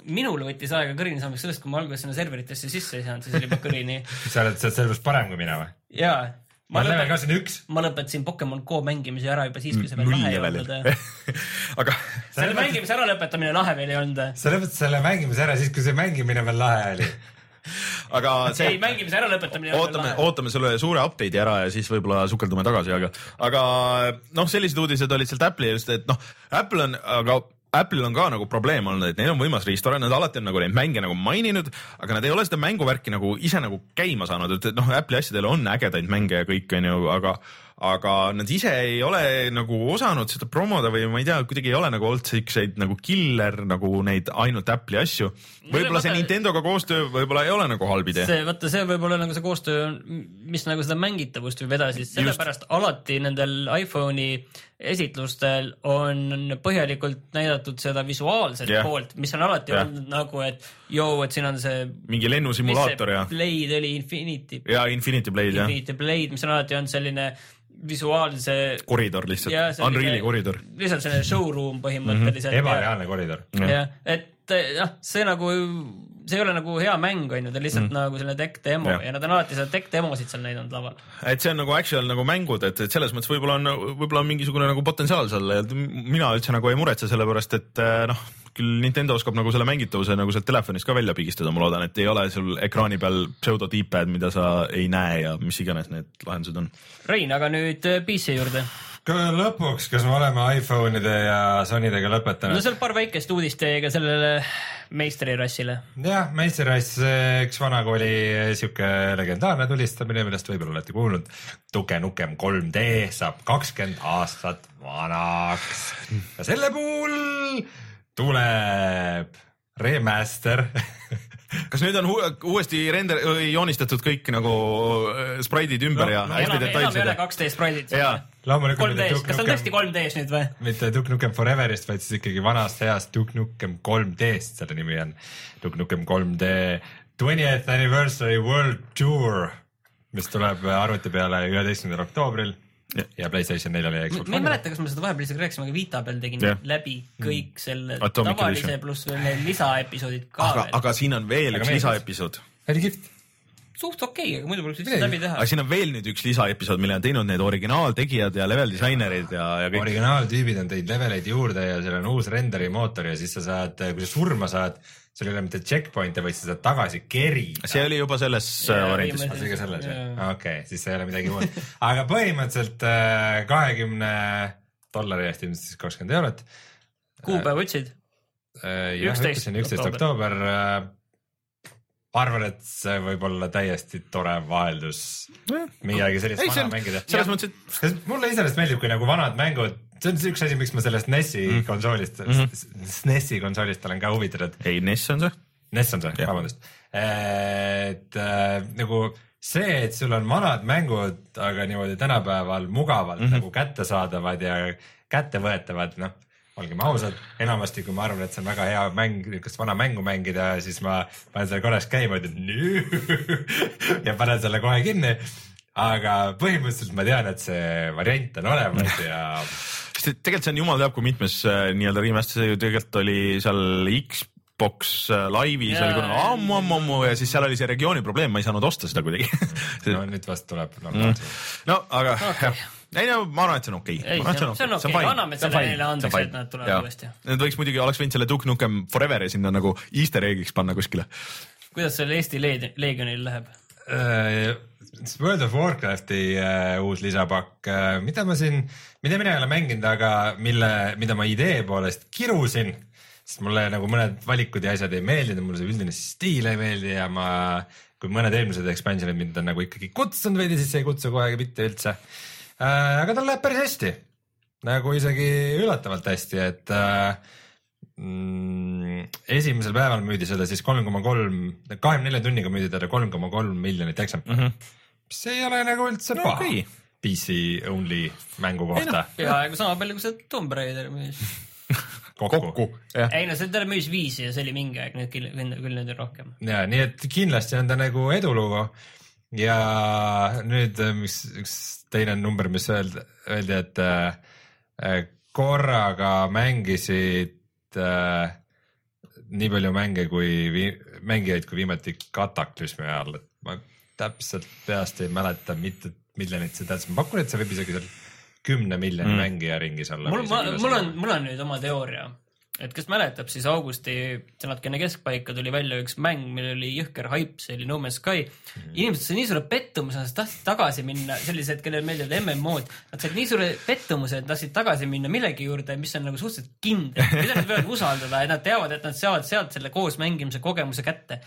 [0.08, 3.38] minul võttis aega kõrini saamiseks sellest, kui ma alguses sinna serveritesse sisse ei saanud, siis
[3.38, 4.02] oli juba kõrini
[4.32, 5.72] sa oled sealt sellepärast parem kui mina või?
[6.02, 6.14] ja
[6.68, 7.56] ma olen level ka lõpetasin, siin üks.
[7.72, 10.68] ma lõpetasin Pokemon Go mängimise ära juba siis, kui see veel lahe ei olnud.
[11.80, 11.96] aga
[12.36, 14.22] selle mängimise äralõpetamine lahe veel ei olnud.
[14.36, 17.10] sa lõpetasid selle mängimise ära siis, kui see mängimine veel lahe oli.
[18.18, 21.88] aga see ei, mängimise äralõpetamine ei olnud ootame, ootame selle suure update'i ära ja siis
[21.92, 23.12] võib-olla sukeldume tagasi, aga,
[23.48, 23.62] aga
[24.36, 26.20] noh, sellised uudised olid sealt Apple'i just, et noh,
[26.60, 27.40] Apple on, aga
[27.76, 30.60] Apple'il on ka nagu probleem olnud, et neil on võimas riistvara, nad alati on nagu
[30.62, 31.68] neid mänge nagu maininud,
[32.00, 35.20] aga nad ei ole seda mänguvärki nagu ise nagu käima saanud, et et noh, Apple'i
[35.20, 37.36] asjadel on ägedaid mänge ja kõik onju, aga
[37.78, 39.20] aga nad ise ei ole
[39.54, 42.96] nagu osanud seda promoda või ma ei tea, kuidagi ei ole nagu olnud siukseid nagu
[42.98, 45.28] killer nagu neid ainult Apple'i asju.
[45.70, 48.26] võib-olla see Nintendoga koostöö võib-olla ei ole nagu halb idee.
[48.26, 49.92] see, vaata, see võib olla nagu see koostöö,
[50.50, 54.32] mis nagu seda mängitavust viib edasi, sellepärast alati nendel iPhone'i
[54.78, 58.86] esitlustel on põhjalikult näidatud seda visuaalset yeah.
[58.86, 59.86] poolt, mis on alati yeah.
[59.86, 61.86] olnud nagu, et joo, et siin on see.
[62.10, 66.78] mingi lennusimulaator ja, Blade oli Infinity, ja Infinity Blade jah, Infinity Blade, mis on alati
[66.78, 67.28] olnud selline
[67.88, 68.58] visuaalse.
[68.86, 70.58] koridor lihtsalt, Unreal'i koridor.
[70.78, 72.60] lihtsalt selline showroom põhimõtteliselt mm.
[72.62, 73.46] ebareaalne koridor.
[73.62, 74.34] jah, et
[74.78, 75.50] noh, see nagu,
[76.28, 77.98] see ei ole nagu hea mäng, on ju, ta on lihtsalt mm.
[77.98, 78.98] nagu selline tech demo ja.
[79.06, 80.98] ja nad on alati seda tech demosid seal näidanud laval.
[81.28, 84.30] et see on nagu actual nagu mängud, et, et selles mõttes võib-olla on, võib-olla on
[84.32, 88.26] mingisugune nagu potentsiaal seal mina üldse nagu ei muretse, sellepärast et eh, noh,
[88.58, 92.02] küll Nintendo oskab nagu selle mängitavuse nagu sealt telefonist ka välja pigistada, ma loodan, et
[92.02, 96.26] ei ole sul ekraani peal pseudo D-pad, mida sa ei näe ja mis iganes need
[96.26, 96.68] lahendused on.
[97.08, 98.64] Rein, aga nüüd äh, PC juurde.
[99.08, 101.38] lõpuks, kas me oleme iPhone'ide ja
[101.68, 102.58] Sonydega lõpetanud?
[102.58, 104.34] no seal paar väikest uudist teiega sellele
[104.90, 105.78] meistrirassile.
[106.04, 106.98] jah, meistrirass,
[107.46, 108.10] üks vanakooli
[108.58, 108.88] sihuke
[109.20, 111.28] legendaarne tulistamine, millest võib-olla olete kuulnud.
[111.74, 112.84] Duke Nukem 3D
[113.14, 115.84] saab kakskümmend aastat vanaks
[116.38, 117.18] ja selle puhul
[118.18, 119.38] tuleb
[119.78, 120.66] remaster
[121.72, 122.08] kas nüüd on
[122.50, 124.52] uuesti render, joonistatud kõik nagu
[125.12, 126.98] äh, spraidid ümber no, ja no, hästi detailsed?
[126.98, 127.94] enam ei ole 2D spraidid.
[128.50, 128.94] loomulikult.
[128.98, 130.44] 3D-s, kas ta on tõesti 3D-s nüüd või?
[130.68, 135.14] mitte Duke Nukem Foreverist, vaid siis ikkagi vanast heast Duke Nukem 3D-st, selle nimi on
[135.64, 136.52] Duke Nukem 3D
[137.18, 139.48] twentieth anniversary world tour,
[140.14, 142.52] mis tuleb arvuti peale üheteistkümnendal oktoobril
[142.96, 144.32] ja, ja Playstation neljal ja Xbox One'il.
[144.32, 146.64] ma ei mäleta, kas me seda vahepeal isegi rääkisime, aga Vita peal tegin yeah.
[146.68, 147.26] läbi mm.
[147.26, 150.74] kõik selle Atomic tavalise pluss veel need lisaepisoodid ka aga, veel.
[150.80, 152.40] aga siin on veel aga üks lisaepisood.
[152.72, 153.14] oli kihvt
[153.78, 155.36] suht okei okay,, aga muidu poleks üldse läbi teha.
[155.36, 159.36] aga siin on veel nüüd üks lisaepisood, mille on teinud need originaaltegijad ja level disainerid
[159.36, 159.84] ja, ja kõik.
[159.84, 163.84] originaaltüübid on teinud leveleid juurde ja seal on uus renderi mootor ja siis sa saad,
[163.92, 164.80] kui sa surma saad,
[165.18, 167.66] sul ei ole mitte checkpoint'e, vaid sa saad tagasi kerida.
[167.70, 169.24] see oli juba selles yeah, variandis.
[169.24, 171.60] see oli ka selles jah okei siis see ei ole midagi muud.
[171.88, 174.12] aga põhimõtteliselt äh, kahekümne
[174.94, 176.44] dollari eest ilmselt siis kakskümmend eurot.
[177.26, 177.90] kuupäeva ütlesid?
[178.62, 180.38] Äh, jah, ütlesin üksteist oktoober
[182.18, 185.00] arvan, et see võib olla täiesti tore vaheldus
[185.86, 187.02] midagi sellist ei, vana mängida.
[187.06, 187.52] selles mõttes,
[187.84, 188.00] et.
[188.08, 191.44] mulle iseenesest meeldib, kui nagu vanad mängud see on üks asi, miks ma sellest NES-i
[191.46, 191.64] mm.
[191.68, 192.90] konsoolist mm, -hmm.
[192.96, 194.58] SNES-i konsoolist olen ka huvitatud.
[194.64, 195.32] ei, NES on see.
[195.78, 196.70] NES on see, vabandust.
[196.92, 199.02] et äh, nagu
[199.40, 203.38] see, et sul on vanad mängud, aga niimoodi tänapäeval mugavalt mm -hmm.
[203.38, 204.56] nagu kättesaadavad ja
[205.08, 206.16] kättevõetavad, noh
[206.58, 210.02] olgem ausad, enamasti kui ma arvan, et see on väga hea mäng, niisugust vana mängu
[210.02, 212.48] mängida, siis ma panen selle korraks käima, ütlen
[214.06, 215.14] ja panen selle kohe kinni.
[215.78, 219.20] aga põhimõtteliselt ma tean, et see variant on olemas ja
[219.98, 223.18] sest tegelikult see on jumal teab, kui mitmes äh, nii-öelda remaster, see ju tegelikult oli
[223.42, 225.84] seal Xbox äh, Live'is yeah.
[225.88, 229.04] oli kunagi ammu-ammu-ammu ja siis seal oli see regiooni probleem, ma ei saanud osta seda
[229.06, 229.28] kuidagi
[229.94, 231.70] no nüüd vast tuleb normaalselt mm..
[231.72, 232.50] no aga okay.
[232.50, 234.16] jah ei no ma arvan, et see on okei okay..
[234.16, 237.10] see on, see on okei okay., anname selle neile andeks, et nad tulevad uuesti.
[237.28, 241.04] Need võiks muidugi, oleks võinud selle Duke Nukem Foreveri sinna nagu easter egg'iks panna kuskile.
[241.74, 244.56] kuidas sellel Eesti Legionil läheb uh,?
[245.20, 248.62] World of Warcrafti uh, uus lisapakk uh,, mida ma siin,
[249.04, 250.10] mida mina ei ole mänginud, aga
[250.42, 250.70] mille,
[251.00, 252.72] mida ma idee poolest kirusin,
[253.22, 256.94] sest mulle nagu mõned valikud ja asjad ei meeldinud, mulle see üldine stiil ei meeldi
[256.96, 257.28] ja ma,
[258.00, 261.68] kui mõned eelmised expansion'id mind on nagu ikkagi kutsunud veidi, siis ei kutsu kohe mitte
[261.70, 263.02] üldse uh,.
[263.04, 263.92] aga tal läheb päris hästi,
[264.68, 265.28] nagu isegi
[265.60, 267.12] üllatavalt hästi, et uh,
[268.00, 271.38] mm, esimesel päeval müüdi seda siis kolm koma kolm,
[271.70, 274.50] kahekümne nelja tunniga müüdi teda kolm koma kolm miljonit eksemplari mm.
[274.50, 274.76] -hmm
[275.08, 276.64] mis ei ole nagu üldse no, paha okay.
[277.02, 277.38] PC
[277.70, 278.08] only
[278.42, 279.04] mängu kohta.
[279.16, 281.22] peaaegu sama palju kui see Tomb Raider müüs
[282.20, 282.68] kokku, kokku.
[283.06, 285.92] ei no see ta müüs viis ja see oli mingi aeg, nüüd küll, küll nüüd
[285.94, 286.32] on rohkem.
[286.44, 288.66] ja nii et kindlasti on ta nagu edulugu
[289.36, 289.58] ja
[290.46, 291.54] nüüd, mis üks
[291.92, 295.06] teine number, mis öeldi, öeldi, et äh,
[295.36, 298.36] korraga mängisid äh,
[299.28, 300.68] nii palju mänge kui,
[301.04, 303.58] mängijaid kui viimati Kataklüsmi ajal, et ma
[303.98, 307.90] täpselt peast ei mäleta, mitu miljonit see tähendab, ma pakun, et see võib isegi seal
[308.48, 309.20] kümne miljoni mm.
[309.24, 310.14] mängija ringis olla.
[310.14, 310.24] mul,
[310.62, 312.06] mul on, mul on nüüd oma teooria,
[312.62, 313.94] et kes mäletab, siis augusti
[314.42, 318.24] natukene keskpaika tuli välja üks mäng, millel oli jõhker haip, see oli No Man's Sky
[318.24, 318.70] mm..
[318.74, 323.18] inimesed said nii suure pettumuse, nad tahtsid tagasi minna, sellised, kellele meeldivad MMO-d, nad said
[323.18, 327.36] nii suure pettumuse, et tahtsid tagasi minna millegi juurde, mis on nagu suhteliselt kindel, mida
[327.38, 331.22] nad võivad usaldada, et nad teavad, et nad saavad sealt selle koos mängimise kogemuse kätte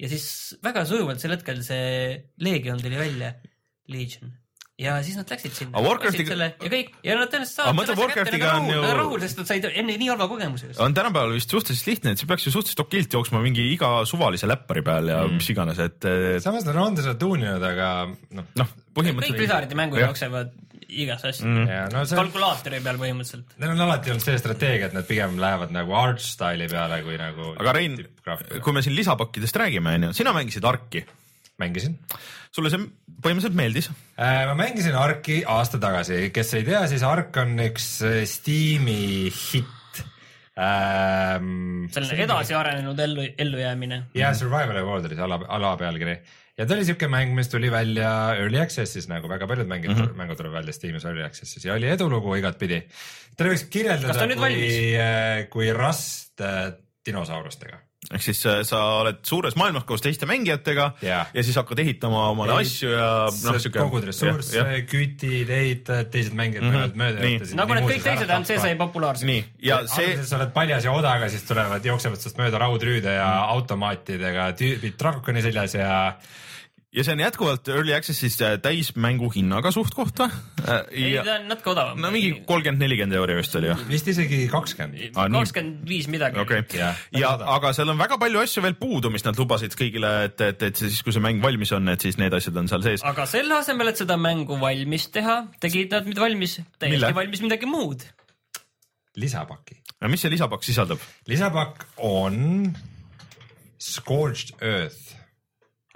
[0.00, 0.28] ja siis
[0.64, 3.34] väga sujuvalt sel hetkel see Legion tuli välja,
[3.92, 4.32] Legion
[4.80, 5.82] ja siis nad läksid sinna.
[5.84, 6.34] Warcraftiga.
[6.50, 7.76] ja kõik ja nad tõenäoliselt saavad.
[7.78, 8.80] mõtle, Warcraftiga on ju.
[8.98, 10.72] Rahul, sest nad said enne nii halva kogemuse.
[10.82, 14.50] on tänapäeval vist suhteliselt lihtne, et see peaks ju suhteliselt okilt jooksma mingi iga suvalise
[14.50, 15.38] läppari peal ja mm.
[15.38, 16.08] mis iganes, et.
[16.42, 17.90] samas nad on seda tuuninud, aga
[18.34, 18.50] noh.
[18.58, 19.34] noh, põhimõtteliselt.
[19.34, 20.54] kõik Blizzardi mängud jooksevad
[20.88, 21.66] igasse asja mm.
[21.66, 21.94] -hmm.
[21.94, 22.18] No, see...
[22.18, 23.58] kalkulaatori peal põhimõtteliselt.
[23.58, 27.18] Neil on alati olnud see strateegia, et nad pigem lähevad nagu art style'i peale kui
[27.20, 27.52] nagu.
[27.58, 27.98] aga Rein,
[28.60, 31.04] kui me siin lisapakkidest räägime, onju, sina mängisid Arki
[31.60, 31.98] mängisin.
[32.54, 32.82] sulle see
[33.22, 34.44] põhimõtteliselt meeldis äh,?
[34.48, 40.02] ma mängisin Arki aasta tagasi, kes ei tea, siis Ark on üks äh, Steam'i hitt
[40.58, 41.86] ähm,.
[41.94, 44.04] selline edasiarenenud ellu, ellujäämine.
[44.18, 46.18] ja Survival Evolved oli see ala, alapealkiri
[46.58, 50.00] ja ta oli siuke mäng, mis tuli välja Early Access'is nagu väga paljud mängid mm,
[50.00, 50.18] -hmm.
[50.18, 52.82] mängud tulevad välja Steamis Early Access'is ja oli edulugu igatpidi.
[53.36, 56.72] teda võiks kirjeldada on nüüd kui, kui rast äh,
[57.06, 57.80] dinosaurustega.
[58.12, 61.22] Ehk siis äh, sa oled suures maailmas koos teiste mängijatega Jaa.
[61.34, 63.78] ja siis hakkad ehitama omale Ei, asju ja noh, siuke.
[63.78, 67.38] kogud ressursse, kütid, ehitad, teised mängijad Mhm, võivad mööda nii.
[67.40, 67.56] jätta.
[67.62, 69.24] nagu need kõik teised, ainult see sai populaarseks.
[69.30, 73.14] nii, ja see, alguses sa oled paljas ja odaga, siis tulevad, jooksevad sinust mööda raudrüüde
[73.16, 73.50] ja Mhm.
[73.56, 76.14] automaatidega tüübid draakoni seljas ja
[76.94, 80.28] ja see on jätkuvalt Early Access'is äh, täismängu hinnaga suht-koht või?
[80.92, 82.00] ei, ja ta on natuke odavam.
[82.00, 83.82] no mingi kolmkümmend, nelikümmend euri vist oli jah?
[83.88, 85.00] vist isegi kakskümmend.
[85.00, 85.32] Nii.
[85.34, 86.38] kakskümmend viis midagi.
[86.40, 86.92] okei okay.
[87.16, 87.50] Ja odav.
[87.56, 90.84] aga seal on väga palju asju veel puudu, mis nad lubasid kõigile, et, et, et
[90.84, 93.06] siis, kui see mäng valmis on, et siis need asjad on seal sees.
[93.06, 97.70] aga selle asemel, et seda mängu valmis teha, tegid nad mida valmis, täiesti valmis midagi
[97.70, 98.06] muud.
[99.18, 99.80] lisapaki.
[100.06, 101.02] mis see lisapakk sisaldab?
[101.26, 102.70] lisapakk on
[103.82, 105.18] Scorched Earth.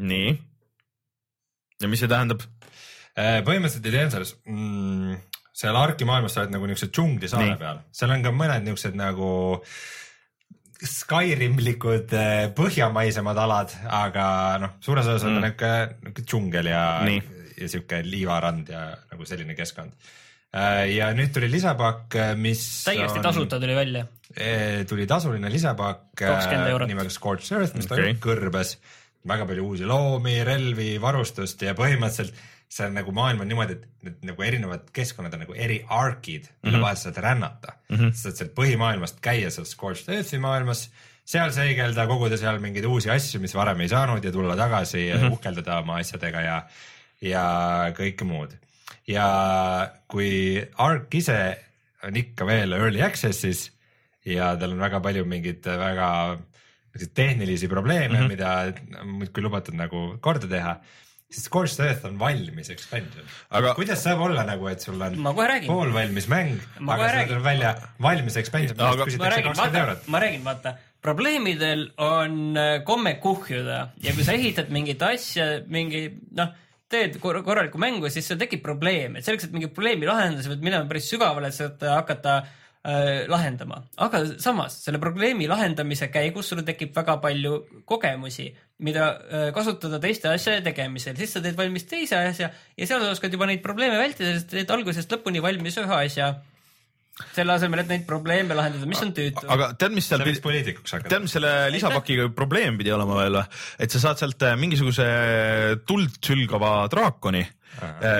[0.03, 0.47] nii.
[1.83, 2.43] Ja mis see tähendab?
[3.18, 5.14] Äh, põhimõtteliselt selles mm,,
[5.59, 7.61] seal Arki maailmas sa oled nagu niisuguse džungli saare Nii.
[7.61, 9.31] peal, seal on ka mõned niisugused nagu
[10.79, 14.26] Skyrimlikud äh, põhjamaisemad alad, aga
[14.62, 15.43] noh, suures osas on Mm.
[15.43, 15.72] ta niisugune,
[16.05, 16.85] niisugune džungel ja,
[17.59, 19.97] ja sihuke liivarand ja nagu selline keskkond.
[20.89, 24.07] ja nüüd tuli lisapakk, mis täiesti on, tasuta tuli välja.
[24.37, 26.89] Eh, tuli tasuline lisapakk 20 eurot.
[26.89, 28.14] nimega Scorched Earth, mis okay.
[28.22, 28.76] kõrbes
[29.27, 32.39] väga palju uusi loomi, relvi, varustust ja põhimõtteliselt
[32.85, 36.77] on nagu maailm on niimoodi, et need nagu erinevad keskkonnad on nagu eri arkid, mille
[36.77, 36.85] mm -hmm.
[36.85, 37.97] vahel sa saad rännata mm.
[37.97, 38.12] -hmm.
[38.12, 40.91] sa saad sealt põhimaailmast käia seal Scorched Earthi maailmas,
[41.25, 45.16] seal seigelda, koguda seal mingeid uusi asju, mis varem ei saanud ja tulla tagasi ja
[45.16, 45.33] mm -hmm.
[45.33, 46.62] uhkeldada oma asjadega ja,
[47.21, 47.45] ja
[47.97, 48.53] kõike muud.
[49.07, 51.59] ja kui Ark ise
[52.05, 53.71] on ikka veel early access'is
[54.25, 56.39] ja tal on väga palju mingeid väga
[57.14, 58.28] tehnilisi probleeme mm, -hmm.
[58.28, 60.76] mida muudkui lubatud nagu korda teha,
[61.30, 65.18] siis Scorched Earth on valmis expansion Aga- aga kuidas saab olla nagu, et sul on
[65.20, 65.66] Ma kohe räägin.
[65.68, 67.28] poolvalmis mäng, aga räägin.
[67.28, 70.09] tuleb välja valmis expansion, Aga- millest ma küsitakse räägin, kakskümmend vaata eurot,.
[70.09, 76.09] ma räägin, vaata, probleemidel on äh, komme kuhjuda ja kui sa ehitad mingit asja, mingi
[76.36, 76.49] noh,
[76.89, 80.49] teed kor korralikku mängu, siis seal tekib probleem, et selleks, et mingi probleemi lahendada, sa
[80.49, 82.49] pead minema päris sügavale, et saad hakata äh,
[83.29, 87.59] lahendama, aga samas selle probleemi lahendamise käigus sul tekib väga palju
[87.89, 88.47] kogemusi,
[88.87, 93.11] mida äh, kasutada teiste asjade tegemisel, siis sa teed valmis teise asja ja seal sa
[93.11, 96.37] oskad juba neid probleeme vältida, sest teed algusest lõpuni valmis ühe asja.
[97.35, 99.43] selle asemel, et neid probleeme lahendada, mis on tüütu.
[99.51, 103.61] aga tead, mis seal poliitikuks tead, mis selle lisapakiga probleem pidi olema veel või?
[103.83, 105.09] et sa saad sealt äh, mingisuguse
[105.83, 107.43] tuld sülgava draakoni,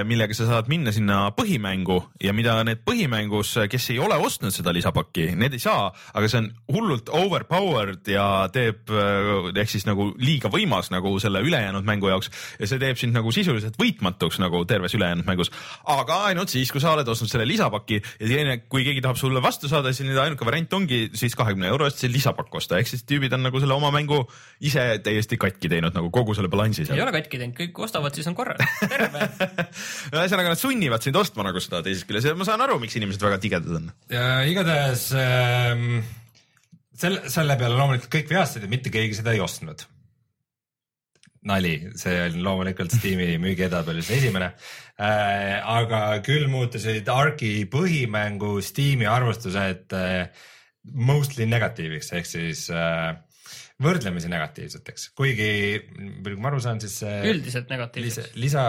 [0.09, 4.73] millega sa saad minna sinna põhimängu ja mida need põhimängus, kes ei ole ostnud seda
[4.75, 10.11] lisapakki, need ei saa, aga see on hullult overpowered ja teeb äh, ehk siis nagu
[10.21, 14.63] liiga võimas nagu selle ülejäänud mängu jaoks ja see teeb sind nagu sisuliselt võitmatuks nagu
[14.69, 15.53] terves ülejäänud mängus.
[15.85, 19.43] aga ainult siis, kui sa oled ostnud selle lisapaki ja teine, kui keegi tahab sulle
[19.45, 22.91] vastu saada, siis nüüd ainuke variant ongi siis kahekümne euro eest see lisapakk osta, ehk
[22.91, 24.25] siis tüübid on nagu selle oma mängu
[24.61, 27.05] ise täiesti katki teinud nagu kogu selle balansi ei seal.
[27.05, 29.29] ole katki teinud, kõik ostavad, siis on korras, terve.
[30.15, 33.23] ühesõnaga nad sunnivad sind ostma nagu seda teisest küljest ja ma saan aru, miks inimesed
[33.25, 33.93] väga tigedad on.
[34.13, 36.01] ja igatahes ähm,
[36.99, 39.87] selle, selle peale loomulikult kõik vihastasid ja mitte keegi seda ei ostnud.
[41.49, 44.53] nali, see on loomulikult Steam'i müügiedetabellis esimene
[44.99, 45.57] äh,.
[45.63, 50.29] aga küll muutusid Arki põhimängu Steam'i arvustused äh,
[50.93, 53.17] mostly negatiiviks ehk siis äh,
[53.83, 55.51] võrdlemisi negatiivseteks, kuigi
[55.95, 58.65] kui ma aru saan, siis see üldiselt negatiivseks., lisa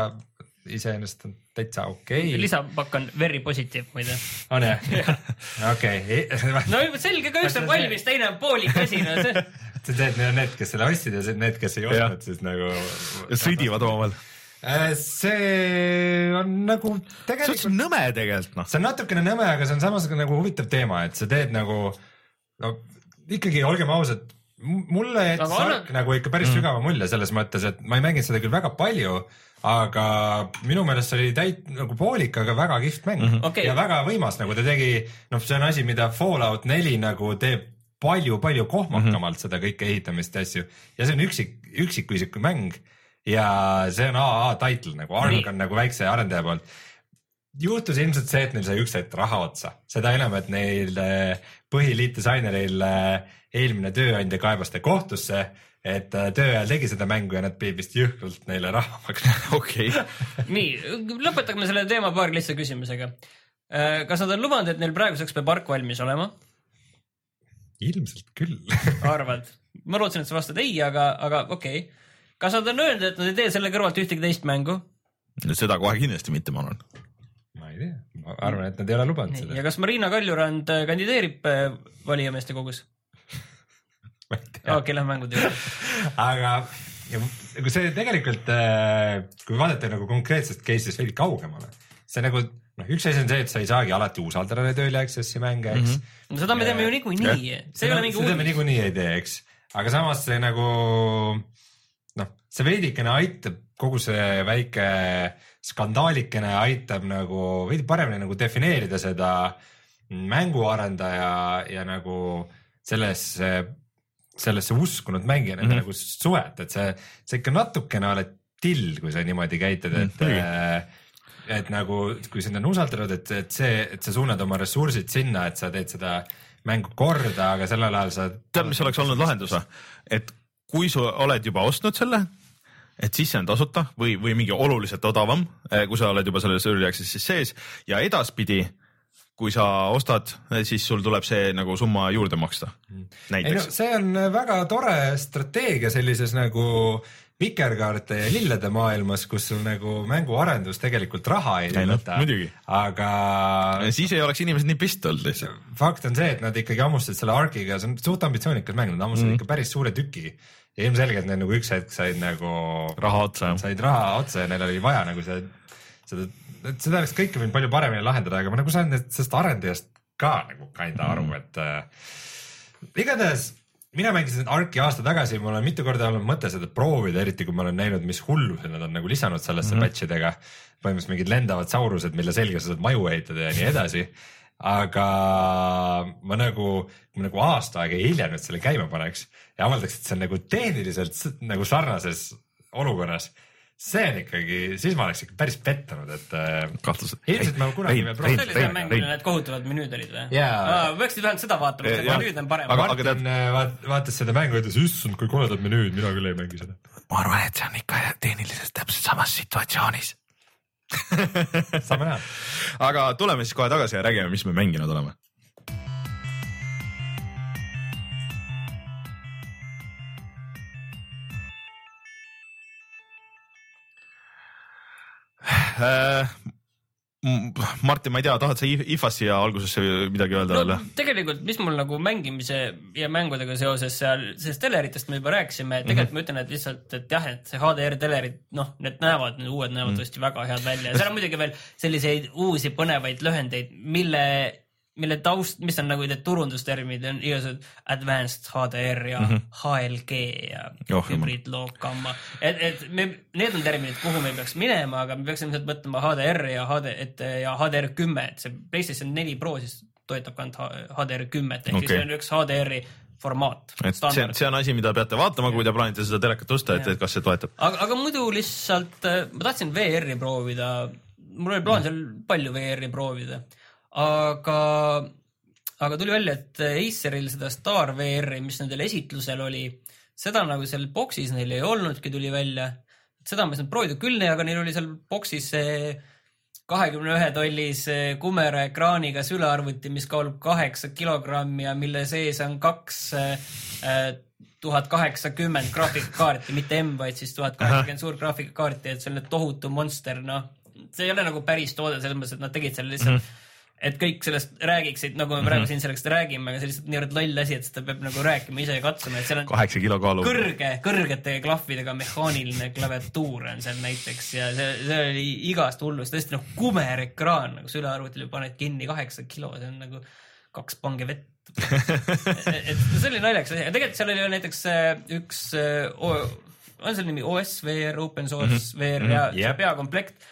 [0.76, 2.42] iseenesest on täitsa okei okay..
[2.42, 4.16] lisapakk on very positive muide.
[4.56, 4.82] on jah?
[5.74, 6.26] okei.
[6.72, 9.46] no selge, ka üks on valmis, teine on poolik asi, no see.
[9.86, 12.74] sa teed need, need, kes selle ostsid ja need, kes ei ostnud, siis nagu.
[13.32, 14.16] sõdivad omavahel.
[15.00, 18.70] see on nagu see on tegelikult, nõme tegelikult noh.
[18.70, 21.90] see on natukene nõme, aga see on samas nagu huvitav teema, et sa teed nagu
[22.60, 22.76] no
[23.30, 24.26] ikkagi olgem ausad,
[24.60, 26.60] mulle jättis Aga anna- Ark nagu ikka päris mm.
[26.60, 29.22] sügava mulje selles mõttes, et ma ei mänginud seda küll väga palju,
[29.64, 30.05] aga
[30.68, 33.45] minu meelest see oli täit- nagu poolik, aga väga kihvt mäng mm -hmm.
[33.49, 33.66] Okei.
[33.66, 37.68] ja väga võimas, nagu ta tegi, noh, see on asi, mida Fallout neli nagu teeb
[37.99, 39.41] palju-palju kohmakamalt mm -hmm.
[39.41, 40.64] seda kõike ehitamist ja asju
[40.97, 42.74] ja see on üksik, üksikisiku mäng
[43.26, 45.47] ja see on AA title nagu, Ark Nii.
[45.47, 46.64] on nagu väikse arendaja poolt
[47.60, 51.39] juhtus ilmselt see, et neil sai üks hetk raha otsa, seda enam, et neil eh,
[51.74, 55.47] põhiliitdisaineril eh, eelmine tööandja kaebas ta kohtusse,
[55.86, 59.36] et eh, tööajal tegi seda mängu ja nad pidid vist jõhkralt neile raha maksma.
[59.60, 59.94] okei,
[60.52, 63.14] nii, lõpetame selle teema paari lihtsa küsimusega.
[64.10, 66.32] kas nad on lubanud, et neil praeguseks peab Ark valmis olema?
[67.80, 68.58] ilmselt küll
[69.16, 69.48] arvad?
[69.86, 72.08] ma lootsin, et sa vastad ei, aga, aga okei okay..
[72.42, 74.80] kas nad on öelnud, et nad ei tee selle kõrvalt ühtegi teist mängu?
[75.56, 76.82] seda kohe kindlasti mitte, ma arvan.
[77.60, 79.66] ma ei tea, ma arvan, et nad ei ole lubanud ja seda.
[79.70, 81.68] kas Marina Kaljurand äh, kandideerib äh,
[82.08, 82.84] valijameeste kogus?
[84.32, 85.58] ma ei tea, okei, lähme mängude juurde.
[86.30, 86.54] aga
[87.60, 88.50] kui see tegelikult,
[89.46, 91.70] kui vaadata nagu konkreetsest case'ist veidi kaugemale,
[92.10, 92.44] see nagu
[92.80, 95.74] noh, üks asi on see, et sa ei saagi alati usaldada neid early access'i mänge,
[95.74, 95.96] eks mm.
[95.96, 96.36] -hmm.
[96.36, 98.50] no seda me teeme ju niikuinii, see ei ole mingi seda me uudis.
[98.52, 99.40] niikuinii ei tee, eks,
[99.82, 100.68] aga samas see nagu
[102.22, 104.86] noh, see veidikene aitab kogu see väike
[105.64, 109.32] skandaalikene aitab nagu veidi paremini nagu defineerida seda
[110.10, 112.18] mänguarendaja ja nagu
[112.90, 113.50] sellesse,
[114.40, 115.70] sellesse uskunud mängijana mm.
[115.70, 115.82] -hmm.
[115.84, 116.94] nagu suhet, et see,
[117.26, 120.42] sa ikka natukene oled till, kui sa niimoodi käitud, et Mm, muidugi.
[120.42, 125.10] mm, et nagu, kui sind on usaldatud, et, et see, et sa suunad oma ressursid
[125.10, 126.24] sinna, et sa teed seda
[126.68, 128.30] mängu korda, aga sellel ajal sa.
[128.52, 129.64] tead, mis oleks olnud lahendus või?
[130.12, 130.34] et
[130.70, 132.26] kui sa oled juba ostnud selle,
[133.00, 135.46] et siis see on tasuta või, või mingi oluliselt odavam,
[135.88, 137.56] kui sa oled juba selles early access'is sees
[137.88, 138.60] ja edaspidi,
[139.40, 139.64] kui sa
[139.96, 140.34] ostad,
[140.68, 142.74] siis sul tuleb see nagu summa juurde maksta.
[143.32, 147.00] ei no see on väga tore strateegia sellises nagu
[147.40, 152.50] vikerkaarte ja lillede maailmas, kus sul nagu mänguarendus tegelikult raha ei võta muidugi..
[152.68, 153.12] aga
[153.96, 155.70] siis ei oleks inimesed nii pist olnud lihtsalt.
[155.80, 159.08] fakt on see, et nad ikkagi hammustasid selle Arkiga, see on suht ambitsioonikas mäng, nad
[159.08, 159.40] hammustasid mm.
[159.40, 160.34] ikka päris suure tüki.
[160.76, 162.52] ja ilmselgelt neil nagu üks hetk said nagu
[163.00, 163.54] raha otsa.
[163.62, 165.40] said raha otsa ja neil oli vaja nagu see,
[166.10, 166.28] seda,
[166.70, 169.89] et seda oleks kõike võinud palju paremini lahendada, aga ma nagu saan sellest arendajast
[170.20, 173.51] ka nagu kinda aru mm., et äh, igatahes
[173.97, 177.55] mina mängisin Arki aasta tagasi, mul on mitu korda olnud mõte seda proovida, eriti kui
[177.55, 179.88] ma olen näinud, mis hullused nad on nagu lisanud sellesse mm -hmm.
[179.88, 180.34] patch idega.
[180.80, 184.07] põhimõtteliselt mingid lendavad saurused, mille selga sa saad maju ehitada ja nii edasi.
[184.60, 185.05] aga
[186.22, 190.03] ma nagu, kui ma nagu aasta aega hiljem nüüd selle käima paneks ja avaldaks, et
[190.03, 192.36] see on nagu tehniliselt nagu sarnases
[192.72, 193.32] olukorras,
[193.80, 197.22] see on ikkagi, siis ma oleks ikka päris pettunud, et äh, kahtlused.
[197.32, 200.26] ilmselt ma kunagi veel see proovin oli see mäng, millel need kohutavad menüüd olid või?
[200.36, 200.90] Jaa.
[201.00, 202.74] peaksid vähemalt seda vaatama, see menüüd on parem.
[202.76, 206.12] Aga- Martin tead- äh, vaat- vaatas seda mängu ja ütles, issand, kui koledad menüüd, mina
[206.18, 206.76] küll ei mängi seda.
[207.10, 210.12] ma arvan, et see on ikka tehniliselt täpselt samas situatsioonis.
[211.88, 212.20] saame näha.
[212.90, 215.16] aga tuleme siis kohe tagasi ja räägime, mis me mänginud oleme.
[227.84, 230.86] Martin, ma ei tea, tahad sa IFA-s siia algusesse midagi öelda no veel?
[230.96, 232.60] tegelikult, mis mul nagu mängimise
[232.96, 237.12] ja mängudega seoses seal, sellest teleritest me juba rääkisime, tegelikult ma ütlen, et lihtsalt, et
[237.12, 240.94] jah, et see HDR telerid, noh, need näevad, need uued näevad tõesti väga head välja.
[240.94, 241.52] Ja seal on muidugi veel
[241.84, 244.24] selliseid uusi põnevaid lühendeid, mille,
[245.00, 249.41] mille taust, mis on nagu need turundusterminid on igasugused advanced HDR ja mm -hmm.
[249.64, 250.22] HLG
[250.52, 252.16] ja Oh, hübriidloog gamma.
[252.41, 256.02] et, et me, need on terminid, kuhu me peaks minema, aga me peaksime lihtsalt mõtlema
[256.02, 260.43] HDR ja HD, et ja HDR kümme, et see PlayStation neli Pro siis toetab ka
[260.43, 260.58] ainult
[260.97, 261.88] HDR kümmet ehk okay.
[261.88, 262.82] Siis see on üks HDR-i
[263.20, 263.76] formaat.
[263.84, 266.88] et see, see on asi, mida peate vaatama, kui te plaanite seda telekat osta, et,
[266.93, 267.54] et kas see toetab.
[267.58, 270.70] aga, aga muidu lihtsalt äh, ma tahtsin VR-i proovida,
[271.36, 273.41] mul oli plaan seal palju VR-i proovida,
[274.00, 274.60] aga,
[275.86, 279.66] aga tuli välja, et Aceril seda Star VR-i, mis nendel esitlusel oli,
[280.20, 282.72] seda nagu seal boksis neil ei olnudki, tuli välja.
[283.26, 285.74] seda ma ei saanud proovida küll, aga neil oli seal boksis see
[286.70, 293.00] kahekümne ühe tollise Kumera ekraaniga sülearvuti, mis kaalub kaheksa kilogrammi ja mille sees on kaks
[294.62, 299.72] tuhat kaheksakümmend graafikakaarti, mitte M, vaid siis tuhat kaheksakümmend suurt graafikakaarti, et see on tohutu
[299.72, 300.50] monster, noh.
[300.91, 303.47] see ei ole nagu päris toode selles mõttes, et nad tegid selle lihtsalt mm, -hmm.
[303.80, 307.14] Et kõik sellest räägiksid, nagu me praegu siin sellest räägime, aga see on lihtsalt niivõrd
[307.16, 310.00] loll asi, et seda peab nagu rääkima ise ja katsuma, et seal on kaheksa kilo
[310.04, 310.26] kaalu.
[310.28, 316.36] kõrge, kõrgete klahvidega mehaaniline klaviatuur on seal näiteks ja see, see oli igast hullust, tõesti
[316.36, 320.04] noh, kumer ekraan nagu sülearvutile paned kinni kaheksa kilo, see on nagu
[320.56, 321.28] kaks pange vett.
[322.70, 325.46] et see oli naljakas asi, aga tegelikult seal oli näiteks äh, üks,
[326.00, 328.84] on selle nimi OS VR, open source mm -hmm.
[328.84, 329.40] VR ja mm -hmm.
[329.40, 329.58] Jep.
[329.58, 330.30] peakomplekt.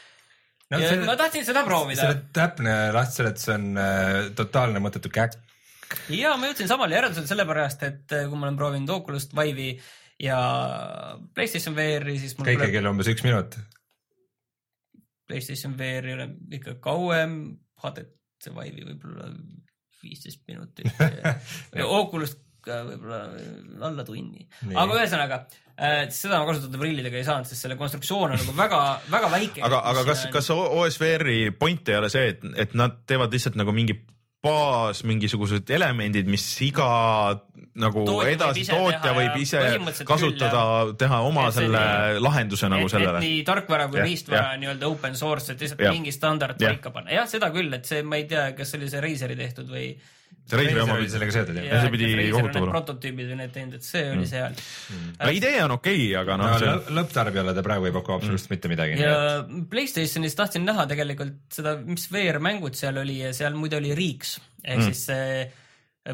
[0.73, 5.37] No ma tahtsin seda proovida selle täpne lahtiseletus on äh, totaalne mõttetu käkk.
[6.13, 9.77] ja ma jõudsin samale järeldusele sellepärast, et äh, kui ma olen proovinud Oculus't Vive'i
[10.23, 10.39] ja
[11.35, 13.59] Playstation VR-i, siis mul kõike kell umbes üks minut.
[15.27, 17.37] Playstation VR-i ole ikka kauem,
[17.83, 19.31] HTC Vive'i võib-olla
[20.01, 20.91] viisteist minutit
[21.99, 22.35] Oculus
[22.67, 23.21] võib-olla
[23.87, 24.43] alla tunni.
[24.73, 25.66] Aga ühesõnaga äh,
[26.09, 28.81] seda ma kasutada prillidega ei saanud, sest selle konstruktsioon on nagu väga,
[29.13, 29.61] väga väike.
[29.67, 33.73] aga, aga kas, kas OSVR-i point ei ole see, et, et nad teevad lihtsalt nagu
[33.75, 33.97] mingi
[34.47, 36.87] baas mingisugused elemendid, mis iga
[37.77, 40.61] nagu Tootja võib edasi ise tootja võib ja ise kasutada,
[40.97, 43.19] teha oma Et selle nii- lahenduse nagu et, sellele.
[43.21, 44.59] nii tarkvara kui riistvara jah.
[44.61, 45.93] nii-öelda open source, et lihtsalt Jah.
[45.93, 47.11] mingi standard paika panna.
[47.13, 49.89] jah, seda küll, et see, ma ei tea, kas see oli see Razeri tehtud või.
[50.47, 52.73] See Razer oli sellega seotud jah Ja see pidi kohutama olema.
[52.77, 54.57] prototüübid või need teinud, et see oli seal.
[55.19, 58.17] no idee on okei okay,, aga noh no, see lõ- lõpptarbijale ta praegu ei paku
[58.17, 58.97] absoluutselt mitte midagi.
[59.03, 64.37] ja Playstationis tahtsin näha tegelikult seda, mis VR-mängud seal oli ja seal muide oli Reeks
[64.63, 64.91] ehk mm.
[64.91, 65.47] siis see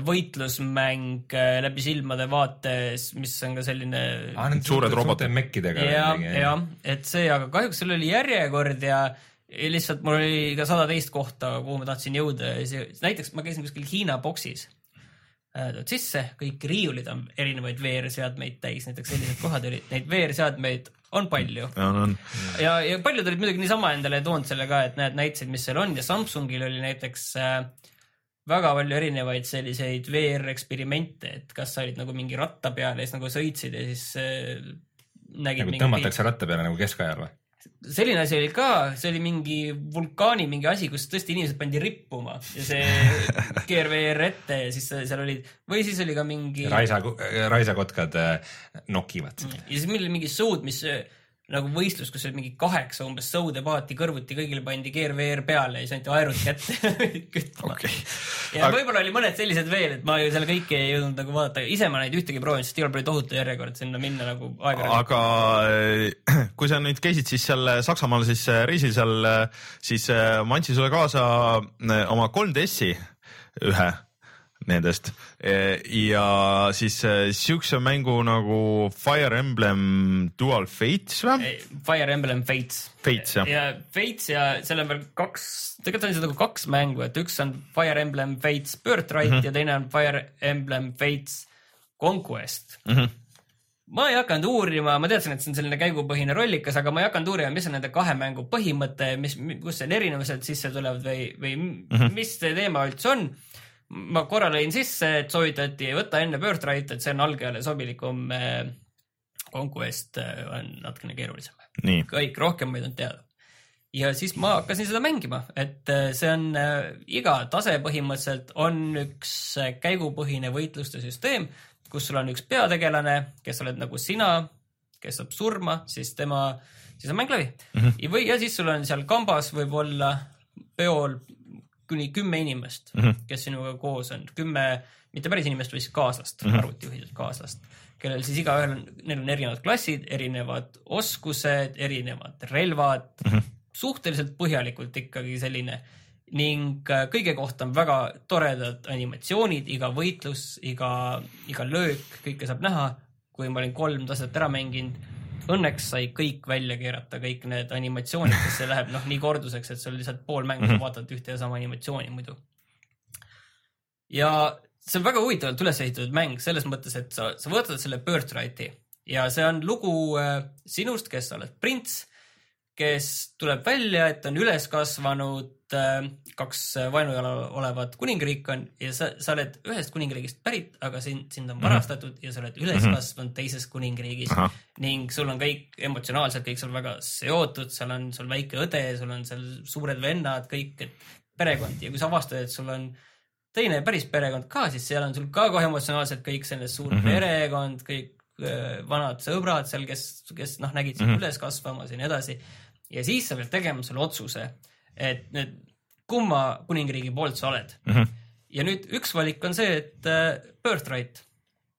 [0.01, 4.01] võitlusmäng äh, läbi silmade vaates, mis on ka selline
[4.65, 5.29] Suured robotid.
[5.33, 5.85] mekkidega.
[5.85, 9.03] ja, ja et see, aga kahjuks seal oli järjekord ja
[9.73, 13.45] lihtsalt mul oli ka sada teist kohta, kuhu ma tahtsin jõuda ja see, näiteks ma
[13.45, 14.67] käisin kuskil Hiina boksis.
[15.53, 21.27] Tuled sisse, kõik riiulid on erinevaid VR-seadmeid täis, näiteks sellised kohad olid, neid VR-seadmeid on
[21.29, 21.67] palju
[22.57, 25.77] ja, ja paljud olid muidugi niisama endale toonud selle ka, et näed, näitasid, mis seal
[25.77, 27.59] on ja Samsungil oli näiteks äh,
[28.49, 33.13] väga palju erinevaid selliseid VR-eksperimente, et kas sa olid nagu mingi ratta peal ja siis
[33.19, 34.65] nagu sõitsid ja siis äh,
[35.37, 37.31] nägid nagu tõmmatakse ratta peale nagu keskajal või?
[37.83, 42.37] Selline asi oli ka, see oli mingi vulkaani mingi asi, kus tõesti inimesed pandi rippuma
[42.57, 42.85] ja see
[43.69, 47.01] keer VR ette ja siis seal olid või siis oli ka mingi raisa,
[47.53, 48.55] raisakotkad äh,
[48.93, 49.45] nokivad.
[49.47, 50.83] ja siis meil oli mingi sõud, mis
[51.51, 55.81] nagu võistlus, kus oli mingi kaheksa umbes sõude paati kõrvuti, kõigile pandi keer VR peale
[55.81, 56.93] ja siis anti aerud kätte
[57.35, 57.97] kütma okei.
[58.55, 61.65] ja võib-olla oli mõned sellised veel, et ma ju seal kõiki ei jõudnud nagu vaadata,
[61.67, 64.95] ise ma neid ühtegi proovinud, sest igal pool oli tohutu järjekord sinna minna nagu aeg-ajalt.
[65.01, 65.19] aga
[65.67, 69.27] eh, kui sa nüüd käisid siis seal Saksamaal siis eh, reisil seal,
[69.83, 71.25] siis eh, ma andsin sulle kaasa
[71.59, 72.93] eh, oma 3DS-i
[73.67, 73.91] ühe
[74.67, 79.81] nendest Eh, ja siis eh, siukse mängu nagu Fire Emblem
[80.39, 81.49] Dual Fates või?
[81.83, 82.77] Fire Emblem Fates.
[83.03, 85.47] Fates jah, ja Fates ja seal on veel kaks,
[85.83, 89.49] tegelikult on seda nagu kaks mängu, et üks on Fire Emblem Fates Birthright mm -hmm.
[89.49, 91.41] ja teine on Fire Emblem Fates
[91.99, 92.95] Conquest mm.
[92.95, 93.09] -hmm.
[93.91, 97.09] ma ei hakanud uurima, ma teadsin, et see on selline käigupõhine rollikas, aga ma ei
[97.09, 101.33] hakanud uurima, mis on nende kahe mängu põhimõte, mis, kus seal erinevused sisse tulevad või,
[101.35, 102.15] või mm -hmm.
[102.15, 103.27] mis see teema üldse on.
[103.89, 108.29] Ma korra lõin sisse, et soovitati võtta enne Birthright, et see on algajale sobilikum.
[109.53, 111.53] Conquest äh, on natukene keerulisem
[112.09, 113.19] kõik rohkem ma ei tahtnud teada.
[113.93, 116.47] ja siis ma hakkasin seda mängima, et äh, see on
[117.05, 119.35] iga tase põhimõtteliselt on üks
[119.81, 121.47] käigupõhine võitluste süsteem,
[121.93, 124.31] kus sul on üks peategelane, kes oled nagu sina,
[125.03, 126.47] kes saab surma, siis tema,
[126.97, 127.79] siis on mäng läbi mm.
[127.81, 128.11] -hmm.
[128.15, 130.15] või, ja siis sul on seal kambas võib-olla
[130.75, 131.19] peol
[131.87, 133.01] kuni kümme inimest mm.
[133.01, 133.23] -hmm.
[133.27, 136.57] kes sinuga koos on, kümme, mitte päris inimest, vaid siis kaaslast mm, -hmm.
[136.57, 137.65] arvutijuhitud kaaslast
[138.03, 143.51] kellel siis igaühel on, neil on erinevad klassid, erinevad oskused, erinevad relvad mm, -hmm.
[143.73, 145.79] suhteliselt põhjalikult ikkagi selline
[146.33, 152.63] ning äh, kõige kohta on väga toredad animatsioonid, iga võitlus, iga, iga löök, kõike saab
[152.65, 152.93] näha.
[153.33, 154.93] kui ma olin kolm taset ära mänginud,
[155.51, 159.81] õnneks sai kõik välja keerata, kõik need animatsioonid, sest see läheb noh nii korduseks, et
[159.81, 162.37] sul lihtsalt pool mängu sa vaatad ühte ja sama animatsiooni muidu.
[164.13, 164.29] ja
[164.79, 168.69] see on väga huvitavalt üles ehitatud mäng selles mõttes, et sa, sa võtad selle Birthrighti
[169.09, 172.03] ja see on lugu äh, sinust, kes sa oled prints,
[172.77, 173.07] kes
[173.37, 176.07] tuleb välja, et on üles kasvanud äh,
[176.37, 176.61] kaks
[176.93, 181.61] vaenujalal olevat kuningriik on ja sa, sa oled ühest kuningriigist pärit, aga sind, sind on
[181.61, 184.53] varastatud ja sa oled üles kasvanud teises kuningriigis Ahah.
[184.81, 189.13] ning sul on kõik emotsionaalselt kõik seal väga seotud, seal on sul väike õde, sul
[189.13, 192.89] on seal suured vennad, kõik, et perekond ja kui sa avastad, et sul on
[193.53, 196.99] teine päris perekond ka, siis seal on sul ka kohe emotsionaalselt kõik selline suur mm
[196.99, 197.09] -hmm.
[197.13, 201.23] perekond, kõik öö, vanad sõbrad seal, kes, kes noh, nägid sind mm -hmm.
[201.23, 202.39] üles kasvamas ja nii edasi.
[202.93, 204.47] Ja siis sa pead tegema selle otsuse,
[204.95, 205.59] et nüüd
[206.09, 207.93] kumma kuningriigi poolt sa oled mm.
[207.93, 208.07] -hmm.
[208.57, 211.23] ja nüüd üks valik on see, et äh, birthright,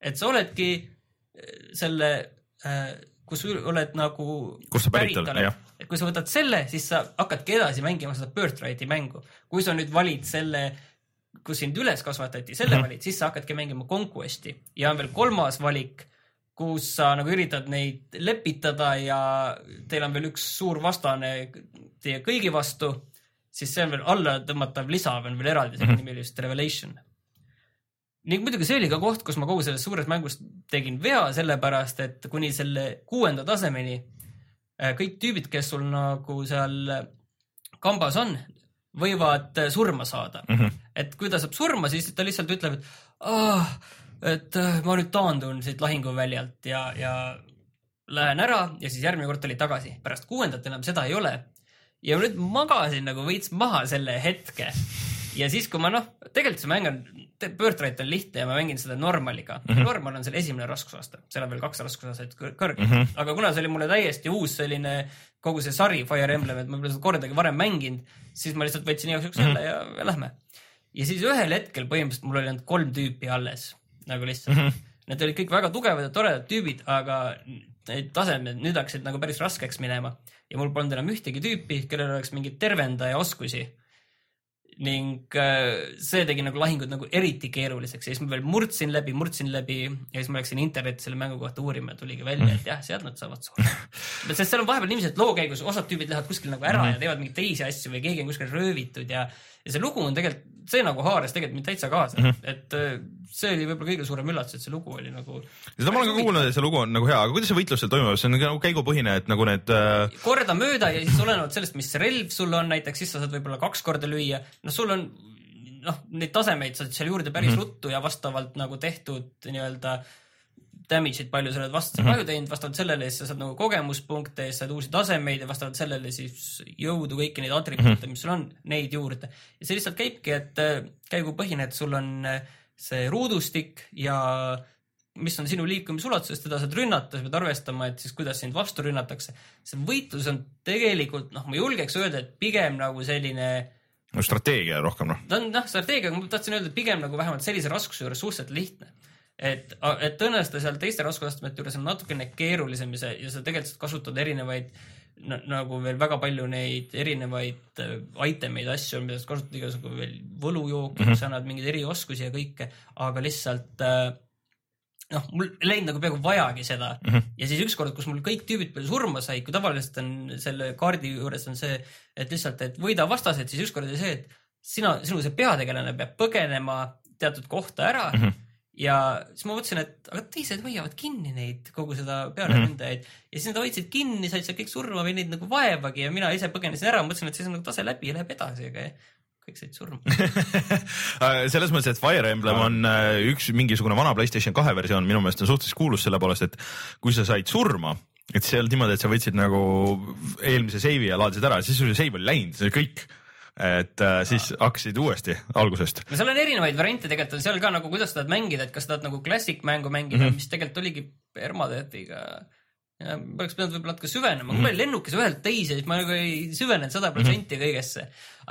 [0.01, 2.11] et sa oledki äh, selle
[2.65, 2.95] äh,,
[3.25, 4.27] kus oled nagu.
[4.71, 5.55] Kust sa pärit oled, jah.
[5.81, 9.23] et kui sa võtad selle, siis sa hakkadki edasi mängima seda birthrighti mängu.
[9.49, 10.65] kui sa nüüd valid selle,
[11.45, 12.89] kus sind üles kasvatati, selle mm -hmm.
[12.89, 16.07] valid, siis sa hakkadki mängima Conquesti ja on veel kolmas valik,
[16.55, 19.19] kus sa nagu üritad neid lepitada ja
[19.91, 21.33] teil on veel üks suur vastane
[22.03, 22.93] teie kõigi vastu,
[23.51, 26.95] siis see on veel alla tõmmatav lisa on veel eraldi, selle nimi oli vist Revelation.
[28.31, 30.39] ning muidugi see oli ka koht, kus ma kogu selles suures mängus
[30.71, 36.95] tegin vea, sellepärast et kuni selle kuuenda tasemeni äh, kõik tüübid, kes sul nagu seal
[37.83, 38.33] kambas on,
[39.03, 40.55] võivad äh, surma saada mm.
[40.55, 40.81] -hmm.
[41.03, 42.85] et kui ta saab surma, siis ta lihtsalt ütleb, et
[43.27, 43.75] ah,
[44.23, 47.15] et äh, ma nüüd taandun siit lahinguväljalt ja, ja
[48.07, 49.97] lähen ära ja siis järgmine kord tuli tagasi.
[50.03, 51.39] pärast kuuendat enam seda ei ole.
[52.03, 54.71] ja nüüd magasin nagu veits maha selle hetke
[55.39, 56.99] ja siis, kui ma noh, tegelikult see mäng on,
[57.45, 59.75] Birthright on lihtne ja ma mängin seda normaliga mm.
[59.75, 59.85] -hmm.
[59.89, 63.15] normal on selle esimene raskusaste, seal on veel kaks raskusastet kõr- kõrgel mm, -hmm.
[63.21, 64.95] aga kuna see oli mulle täiesti uus selline
[65.45, 68.87] kogu see sari Fire Emblem, et ma pole seda kordagi varem mänginud, siis ma lihtsalt
[68.87, 70.31] võtsin igaks juhuks jälle ja, ja lähme.
[70.95, 73.75] ja siis ühel hetkel põhimõtteliselt mul oli ainult kolm tüüpi alles
[74.11, 74.67] nagu lihtsalt mm.
[74.67, 74.91] -hmm.
[75.05, 79.41] Need olid kõik väga tugevad ja toredad tüübid, aga need tasemed nüüd hakkasid nagu päris
[79.43, 80.15] raskeks minema
[80.49, 83.67] ja mul polnud enam ühtegi tüüpi, kellel oleks mingeid tervendaja oskusi
[84.83, 89.13] ning äh, see tegi nagu lahingud nagu eriti keeruliseks ja siis ma veel murdsin läbi,
[89.15, 92.67] murdsin läbi ja siis ma läksin internetti selle mängu kohta uurima ja tuligi välja, et
[92.67, 93.71] jah, sealt nad saavad surma.
[94.33, 97.23] sest seal on vahepeal et loo käigus osad tüübid lähevad kuskil nagu ära ja teevad
[97.23, 99.29] mingeid teisi asju või keegi on kuskil röövitud ja,
[99.63, 102.97] ja see lugu on tegelikult, see nagu haaras tegelikult mind täitsa kaasa, et äh,
[103.35, 105.41] see oli võib-olla kõige suurem üllatus, et see lugu oli nagu
[105.75, 107.85] seda ma olen ka kuulnud, et see lugu on nagu hea, aga kuidas see võitlus
[107.85, 111.79] seal toimub, see on nagu käigupõhine, et nagu need äh, kordamööda ja siis olenevalt sellest,
[111.81, 114.41] mis relv sul on näiteks, siis sa saad võib-olla kaks korda lüüa.
[114.65, 115.09] noh, sul on
[115.85, 117.65] noh, neid tasemeid saad seal juurde päris mm -hmm.
[117.65, 119.99] ruttu ja vastavalt nagu tehtud nii-öelda
[120.91, 122.13] damage'id, palju sa oled vastase mm -hmm.
[122.13, 126.13] kahju teinud, vastavalt sellele siis sa saad nagu kogemuspunkte, saad uusi tasemeid ja vastavalt sellele
[126.13, 128.11] siis jõudu, kõiki neid atribuute mm, -hmm.
[128.11, 129.29] mis sul on, neid juurde.
[129.61, 132.43] ja see lihtsalt käibki, et äh, käigupõhine, et sul on äh,
[132.77, 134.19] see ruudustik ja
[135.15, 138.83] mis on sinu liikumisulatuses, teda saad rünnata, sa pead arvestama, et siis kuidas sind vastu
[138.83, 139.35] rünnatakse.
[139.63, 143.49] see võitlus on tegelikult noh, ma julgeks öelda, et pigem nagu selline
[144.15, 145.23] no, strateegia rohkem noh.
[145.31, 148.25] ta on noh, strateegia, aga ma tahtsin öelda, et pigem nagu vähemalt sellise raskuse juures
[148.25, 148.91] suhteliselt lihtne.
[149.39, 153.73] et, et tõenäoliselt seal teiste raskusastmete juures on natukene keerulisem ja sa, ja sa tegelikult
[153.73, 154.69] saad kasutada erinevaid
[155.29, 157.97] na, nagu veel väga palju neid erinevaid äh,
[158.29, 161.19] item eid, asju, mida saad kasutada igasugu veel võlujooki mm, -hmm.
[161.19, 162.71] sa annad mingeid erioskusi ja kõike,
[163.07, 164.13] aga lihtsalt äh,
[165.15, 167.11] noh, mul ei läinud nagu peaaegu vajagi seda mm.
[167.11, 167.35] -hmm.
[167.43, 171.15] ja siis ükskord, kus mul kõik tüübid peale surma said, kui tavaliselt on selle kaardi
[171.17, 171.79] juures on see,
[172.17, 176.15] et lihtsalt, et võida vastased, siis ükskord oli see, et sina, sinu see peategelane peab
[176.21, 176.79] põgenema
[177.19, 178.23] teatud kohta ära mm.
[178.23, 178.44] -hmm
[178.79, 178.97] ja
[179.33, 183.27] siis ma mõtlesin, et aga teised hoiavad kinni neid, kogu seda pearündajaid mm -hmm.
[183.31, 186.33] ja siis nad hoidsid kinni, said seal kõik surma või neid nagu vaevagi ja mina
[186.35, 188.89] ise põgenesin ära, mõtlesin, et siis on nagu tase läbi ja läheb edasi, aga
[189.45, 190.01] kõik said surma.
[191.53, 195.45] selles mõttes, et Fire Emblem on äh, üks mingisugune vana Playstation kahe versioon, minu meelest
[195.45, 196.57] on suhteliselt kuulus selle poolest, et
[197.01, 197.95] kui sa said surma,
[198.33, 199.61] et see ei olnud niimoodi, et sa võtsid nagu
[200.41, 203.05] eelmise seivi ja laadisid ära, siis sul seiv oli läinud, see oli kõik
[203.55, 206.03] et äh, siis hakkasid uuesti algusest.
[206.11, 208.75] no seal on erinevaid variante, tegelikult on seal ka nagu, kuidas sa tahad mängida, et
[208.75, 210.43] kas tahad nagu classic mängu mängida mm, -hmm.
[210.43, 211.07] mis tegelikult oligi
[211.55, 211.69] ma
[213.43, 214.61] oleks pidanud võib-olla natuke süvenema mm, -hmm.
[214.63, 218.07] mul oli lennukis ühelt teise, siis ma nagu ei süvenenud sada protsenti kõigesse.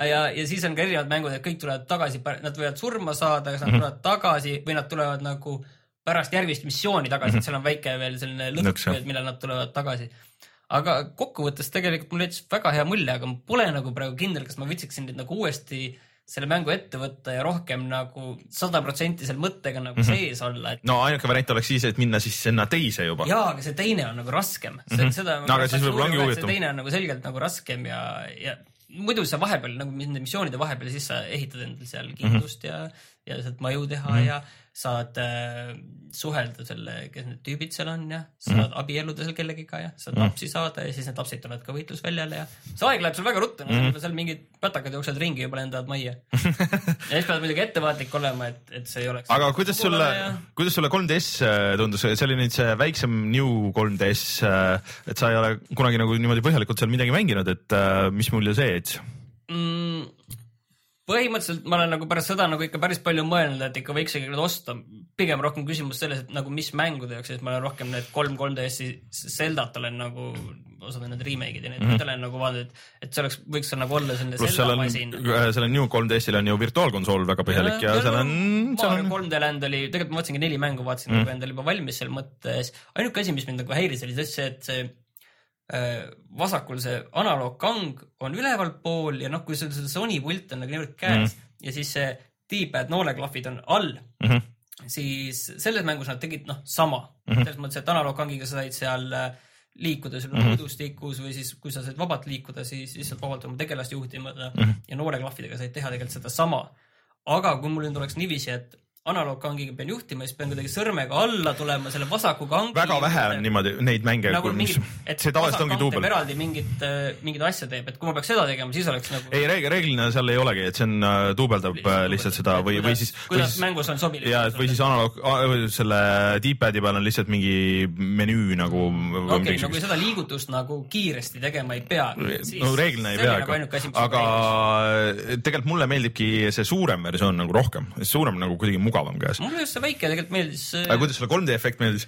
[0.08, 3.52] ja, ja siis on ka erinevad mängud, et kõik tulevad tagasi, nad võivad surma saada,
[3.52, 3.80] kas nad mm -hmm.
[3.80, 5.66] tulevad tagasi või nad tulevad nagu
[6.04, 7.40] pärast järgmist missiooni tagasi mm, -hmm.
[7.40, 10.10] et seal on väike veel selline lõtk, millal nad tulevad tagasi
[10.74, 14.58] aga kokkuvõttes tegelikult mul jättis väga hea mulje, aga ma pole nagu praegu kindel, kas
[14.58, 15.86] ma võtsiksin nüüd nagu uuesti
[16.24, 20.22] selle mängu ette võtta ja rohkem nagu sada protsenti selle mõttega nagu mm -hmm.
[20.24, 20.84] sees olla et....
[20.88, 23.28] no ainuke variant oleks siis, et minna siis sinna teise juba.
[23.28, 24.96] jaa, aga see teine on nagu raskem mm.
[24.96, 25.12] -hmm.
[25.12, 26.46] seda no, aga siis võib-olla ongi huvitav.
[26.48, 28.02] see teine on nagu selgelt nagu raskem ja,
[28.40, 28.56] ja
[28.88, 32.90] muidu sa vahepeal nagu nende missioonide vahepeal siis sa ehitad endale seal kindlust mm -hmm.
[33.28, 34.28] ja, ja saad maju teha mm -hmm.
[34.28, 34.42] ja
[34.74, 35.76] saad äh,
[36.14, 38.80] suhelda selle, kes need tüübid seal on ja saad mm -hmm.
[38.82, 40.24] abielluda seal kellegiga ja saad Mhm.
[40.24, 43.40] lapsi saada ja siis need lapsed tulevad ka võitlusväljale ja see aeg läheb sul väga
[43.44, 44.00] ruttu, mm -hmm.
[44.02, 46.14] seal mingid pätakad jooksevad ringi juba lendavad majja.
[47.10, 49.30] ja siis pead muidugi ettevaatlik olema, et, et see ei oleks.
[49.30, 53.70] aga kuidas sulle ja..., kuidas sulle 3DS äh, tundus, see oli nüüd see väiksem New
[53.78, 54.24] 3DS,
[55.08, 58.56] et sa ei ole kunagi nagu niimoodi põhjalikult seal midagi mänginud, et äh, mis mulje
[58.58, 59.02] see jättis?
[59.52, 60.42] mm,?
[61.10, 64.38] Põhimõtteliselt ma olen nagu pärast seda nagu ikka päris palju mõelnud, et ikka võiks ikkagi
[64.40, 64.76] osta.
[65.20, 68.38] pigem rohkem küsimus selles, et nagu mis mängude jaoks, et ma olen rohkem need kolm
[68.40, 70.30] 3DS-i Zeldat olen nagu,
[70.84, 72.06] osad on need remake'id ja need mm -hmm.
[72.08, 74.84] olen nagu vaadanud, et, et see oleks, võiks seal nagu olla selline seal Zelda on,
[74.86, 75.14] masin.
[75.60, 78.34] sellel New 3DS-il on ju virtuaalkonsool väga põhjalik ja, ja seal on,
[78.80, 81.18] Mario on, 3D Land oli, tegelikult ma vaatasingi neli mängu, vaatasin mm.
[81.18, 81.28] Mm.
[81.28, 82.74] nagu endale juba valmis seal mõttes.
[82.96, 84.88] ainuke asi, mis mind nagu häiris, oli see, et see
[86.38, 90.98] vasakul see analoogkang on ülevalpool ja noh, kui sul see Sony pult on nagu niivõrd
[91.00, 91.54] käes mm.
[91.64, 92.10] ja siis see
[92.52, 94.90] D-pad nooleklahvid on all mm, Mhm.
[94.90, 97.34] siis selles mängus nad tegid noh, sama mm.
[97.34, 97.44] -hmm.
[97.44, 99.36] selles mõttes, et analoogkangiga sa said seal äh,
[99.76, 100.34] liikuda sul.
[100.34, 104.34] Mm ruudustikus või siis, kui sa said vabalt liikuda, siis lihtsalt vabalt oma tegelast juhtima
[104.34, 104.50] mm.
[104.56, 104.74] -hmm.
[104.88, 106.70] ja nooleklahvidega said teha tegelikult sedasama.
[107.26, 111.52] aga kui mul nüüd oleks niiviisi, et analoogkangiga pean juhtima, siis pean kuidagi sõrmega alla
[111.60, 112.72] tulema selle vasaku kangi.
[112.78, 114.78] väga vähe on niimoodi neid mänge nagu mis
[115.24, 116.06] see tavaliselt ongi duubel.
[116.08, 116.86] eraldi mingit,
[117.28, 119.28] mingit asja teeb, et kui ma peaks seda tegema, siis oleks nagu.
[119.36, 119.44] ei,
[119.74, 123.12] reeglina seal ei olegi, et see on äh, duubeldab äh, lihtsalt seda või, või siis.
[123.28, 124.30] kuidas mängus on sobilik.
[124.32, 125.20] ja, või siis analoog,
[125.76, 126.00] selle
[126.48, 128.86] D-pad'i peal on lihtsalt mingi menüü nagu.
[129.36, 132.08] okei no kui seda liigutust nagu kiiresti tegema ei pea.
[132.16, 134.24] no reeglina ei pea, aga, aga
[135.44, 139.42] tegelikult mulle meeldibki see suurem versioon nagu rohkem, suurem nagu kuidagi mugavam käes.
[139.44, 140.68] mulle just see väike tegelikult meeldis.
[140.84, 142.08] aga kuidas sulle 3D efekt meeldis?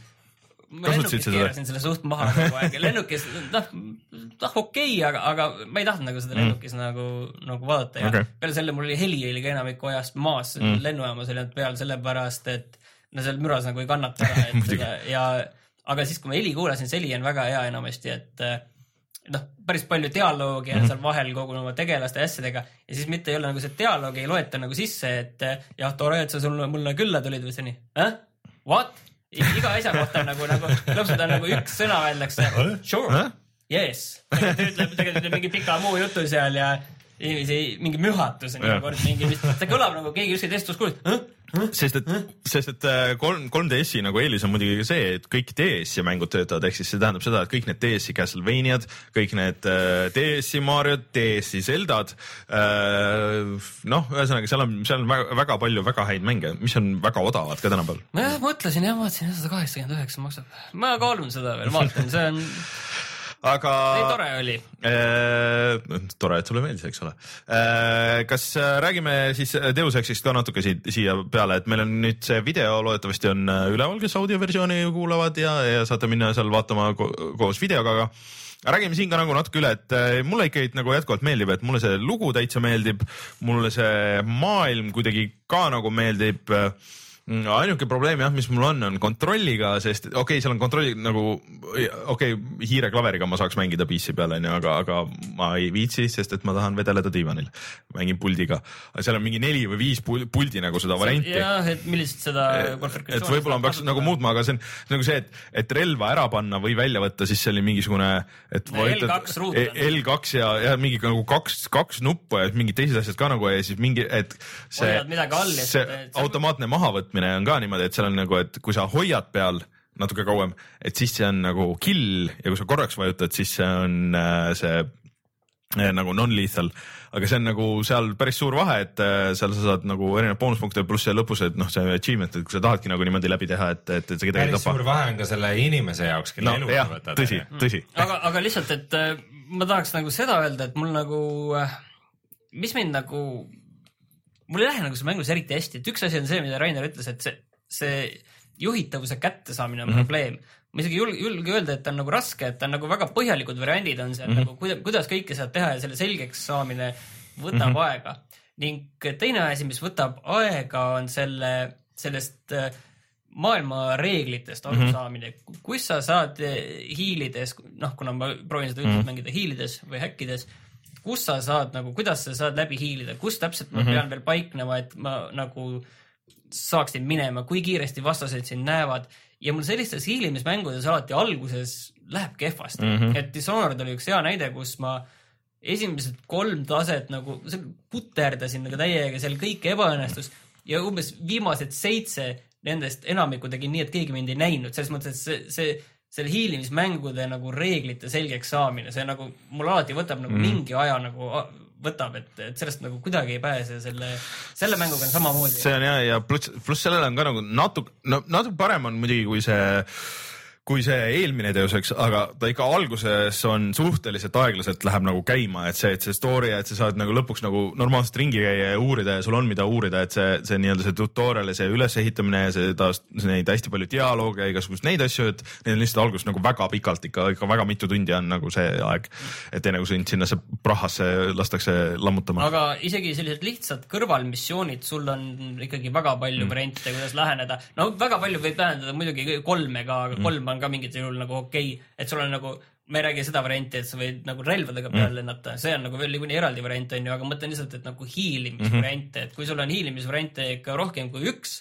[0.75, 5.21] ma lennukis keerasin selle suht maha kogu aeg ja lennukis, noh, noh okei okay,, aga,
[5.31, 6.81] aga ma ei tahtnud nagu seda lennukis mm.
[6.81, 7.05] nagu,
[7.47, 8.29] nagu vaadata ja okay.
[8.41, 11.77] peale selle mul oli heli oli ka enamiku ajast maas mm., lennujaamas oli ainult peal
[11.79, 12.79] sellepärast, et
[13.15, 15.27] no seal müras nagu ei kannata ära, et seda ja
[15.85, 18.57] aga siis, kui ma heli kuulasin, see heli on väga hea enamasti, et eh,
[19.33, 23.33] noh, päris palju dialoogi on seal vahel kogu oma tegelaste ja asjadega ja siis mitte
[23.33, 26.41] ei ole nagu see dialoog ei loeta nagu sisse, et eh, jah, tore, et sa
[26.43, 28.19] sulle, mulle külla tulid või see nii äh?,
[28.69, 28.93] what?
[29.35, 32.51] iga asja kohta on nagu, nagu lõpuks on nagu üks sõna öeldakse
[32.85, 33.25] sure
[33.71, 34.03] yes.
[34.31, 36.75] ütleb, tegelikult ütleb mingi pika muu jutu seal ja
[37.19, 40.97] inimesi mingi mühatus on iga kord mingi, see kõlab nagu keegi kuskil testus kuulis.
[41.77, 42.09] sest et,
[42.49, 46.67] sest et äh, kolm, 3DS-i nagu eelis on muidugi see, et kõik DS-i mängud töötavad,
[46.67, 51.07] ehk siis see tähendab seda, et kõik need DS-i Castlevaniad, kõik need äh, DS-i Mariod,
[51.15, 52.11] DS-i Zeldad
[52.49, 53.55] äh,.
[53.87, 57.23] noh, ühesõnaga seal on, seal on väga, väga palju väga häid mänge, mis on väga
[57.23, 58.03] odavad ka tänapäeval.
[58.17, 60.59] ma jah mõtlesin jah, vaatasin sada kaheksakümmend üheksa maksab.
[60.75, 62.43] ma kaalun seda veel, vaatan, see on,
[63.45, 64.55] aga ei tore oli.
[64.85, 67.13] Äh, tore, et sulle meeldis, eks ole
[67.47, 68.23] äh,.
[68.29, 72.23] kas äh, räägime siis Deus Exist ka natuke siit siia peale, et meil on nüüd
[72.25, 76.91] see video loodetavasti on äh, üleval, kes audioversiooni kuulavad ja, ja saate minna seal vaatama
[76.97, 78.09] ko koos videoga, aga
[78.75, 81.81] räägime siin ka nagu natuke üle, et äh, mulle ikkagi nagu jätkuvalt meeldib, et mulle
[81.83, 83.03] see lugu täitsa meeldib,
[83.45, 86.71] mulle see maailm kuidagi ka nagu meeldib äh,
[87.25, 90.91] Mm, ainuke probleem jah, mis mul on, on kontrolliga, sest okei okay,, seal on kontrolli
[90.93, 92.35] nagu okei okay,,
[92.69, 94.97] hiireklaveriga ma saaks mängida PC peal onju, aga, aga
[95.33, 97.47] ma ei viitsi, sest et ma tahan vedeleda diivanil.
[97.97, 98.59] mängin puldiga,
[98.99, 101.33] seal on mingi neli või viis pul- puldi nagu seda varianti.
[101.33, 102.45] jah, et millist seda
[102.75, 104.61] et võib-olla ma peaks nagu muutma, aga see on
[104.93, 105.33] nagu see, et,
[105.63, 108.11] et relva ära panna või välja võtta, siis see oli mingisugune,
[108.53, 109.81] et No L2 ruut on.
[109.87, 113.65] L2 ja, ja mingi nagu kaks, kaks nuppu ja mingid teised asjad ka nagu ja
[113.65, 114.37] siis mingi, et
[114.69, 114.93] see
[115.65, 115.85] see
[116.21, 119.61] automaatne automaatne mahavõtmine on ka niimoodi, et seal on nagu, et kui sa hoiad peal
[119.99, 123.65] natuke kauem, et siis see on nagu kill ja kui sa korraks vajutad, siis see
[123.67, 126.69] on äh, see äh, nagu non-lethal,
[127.15, 130.41] aga see on nagu seal päris suur vahe, et äh, seal sa saad nagu erinevaid
[130.41, 133.47] boonuspunkte pluss see lõpus, et noh, see achievement, et kui sa tahadki nagu niimoodi läbi
[133.53, 134.89] teha, et, et, et sa kedagi ei päris suur tapa.
[134.91, 137.21] vahe on ka selle inimese jaoks, kelle no elu sa, võtad.
[137.21, 137.85] tõsi, tõsi.
[137.95, 138.99] aga, aga lihtsalt, et
[139.55, 141.21] ma tahaks nagu seda öelda, et mul nagu,
[142.51, 143.21] mis mind nagu,
[144.47, 146.85] mul ei lähe nagu see mängus eriti hästi, et üks asi on see, mida Rainer
[146.87, 147.35] ütles, et see,
[147.71, 147.97] see
[148.61, 150.05] juhitavuse kättesaamine on mm -hmm.
[150.05, 150.37] probleem.
[150.75, 153.05] ma isegi julge, julge öelda, et ta on nagu raske, et ta on nagu väga
[153.15, 154.45] põhjalikud variandid on seal mm -hmm.
[154.45, 156.93] nagu kuidas, kuidas kõike saab teha ja selle selgeks saamine
[157.39, 157.85] võtab mm -hmm.
[157.85, 158.15] aega.
[158.57, 162.71] ning teine asi, mis võtab aega, on selle, sellest äh,
[163.35, 165.59] maailma reeglitest arusaamine mm, -hmm.
[165.63, 169.11] kus sa saad eh, hiilides, noh, kuna ma proovin seda üldiselt mm -hmm.
[169.11, 170.47] mängida hiilides või häkkides,
[171.03, 173.93] kus sa saad nagu, kuidas sa saad läbi hiilida, kus täpselt ma mm -hmm.
[173.93, 175.83] pean veel paiknema, et ma nagu
[176.51, 179.09] saaksin minema, kui kiiresti vastased sind näevad
[179.41, 183.17] ja mul sellistes hiilimismängudes alati alguses läheb kehvasti mm, -hmm.
[183.17, 184.99] et Dishonored oli üks hea näide, kus ma
[185.61, 187.41] esimesed kolm taset nagu
[187.89, 190.31] puterdasin nagu täiega, seal kõik ebaõnnestus
[190.65, 192.27] ja umbes viimased seitse
[192.65, 195.75] nendest enamikku tegin nii, et keegi mind ei näinud, selles mõttes, et see, see
[196.15, 200.43] selle hiilimismängude nagu reeglite selgeks saamine, see nagu mul alati võtab nagu mm.
[200.47, 201.31] mingi aja nagu
[201.85, 204.13] võtab, et, et sellest nagu kuidagi ei pääse, selle,
[204.57, 205.57] selle mänguga on samamoodi.
[205.59, 209.01] see on ja, ja pluss, pluss sellele on ka nagu natuke, no natuke parem on
[209.01, 209.59] muidugi kui see
[210.65, 215.67] kui see eelmine Deus Ex, aga ta ikka alguses on suhteliselt aeglaselt läheb nagu käima,
[215.69, 218.79] et see, et see story, et sa saad nagu lõpuks nagu normaalselt ringi käia ja
[218.81, 222.41] uurida ja sul on, mida uurida, et see, see nii-öelda see tutorial ja see ülesehitamine
[222.47, 226.25] ja taas neid hästi palju dialoogi ja igasuguseid neid asju, et need on lihtsalt alguses
[226.31, 229.05] nagu väga pikalt ikka, ikka väga mitu tundi on nagu see aeg,
[229.53, 230.25] et enne kui sind sinna
[230.65, 232.49] prahasse lastakse lammutama.
[232.49, 236.55] aga isegi sellised lihtsad kõrvalmissioonid, sul on ikkagi väga palju mm.
[236.55, 237.61] variante, kuidas läheneda.
[237.77, 241.37] no väga palju võib tähendada muidugi kolme ka, aga kolm on ka mingitel juhul nagu
[241.43, 242.55] okei okay., et sul on nagu
[242.85, 245.19] ma ei räägi seda varianti, et sa võid nagu relvadega peale mm.
[245.19, 247.87] lennata, see on nagu veel niikuinii eraldi variant on ju, aga ma mõtlen lihtsalt, et
[247.87, 251.55] nagu hiilimisvariante, et kui sul on hiilimisvariante ikka rohkem kui üks,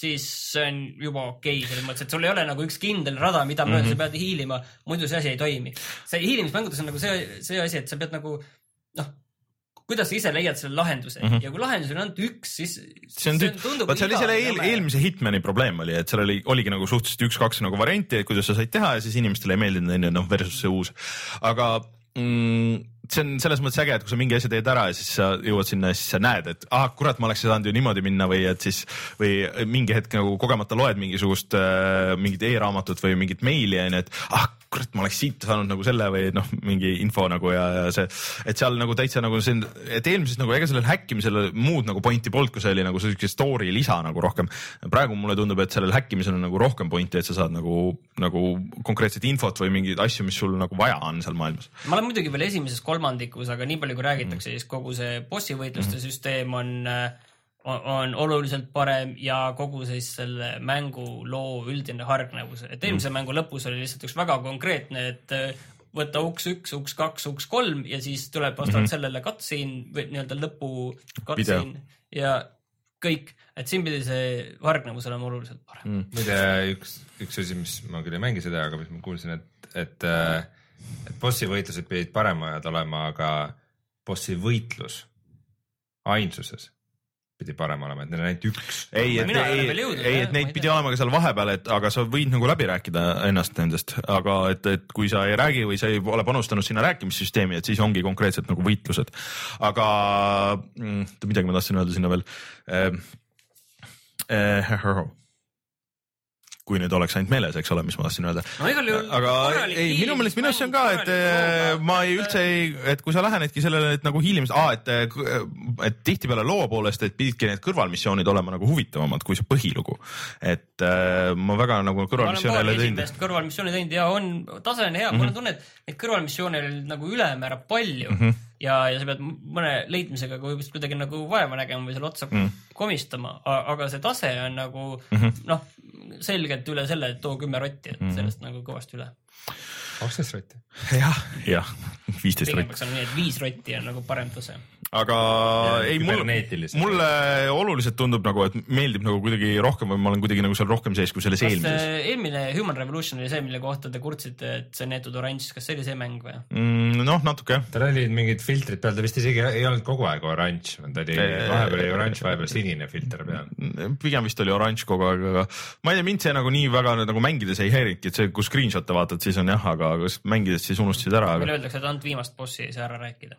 [0.00, 3.18] siis see on juba okei okay, selles mõttes, et sul ei ole nagu üks kindel
[3.22, 4.00] rada, mida mööda mm -hmm.
[4.00, 4.60] sa pead hiilima,
[4.90, 5.74] muidu see asi ei toimi.
[6.06, 8.38] see hiilimismängudes on nagu see, see asi, et sa pead nagu
[8.98, 9.14] noh,
[9.90, 11.20] kuidas sa ise leiad selle lahenduse.
[11.20, 11.44] Mm -hmm.
[11.44, 12.76] ja kui lahendus on ainult üks, siis
[13.16, 13.58] see on tüüp,
[13.88, 17.26] vaat see oli selle eel, eelmise Hitmani probleem oli, et seal oli, oligi nagu suhteliselt
[17.28, 20.62] üks-kaks nagu varianti, kuidas sa said teha ja siis inimestele ei meeldinud onju noh versus
[20.62, 20.92] see uus,
[21.40, 21.72] aga
[22.18, 22.80] mm,
[23.10, 25.32] see on selles mõttes äge, et kui sa mingi asja teed ära ja siis sa
[25.42, 28.28] jõuad sinna ja siis sa näed, et ah kurat, ma oleks saanud ju niimoodi minna
[28.30, 28.84] või et siis
[29.20, 34.12] või mingi hetk nagu kogemata loed mingisugust äh, mingit e-raamatut või mingit meili onju, et
[34.30, 37.84] ah kurat, ma oleks siit saanud nagu selle või noh, mingi info nagu ja, ja
[37.94, 38.04] see,
[38.46, 39.56] et seal nagu täitsa nagu see,
[39.96, 43.30] et eelmises nagu ega sellel häkkimisel muud nagu pointi polnud, kui see oli nagu siuke
[43.30, 44.50] story lisa nagu rohkem.
[44.92, 48.44] praegu mulle tundub, et sellel häkkimisel on nagu rohkem pointi, et sa saad nagu, nagu
[48.86, 51.66] konkreetset infot või mingeid asju, mis sul nagu vaja on seal maailmas.
[51.88, 55.58] ma olen muidugi veel esimeses kolmandikus, aga nii palju kui räägitakse, siis kogu see bossi
[55.58, 56.06] võitluste mm -hmm.
[56.06, 57.29] süsteem on äh,
[57.64, 63.18] on, on oluliselt parem ja kogu siis selle mängu loo üldine hargnevus, et eelmise mm.
[63.18, 65.66] mängu lõpus oli lihtsalt üks väga konkreetne, et äh,
[65.96, 68.94] võtta uks üks, uks kaks, uks kolm ja siis tuleb vastavalt mm -hmm.
[68.94, 70.70] sellele cutscene või nii-öelda lõpu
[71.26, 71.84] cutscene
[72.14, 72.38] ja
[73.00, 74.24] kõik, et siin pidi see
[74.62, 75.84] hargnevus olema oluliselt parem.
[75.88, 76.08] Mm..
[76.14, 76.40] muide,
[76.74, 80.04] üks, üks asi, mis ma küll ei mängi seda, aga mis ma kuulsin, et, et,
[80.04, 80.44] äh,
[81.08, 83.30] et bossi võitlused pidid paremad olema, aga
[84.06, 85.04] bossi võitlus
[86.04, 86.70] ainsuses
[87.40, 88.80] pidi parem olema, et neil on ainult üks.
[88.92, 92.32] ei, et, ei, ei, et neid pidi olema ka seal vahepeal, et aga sa võid
[92.32, 96.00] nagu läbi rääkida ennast nendest, aga et, et kui sa ei räägi või sa ei
[96.00, 99.14] ole panustanud sinna rääkimissüsteemi, et siis ongi konkreetselt nagu võitlused.
[99.70, 99.86] aga
[100.78, 102.26] mm, midagi ma tahtsin öelda sinna veel
[102.70, 102.92] äh,.
[104.30, 104.68] Äh,
[106.70, 108.98] kui nüüd oleks ainult meeles, eks ole, mis ma tahtsin öelda no,.
[109.18, 109.34] aga
[109.66, 113.02] ei, minu meelest, minu arust see on ka, et äh, ma ei üldse ei, et
[113.04, 115.40] kui sa lähenedki sellele, et nagu hiilimis, et, äh,
[115.88, 119.98] et tihtipeale loo poolest, et pididki need kõrvalmissioonid olema nagu huvitavamad kui see põhilugu.
[120.40, 123.16] et äh, ma väga nagu kõrvalmissioone ei ole teinud.
[123.24, 124.30] kõrvalmissiooni teinud ja on,
[124.62, 125.18] tase on hea mm, -hmm.
[125.18, 128.22] mul on tunne, et neid kõrvalmissioone oli nagu ülemäära palju mm.
[128.22, 132.50] -hmm ja, ja sa pead mõne leidmisega kuidagi nagu vaeva nägema või selle otsa mm.
[132.76, 135.44] komistama, aga see tase on nagu mm -hmm.
[135.48, 135.64] noh,
[136.20, 138.14] selgelt üle selle, et too kümme rotti, et mm -hmm.
[138.14, 139.10] sellest nagu kõvasti üle
[140.00, 140.58] kaksteist rotti.
[140.96, 141.70] jah, jah,
[142.20, 142.66] viisteist rotti.
[142.66, 144.56] pigem peaks olema nii, et viis rotti on nagu parem tase.
[144.96, 146.24] aga ja, ei, mulle,
[146.80, 147.08] mulle
[147.54, 150.96] oluliselt tundub nagu, et meeldib nagu kuidagi rohkem või ma olen kuidagi nagu seal rohkem
[150.98, 151.86] sees kui selles eelmises.
[152.10, 155.68] eelmine Human Revolution oli see, mille kohta te kurtsite, et see on neetud oranž, kas
[155.68, 157.04] see oli see mäng või mm,?
[157.06, 157.68] noh, natuke jah.
[157.74, 161.18] tal olid mingid filtrid peal, ta vist isegi ei olnud kogu aeg oranž, ta oli
[161.20, 163.52] vahepeal oli oranž, vahepeal sinine filter peal.
[164.02, 165.46] pigem vist oli oranž kogu aeg, aga
[165.84, 168.46] ma ei tea, mind see nagu nii väga nagu mängides ei häirinudki, et see, kui
[168.46, 171.36] screenshot'e vaatad, siis on jah, aga kas mängides siis unustasid ära?
[171.40, 173.38] meile öeldakse, et ainult viimast bossi ei saa ära rääkida.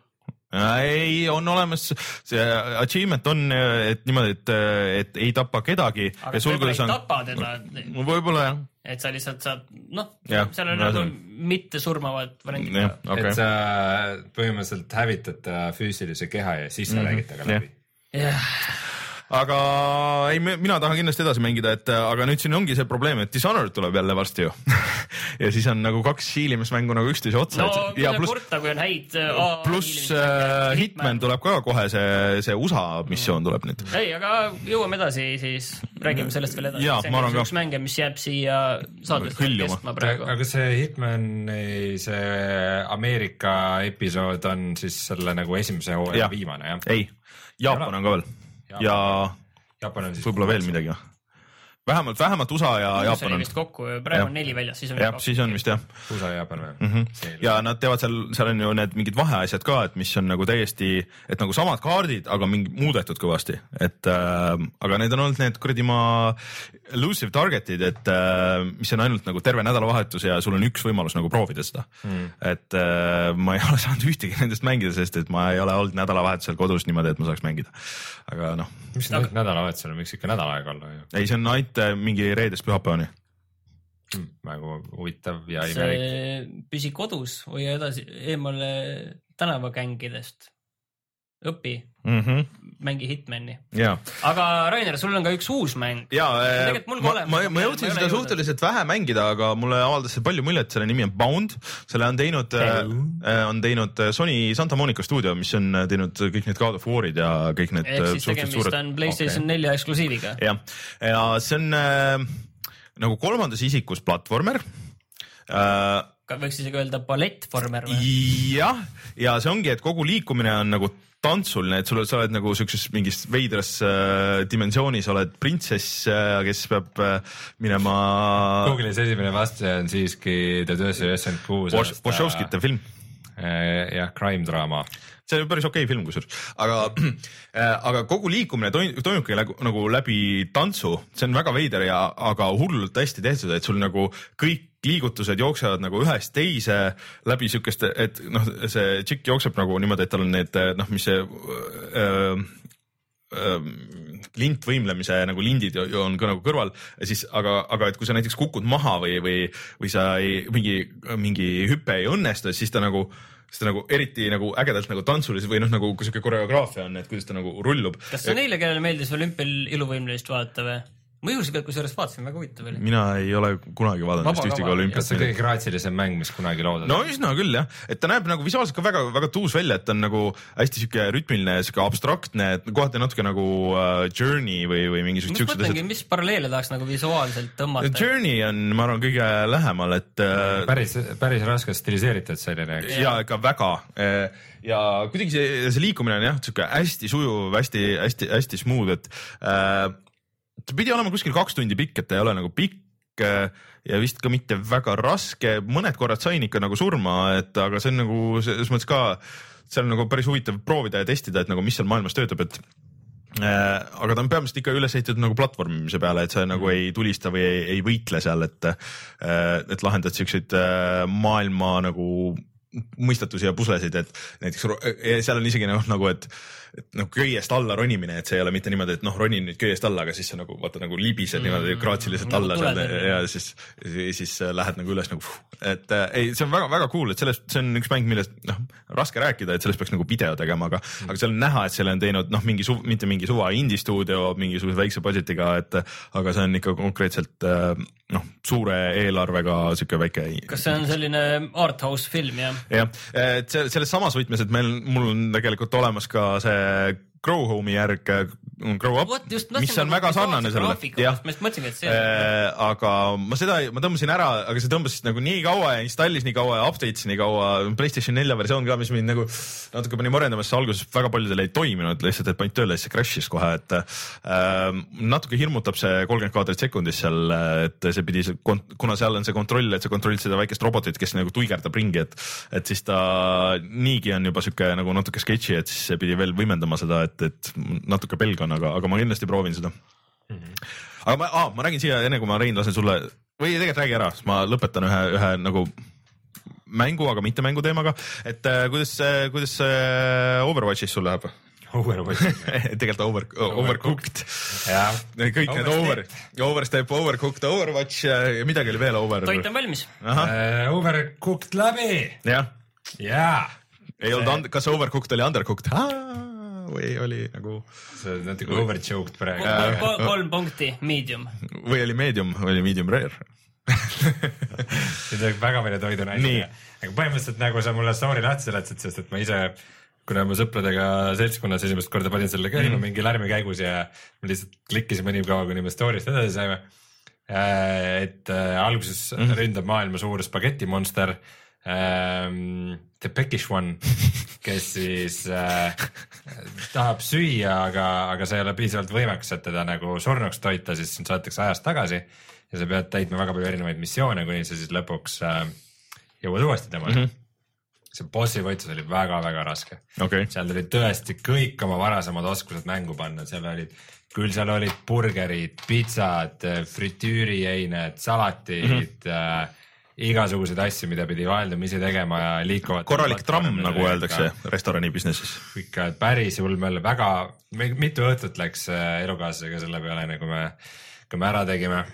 [0.84, 1.88] ei, on olemas,
[2.28, 2.42] see
[2.80, 3.46] achievement on,
[3.88, 4.52] et niimoodi, et,
[4.98, 6.10] et ei tapa kedagi.
[6.28, 6.92] aga sa võib-olla ei on...
[6.92, 7.54] tapa teda.
[7.96, 8.62] võib-olla jah.
[8.94, 9.66] et sa lihtsalt saad,
[9.96, 11.06] noh, seal on nagu
[11.52, 13.16] mitte surmavad variandid ka.
[13.16, 13.28] Okay.
[13.32, 13.50] et sa
[14.36, 17.12] põhimõtteliselt hävitad ta füüsilise keha ja siis sa mm -hmm.
[17.12, 17.76] räägid temaga läbi.
[18.12, 18.90] jah
[19.32, 19.58] aga
[20.32, 23.72] ei, mina tahan kindlasti edasi mängida, et aga nüüd siin ongi see probleem, et Dishonored
[23.74, 24.52] tuleb jälle varsti ju
[25.42, 27.64] ja siis on nagu kaks hiilimismängu nagu üksteise otsa.
[27.64, 29.16] no ja pluss, kurta, kui on häid.
[29.64, 33.86] pluss uh, Hitman tuleb ka kohe, see, see USA missioon tuleb nüüd.
[33.96, 34.34] ei, aga
[34.68, 35.72] jõuame edasi, siis
[36.04, 36.90] räägime sellest veel edasi.
[37.06, 38.58] see on üks mänge, mis jääb siia
[39.00, 40.28] saatesse kestma praegu.
[40.28, 42.20] aga see Hitmani, see
[42.92, 43.56] Ameerika
[43.88, 46.86] episood on siis selle nagu esimese hooaja viimane, jah?
[46.92, 47.08] ei,
[47.62, 48.28] Jaapan on ka veel
[48.80, 49.32] ja
[50.24, 50.94] võib-olla veel midagi
[51.86, 53.38] vähemalt, vähemalt USA ja Jaapan on.
[53.38, 54.98] vist kokku, praegu on neli väljas, siis on.
[55.02, 55.80] jah, siis on vist jah.
[56.14, 56.92] USA ja Jaapan või mm?
[56.92, 57.32] -hmm.
[57.42, 60.46] ja nad teevad seal, seal on ju need mingid vaheasjad ka, et mis on nagu
[60.46, 60.92] täiesti,
[61.28, 65.58] et nagu samad kaardid, aga mingi muudetud kõvasti, et äh, aga need on olnud need
[65.58, 65.98] kuradi ma
[66.92, 71.16] elusive target'id, et äh, mis on ainult nagu terve nädalavahetus ja sul on üks võimalus
[71.18, 72.30] nagu proovida seda mm..
[72.52, 75.98] et äh, ma ei ole saanud ühtegi nendest mängida, sest et ma ei ole olnud
[75.98, 77.74] nädalavahetusel kodus niimoodi, et ma saaks mängida.
[78.30, 78.70] aga noh.
[78.94, 79.34] mis aga...
[79.34, 81.04] nädalavahetusel, võiks ikka nädal aega olla ju.
[81.18, 83.08] ei, see on ainult äh, mingi reedest pühapäevani
[84.14, 84.28] hmm,.
[84.44, 86.66] väga huvitav ja imelik.
[86.70, 88.72] püsi kodus, hoia edasi eemale
[89.36, 90.50] tänavagängidest
[91.48, 92.44] õpi mm, -hmm.
[92.82, 93.56] mängi Hitmani.
[94.22, 96.06] aga Rainer, sul on ka üks uus mäng.
[96.10, 96.26] ja,
[96.86, 100.86] ma, ma, ma jõudsin seda suhteliselt vähe mängida, aga mulle avaldas see palju muljet, selle
[100.90, 101.56] nimi on Bound,
[101.86, 106.16] selle on teinud äh,, on teinud äh, Sony Santa Monica stuudio, mis on äh, teinud
[106.18, 107.86] kõik need God of War'id ja kõik need.
[107.86, 108.78] ehk siis tegemist suured...
[108.78, 109.68] on Playstation okay.
[109.74, 110.36] eksklusiiviga.
[110.42, 110.58] jah,
[111.00, 112.26] ja see on äh,
[113.02, 118.12] nagu kolmandas isikus platvormer äh, võiks isegi öelda ballettvormer või?
[118.54, 118.84] jah,
[119.18, 120.92] ja see ongi, et kogu liikumine on nagu
[121.22, 126.64] tantsuline, et sul, sa oled nagu siukses mingis veidras äh, dimensioonis, oled printsess äh,, kes
[126.72, 127.94] peab äh, minema.
[128.72, 130.34] Google'is esimene vastaja on siiski
[130.66, 132.02] tuhat üheksasada üheksakümmend kuus.
[132.02, 132.82] Bošovskite film
[133.36, 134.84] jah, crime draama.
[135.26, 136.28] see on päris okei film kusjuures,
[136.60, 140.18] aga äh, aga kogu liikumine toim- toimubki nagu, nagu läbi
[140.52, 145.38] tantsu, see on väga veider ja, aga hullult hästi tehtud, et sul nagu kõik liigutused
[145.38, 146.78] jooksevad nagu ühest teise
[147.28, 151.06] läbi siukest, et noh, see tšikk jookseb nagu niimoodi, et tal on need noh, mis
[151.06, 152.36] see öö,
[154.36, 158.66] lintvõimlemise nagu lindid on ka nagu kõrval siis, aga, aga et kui sa näiteks kukud
[158.68, 159.36] maha või, või,
[159.80, 160.82] või sa ei, mingi,
[161.20, 163.06] mingi hüpe ei õnnestu, siis ta nagu
[163.52, 166.96] siis ta nagu eriti nagu ägedalt nagu tantsuliselt või noh, nagu kui siuke koreograafia on,
[167.00, 167.98] et kuidas ta nagu rullub.
[168.08, 170.78] kas see on neile, kellele meeldis olümpial iluvõimlist vaadata või?
[171.22, 172.80] Ma juhuslikult kusjuures vaatasin, väga huvitav oli.
[172.82, 175.22] mina ei ole kunagi vaadanud vist ühtegi olümpiat see on.
[175.22, 178.74] kõige graatsilisem mäng, mis kunagi loodud no üsna küll jah, et ta näeb nagu visuaalselt
[178.74, 182.66] ka väga, väga tuus välja, et ta on nagu hästi sihuke rütmiline, sihuke abstraktne, et
[182.68, 185.82] kohati natuke nagu uh, Journey või, või ma mingisugused siuksed asjad.
[185.86, 187.94] mis paralleele tahaks nagu visuaalselt tõmmata.
[187.94, 192.98] Journey on, ma arvan, kõige lähemal, et uh, päris, päris raske stiliseeritud selline, eks.
[193.02, 193.72] ja ikka väga
[194.62, 194.78] ja
[195.10, 199.08] kuidagi see, see liikumine on jah, sihuke hästi sujuv, hästi-hästi-hästi smooth, et
[199.42, 199.90] äh,
[200.60, 203.48] ta pidi olema kuskil kaks tundi pikk, et ta ei ole nagu pikk äh,
[203.88, 207.94] ja vist ka mitte väga raske, mõned korrad sain ikka nagu surma, et aga see
[207.94, 209.02] on nagu selles mõttes ka,
[209.66, 212.60] see on nagu päris huvitav proovida ja testida, et nagu mis seal maailmas töötab, et
[213.40, 216.90] Äh, aga ta on peamiselt ikka üles ehitatud nagu platvormimise peale, et sa nagu ei
[216.92, 218.68] tulista või ei, ei võitle seal, et,
[219.72, 222.06] et lahendad siukseid äh, maailma nagu
[223.00, 224.12] mõistatusi ja puslesid, et
[224.44, 224.66] näiteks
[225.24, 226.28] seal on isegi noh, nagu et,
[226.72, 229.58] et noh, köiest alla ronimine, et see ei ole mitte niimoodi, et noh, ronin nüüd
[229.60, 232.94] köiest alla, aga siis sa nagu vaata nagu libised mm, niimoodi graatsiliselt nagu alla seal
[233.10, 233.50] ja siis,
[234.16, 237.60] siis lähed nagu üles nagu, et äh, ei, see on väga-väga cool, et sellest, see
[237.60, 238.62] on üks mäng, millest noh,
[238.96, 241.76] raske rääkida, et sellest peaks nagu video tegema, aga mm., aga seal on näha, et
[241.76, 245.76] selle on teinud noh, mingi suv, mitte mingi suva indie stuudio mingisuguse väikse budget'iga, et
[245.76, 247.74] aga see on ikka konkreetselt äh,
[248.12, 251.22] noh, suure eelarvega sihuke väike kas see on selline
[251.60, 252.56] art house film jah?
[252.72, 256.61] jah, et selles samas võtmes, et meil, mul on tegelikult olemas ka see
[257.22, 258.08] Grow Home'i järg
[258.82, 261.18] Grow Up mis on väga sarnane sellele, jah.
[261.24, 264.98] ma just mõtlesingi, et see Äh, aga ma seda, ma tõmbasin ära, aga see tõmbas
[265.06, 267.48] nagu nii kaua ja installis nii kaua ja update'is nii kaua,
[267.78, 271.52] Playstation nelja versioon ka, mis mind nagu natuke pani morendama, sest alguses väga paljudel ei
[271.54, 276.04] toiminud lihtsalt, et panid tööle ja siis see crash'is kohe, et äh, natuke hirmutab see
[276.10, 277.34] kolmkümmend kaadrit sekundis seal,
[277.66, 281.16] et see pidi, kuna seal on see kontroll, et sa kontrollid seda väikest robotit, kes
[281.18, 282.16] nagu tuigerdab ringi, et
[282.52, 282.98] et siis ta
[283.62, 287.28] niigi on juba sihuke nagu natuke sketši, et siis see pidi veel võimendama seda, et,
[287.28, 287.52] et
[287.88, 290.36] natuke pelg on, aga, aga ma kindlasti proovin seda mm.
[290.36, 290.74] -hmm.
[291.06, 293.00] aga ma ah,, ma räägin siia enne kui ma Rein lasen sulle
[293.42, 295.66] või tegelikult räägi ära, siis ma lõpetan ühe, ühe nagu
[296.72, 298.96] mängu, aga mitte mängu teemaga, et äh, kuidas,
[299.32, 301.28] kuidas äh, Overwatchis sul läheb?
[301.72, 302.20] Overwatch.
[302.80, 303.26] tegelikult over,
[303.56, 304.22] overcooked.
[305.16, 306.02] kõik need over
[306.44, 309.24] Overstep., overcooked, Overwatch ja ja midagi oli veel over.
[309.28, 309.86] toit on valmis.
[310.04, 311.94] Äh, Overcooked läbi.
[312.28, 312.52] jah,
[313.00, 313.48] jaa.
[314.02, 315.72] ei olnud, kas overcooked oli undercooked
[316.72, 317.58] või oli nagu
[318.00, 319.92] see on natuke overchoked praegu.
[320.02, 321.28] kolm punkti, medium.
[321.66, 323.12] või oli medium, oli medium rare.
[323.62, 326.48] siin tuleb väga palju toidu näidata.
[326.82, 329.38] aga põhimõtteliselt nagu sa mulle story lahti seletasid, sest et ma ise,
[330.08, 330.86] kuna ma sõpradega
[331.18, 332.86] seltskonnas esimest korda panin selle käima mm.
[332.88, 333.84] mingi lärmi käigus ja
[334.22, 336.58] me lihtsalt klikkisime nii kaua, kuni me story'st edasi saime.
[337.32, 339.36] et äh, alguses mm.
[339.38, 341.14] ründab maailma suur spagettimonster
[341.66, 342.78] ähm,.
[343.02, 343.80] The Peckish One,
[344.46, 345.74] kes siis äh,
[346.70, 350.92] tahab süüa, aga, aga sa ei ole piisavalt võimekas, et teda nagu surnuks toita, siis
[350.94, 354.70] sind saadetakse ajas tagasi ja sa pead täitma väga palju erinevaid missioone, kuni sa siis
[354.74, 355.40] lõpuks äh,
[356.22, 357.08] jõuad uuesti temani mm.
[357.08, 357.88] -hmm.
[357.98, 362.94] see bossi võitlus oli väga-väga raske, okei, seal tuli tõesti kõik oma varasemad oskused mängu
[362.98, 363.72] panna, seal olid,
[364.14, 369.58] küll seal olid burgerid, pitsad, fritüürieined, salatid mm, -hmm.
[369.92, 372.86] Äh, igasuguseid asju, mida pidi vaheldumisi tegema ja liikuvad.
[372.88, 375.34] korralik tramm, nagu öeldakse restorani business'is.
[375.60, 377.10] ikka päris hull möll, väga,
[377.56, 380.42] mitu õhtut läks äh, elukaaslasega selle peale, enne kui me,
[381.10, 381.84] kui me ära tegime.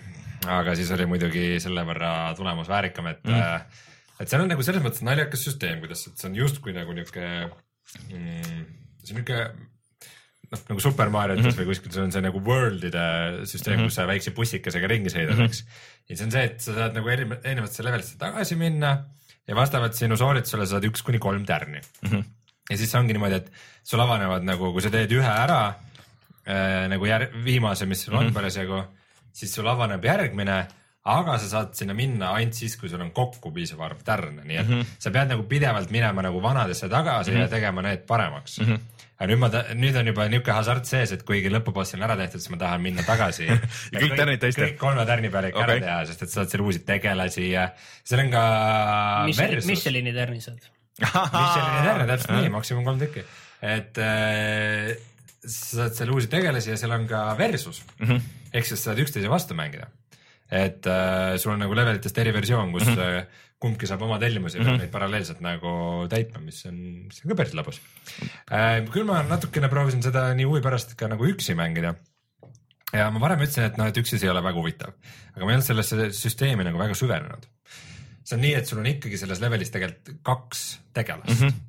[0.47, 3.85] aga siis oli muidugi selle võrra tulemus väärikam, et mm.,
[4.19, 7.25] et seal on nagu selles mõttes naljakas süsteem, kuidas, et see on justkui nagu niuke
[7.27, 8.63] mm,,
[9.03, 9.43] see on niuke
[10.49, 11.59] noh, nagu Super Mariotes mm -hmm.
[11.61, 13.05] või kuskil, see on see nagu world'ide
[13.49, 13.89] süsteem mm, -hmm.
[13.89, 15.49] kus sa väikse bussikesega ringi sõidad mm, -hmm.
[15.49, 15.63] eks.
[16.09, 18.95] ja see on see, et sa saad nagu eri, erinevatesse levelitesse tagasi minna
[19.47, 22.09] ja vastavalt sinu sooritusele saad üks kuni kolm tärni mm.
[22.09, 22.23] -hmm.
[22.69, 23.51] ja siis ongi niimoodi, et
[23.83, 28.23] sul avanevad nagu, kui sa teed ühe ära äh, nagu jär-, viimase, mis sul on
[28.23, 28.33] mm -hmm.
[28.33, 28.83] parasjagu,
[29.31, 30.67] siis sul avaneb järgmine
[31.09, 34.57] aga sa saad sinna minna ainult siis, kui sul on kokku piisav arv tärne, nii
[34.57, 34.85] et mm -hmm.
[34.99, 37.41] sa pead nagu pidevalt minema nagu vanadesse tagasi mm -hmm.
[37.41, 38.65] ja tegema need paremaks mm.
[38.65, 38.79] -hmm
[39.19, 42.39] aga nüüd ma, nüüd on juba niuke hasart sees, et kuigi lõpuboss on ära tehtud,
[42.39, 43.59] siis ma tahan minna tagasi ja
[43.99, 44.55] kõik tärnid teha.
[44.61, 45.75] kõik kolme tärni peale ikka Okei.
[45.75, 47.65] ära teha, sest et sa saad seal uusi tegelasi ja
[47.99, 48.43] seal on ka
[49.27, 50.69] mis, versus Michelini tärni saad?
[51.03, 53.25] Michelini tärne, täpselt nii, maksimum kolm tükki.
[53.75, 54.93] et äh,
[55.43, 58.33] sa saad seal uusi tegelasi ja seal on ka versus mm -hmm.
[58.53, 59.91] ehk siis saad üksteise vastu mängida.
[60.49, 63.25] et äh, sul on nagu levelitest eriversioon, kus mm -hmm.
[63.59, 64.83] Kumbki saab oma tellimusi mm -hmm.
[64.83, 65.71] neid paralleelselt nagu
[66.11, 66.77] täitma, mis on,
[67.09, 67.81] mis on ka päris lõbus
[68.51, 68.85] äh,.
[68.93, 71.95] küll ma natukene proovisin seda nii huvi pärast ka nagu üksi mängida
[72.93, 74.93] ja ma varem ütlesin, et noh, et üksi see ei ole väga huvitav,
[75.35, 77.49] aga ma ei olnud sellesse süsteemi nagu väga süvenenud.
[78.23, 81.47] see on nii, et sul on ikkagi selles levelis tegelikult kaks tegelast mm.
[81.47, 81.65] -hmm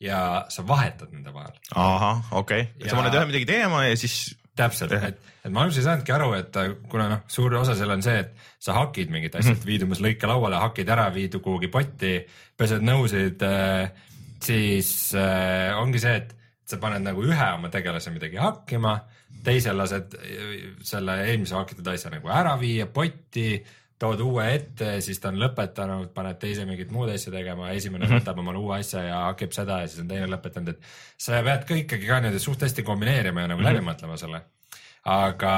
[0.00, 1.56] ja sa vahetad nende vahel.
[1.74, 4.37] ahah, okei okay., sa paned ühe midagi teema ja siis.
[4.58, 6.58] Täpselt, et, et ma alguses ei saanudki aru, et
[6.90, 10.02] kuna noh, suur osa seal on see, et sa hakid mingit asja mm, viid umbes
[10.04, 12.16] lõike lauale, hakid ära, viid kuhugi potti,
[12.58, 14.08] pesed nõusid äh,,
[14.44, 16.34] siis äh, ongi see, et
[16.68, 18.98] sa paned nagu ühe oma tegelase midagi hakkima,
[19.46, 20.56] teisel lased äh,
[20.86, 23.54] selle eelmise hakitud asja nagu ära viia potti
[23.98, 28.10] tood uue ette, siis ta on lõpetanud, paned teise mingit muud asja tegema, esimene mm
[28.12, 28.22] -hmm.
[28.22, 31.66] võtab omale uue asja ja hakib seda ja siis on teine lõpetanud, et sa pead
[31.70, 33.74] kõikegi ka niimoodi suht hästi kombineerima ja nagu mm -hmm.
[33.74, 34.42] läbi mõtlema selle.
[35.04, 35.52] aga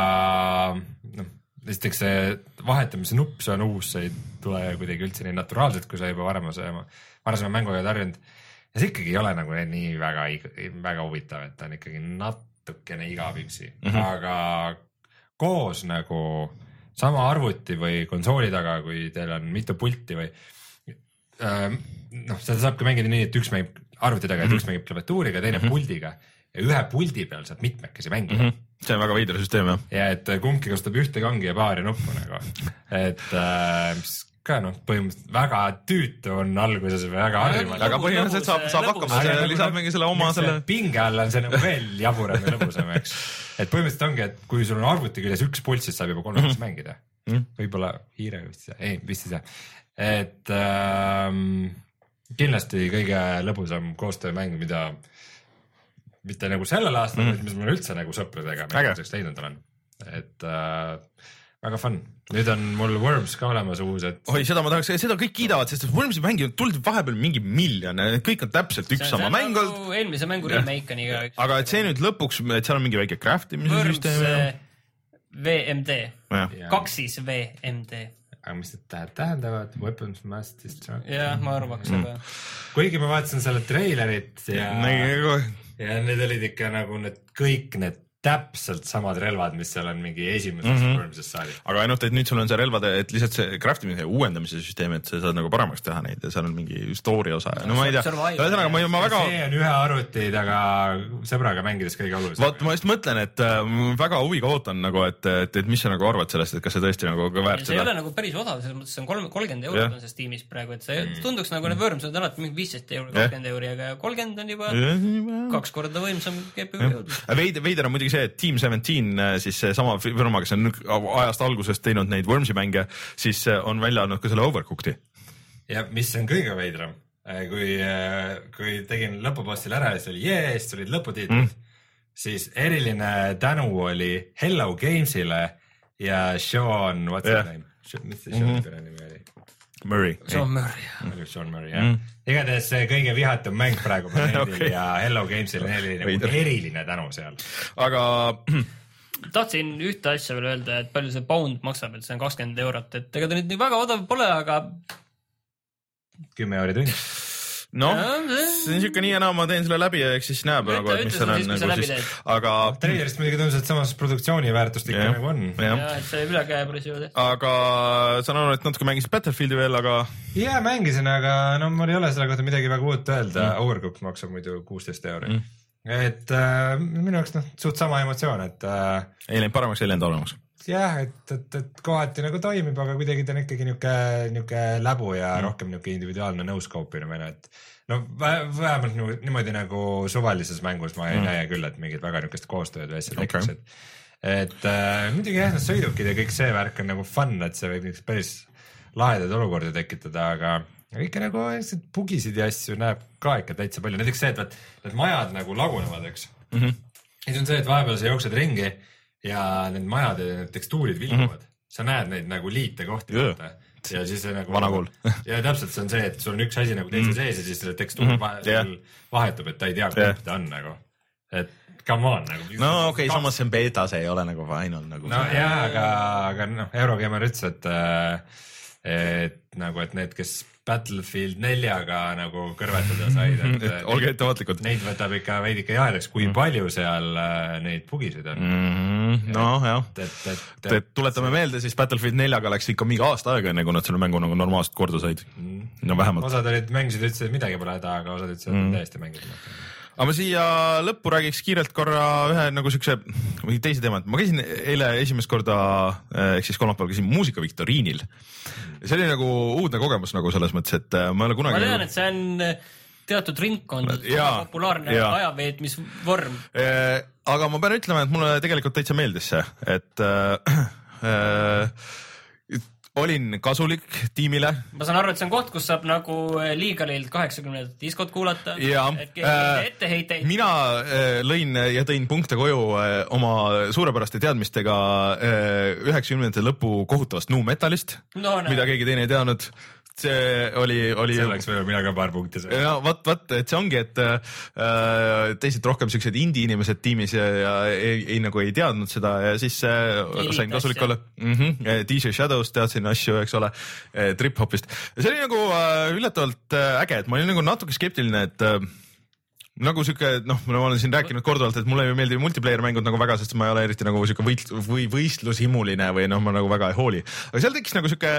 [1.17, 1.27] noh,
[1.69, 5.99] esiteks see vahetamise nupp, see on uus, see ei tule kuidagi üldse nii naturaalselt, kui
[5.99, 6.53] sa juba varema,
[7.27, 8.17] varasema mänguga harjunud.
[8.75, 10.27] ja see ikkagi ei ole nagu nii väga,
[10.83, 14.03] väga huvitav, et ta on ikkagi natukene igav üksi mm, -hmm.
[14.15, 14.77] aga
[15.37, 16.51] koos nagu
[16.99, 21.69] sama arvuti või konsooli taga, kui teil on mitu pulti või äh,
[22.27, 24.53] noh, seda saabki mängida nii, et üks mängib arvuti taga mm, -hmm.
[24.53, 24.73] et üks mhm.
[24.73, 25.75] mängib klaviatuuriga, teine mm -hmm.
[25.75, 26.15] puldiga
[26.51, 28.49] ja ühe puldi peal saab mitmekesi mängida mm.
[28.49, 28.87] -hmm.
[28.87, 29.85] see on väga veider süsteem jah.
[29.91, 32.43] ja et kumbki kasutab ühte kangi ja paari nuppu nagu,
[32.91, 34.19] et äh, mis
[34.51, 37.85] ka noh, põhimõtteliselt väga tüütu on alguses või väga harjunud.
[37.87, 40.57] aga põhimõtteliselt saab, saab hakkama, see lisab mingi selle oma selle.
[40.67, 43.15] pinge all on see nagu veel jaburam ja lõbusam, eks.
[43.61, 46.55] et põhimõtteliselt ongi, et kui sul on arvuti küljes üks pulss, siis saab juba kolmekesi
[46.55, 46.67] mm -hmm.
[46.67, 47.47] mängida mm -hmm..
[47.61, 49.43] võib-olla hiirega vist ei saa, ei vist ei saa.
[50.11, 51.41] et ähm,
[52.37, 54.87] kindlasti kõige lõbusam koostöömäng, mida
[56.29, 57.45] mitte nagu sellel aastal mm, -hmm.
[57.45, 59.59] mis ma üldse nagu sõpradega mänguseks leidnud olen.
[60.07, 60.99] et äh,
[61.61, 61.99] väga fun,
[62.33, 64.21] nüüd on mul Worms ka olemas uus, et.
[64.33, 68.47] oi, seda ma tahaks, seda kõik kiidavad, sest Wormsi mänge tulid vahepeal mingi miljon, kõik
[68.47, 69.77] on täpselt üks sama mäng olnud.
[69.77, 73.01] Nagu eelmise mängu remake on iga aga et see nüüd lõpuks, et seal on mingi
[73.03, 74.25] väike craft imise süsteem.
[74.31, 74.49] Äh,
[75.31, 76.01] VMD,
[76.73, 78.07] kaks siis VMD
[78.41, 81.05] aga mis need tähendavad, weapons mass destruction?
[81.13, 82.15] jah, ma arvaks seda.
[82.17, 82.37] Mm..
[82.73, 84.71] kuigi ma vaatasin selle treilerit ja,
[85.77, 90.27] ja need olid ikka nagu need kõik need täpselt samad relvad, mis seal on mingi
[90.29, 90.97] esimeses mm -hmm.
[90.99, 91.57] Worms'is saadik.
[91.65, 94.61] aga ainult, et nüüd sul on see relvade, et lihtsalt see craft imise ja uuendamise
[94.61, 97.67] süsteem, et sa saad nagu paremaks teha neid ja seal on mingi story osa ja
[97.67, 99.23] no ma ei tea, ühesõnaga ma, ma väga.
[99.25, 100.59] see on ühe arvuti taga
[101.33, 102.45] sõbraga mängides kõige olulisem.
[102.45, 103.73] vot ma just mõtlen, et äh,
[104.05, 106.85] väga huviga ootan nagu, et, et, et mis sa nagu arvad sellest, et kas see
[106.85, 107.73] tõesti nagu ka väärt seda.
[107.73, 109.97] see ei ole nagu päris odav, selles mõttes on kolm, kolmkümmend eurot yeah.
[109.97, 111.25] on see Steamis praegu, et see mm.
[111.25, 114.71] tunduks nagu need Worms'id on alati mingi viisteist euri, kakskümmend euri, aga kolmkümmend on juba
[114.77, 115.51] yeah.
[115.57, 117.19] kaks korda võimsam GPU jõud.
[117.41, 120.71] veider, veider on muidugi see, et Team Seventeen äh, siis seesama firma, kes on
[121.23, 122.87] ajast algusest teinud neid Wormsi mänge,
[123.19, 124.97] siis äh, on välja andnud ka selle Overcooked'i.
[125.71, 126.95] ja mis on kõige veidram,
[127.29, 127.79] äh, kui,
[128.57, 131.67] kui tegin lõpupostil ära ja siis oli jee, siis tulid lõputiitlid mm.,
[132.21, 134.13] siis eriline tänu oli
[134.43, 135.43] Hello Games'ile
[136.01, 137.45] ja Sean, what's yeah.
[137.45, 137.67] his name?
[138.05, 138.79] mis see Sean'i mm -hmm.
[138.79, 139.00] oli?
[139.85, 140.19] Murray.
[140.29, 141.23] Sean Murray, jah.
[141.27, 142.11] Sean Murray, jah mm..
[142.29, 144.73] igatahes kõige vihatum mäng praegu planeedil okay.
[144.75, 147.39] ja Hello Games'il on eriline, eriline tänu seal.
[147.81, 148.03] aga
[149.37, 153.01] tahtsin ühte asja veel öelda, et palju see pound maksab, et see on kakskümmend eurot,
[153.01, 154.63] et ega ta nüüd nii väga odav pole, aga.
[156.37, 156.95] kümme euri tund
[157.79, 158.01] noh,
[158.65, 160.81] see on siuke nii ja naa, ma teen selle läbi ja eks siis näeb ütle,
[160.81, 162.55] nagu, et mis seal on nagu siis, aga.
[162.83, 165.45] treilerist muidugi tundus, et samas produktsiooni väärtust ikka nagu on.
[165.55, 167.07] jah, et see ülekäe pole tehtud.
[167.25, 167.55] aga
[168.27, 170.03] saan aru, et natuke mängisid Battlefieldi veel, aga.
[170.39, 174.07] ja mängisin, aga no mul ei ole selle kohta midagi väga uut öelda mm., Overcooked
[174.07, 175.49] maksab muidu kuusteist euri mm
[175.81, 179.07] et äh, minu jaoks noh, suht sama emotsioon, et äh,.
[179.31, 180.35] ei läinud paremaks, ei läinud halvemaks.
[180.69, 183.93] Jah, et, et, et kohati nagu toimib, aga kuidagi ta on ikkagi niuke,
[184.35, 185.47] niuke läbu ja mm.
[185.49, 187.49] rohkem niuke individuaalne no-scope imine, et
[187.91, 191.31] no vähemalt niimoodi nagu suvalises mängus ma ei mm.
[191.31, 193.27] näe küll, et mingit väga niukest koostööd või asja okay.
[193.27, 193.89] tekiks, et
[194.21, 197.71] et äh, muidugi jah, need sõidukid ja kõik see värk on nagu fun, et see
[197.71, 198.35] võib niisuguseid päris
[199.01, 200.59] lahedaid olukordi tekitada, aga
[200.91, 204.43] aga ikka nagu lihtsalt bugisid ja asju näeb ka ikka täitsa palju, näiteks see, et
[204.43, 206.61] vaat need majad nagu lagunevad, eks mm.
[206.61, 206.79] -hmm.
[207.25, 208.69] ja siis on see, et vahepeal sa jooksed ringi
[209.25, 211.67] ja need majade need tekstuurid vilguvad mm, -hmm.
[211.69, 213.37] sa näed neid nagu liite kohti yeah.
[213.91, 214.53] ja siis see nagu.
[214.53, 214.87] vana kool
[215.31, 217.23] ja täpselt, see on see, et sul on üks asi nagu teise mm -hmm.
[217.23, 218.49] sees ja siis selle tekstuur mm -hmm.
[218.49, 218.67] yeah.
[219.13, 220.77] vahetub, et ta ei tea, kumb ta on nagu,
[221.33, 221.51] et
[221.87, 222.45] come on nagu.
[222.59, 225.09] no okei okay,, samas see on beeta, see ei ole nagu final nagu.
[225.09, 225.85] no jaa, aga,
[226.29, 228.21] aga noh, Eurogeimer ütles, et äh,
[228.85, 234.61] et nagu, et need, kes Battlefield neljaga nagu kõrvetada said, et et olge ettevaatlikud.
[234.67, 238.45] neid võtab ikka veidike jahedaks, kui palju seal äh, neid bugisid on.
[239.33, 239.89] noh, jah.
[239.97, 243.75] et, et, et tuletame meelde, siis Battlefield neljaga läks ikka mingi aasta aega, enne kui
[243.75, 245.25] nad selle mängu nagu normaalselt korda said.
[245.83, 246.29] no vähemalt.
[246.29, 248.67] osad olid, mängisid, ütlesid, et midagi pole häda, aga osad ütlesid, et Mm.
[248.69, 248.73] mm.
[248.77, 249.37] täiesti mängida.
[250.01, 250.43] Aga ma siia
[250.87, 252.97] lõppu räägiks kiirelt korra ühe nagu siukse
[253.45, 255.57] või teise teema, et ma käisin eile esimest korda
[256.15, 258.01] eh, ehk siis kolmapäeval käisin muusikaviktoriinil.
[258.81, 259.29] see oli nagu
[259.61, 261.69] uudne kogemus nagu selles mõttes, et eh, ma ei ole ma kunagi.
[261.69, 262.71] tean, et see on äh,
[263.11, 266.37] teatud ringkondades Jaa, populaarne ajaveetmisvorm.
[266.57, 266.99] Eh,
[267.29, 270.63] aga ma pean ütlema, et mulle tegelikult täitsa meeldis see, et äh,
[271.05, 271.91] äh,
[272.99, 273.85] olin kasulik
[274.15, 276.17] tiimile ma saan aru, et see on koht, kus saab nagu
[276.59, 278.57] Legalilt kaheksakümnendat diskot kuulata.
[278.59, 280.27] Äh, etteheiteid.
[280.27, 280.49] mina
[280.81, 283.33] äh, lõin ja tõin punkte koju äh, oma
[283.75, 284.77] suurepäraste teadmistega
[285.21, 289.47] üheksakümnendate lõpu kohutavast nu metalist No mida keegi teine ei teadnud.
[290.01, 291.19] See oli, oli.
[291.19, 292.61] selleks võivad mina ka paar punkti saada.
[292.65, 294.35] ja vot, vot, et see ongi, et äh,
[295.43, 299.35] teised rohkem siuksed indie inimesed tiimis ja, ja ei, ei nagu ei teadnud seda ja
[299.41, 300.03] siis äh,
[300.37, 301.33] sain kasulik olla mm.
[301.35, 303.51] -hmm, DJ Shadows teadsin asju, eks ole,
[304.19, 304.71] trip-hopist.
[304.99, 308.59] see oli nagu äh, üllatavalt äh, äge, et ma olin nagu natuke skeptiline, et äh,
[309.61, 312.97] nagu sihuke noh, ma olen siin rääkinud korduvalt, et mulle ei meeldi multiplayer mängud nagu
[313.01, 316.49] väga, sest ma ei ole eriti nagu sihuke võit- või võistlushimuline või noh, ma nagu
[316.49, 317.03] väga ei hooli.
[317.33, 318.13] aga seal tekkis nagu sihuke,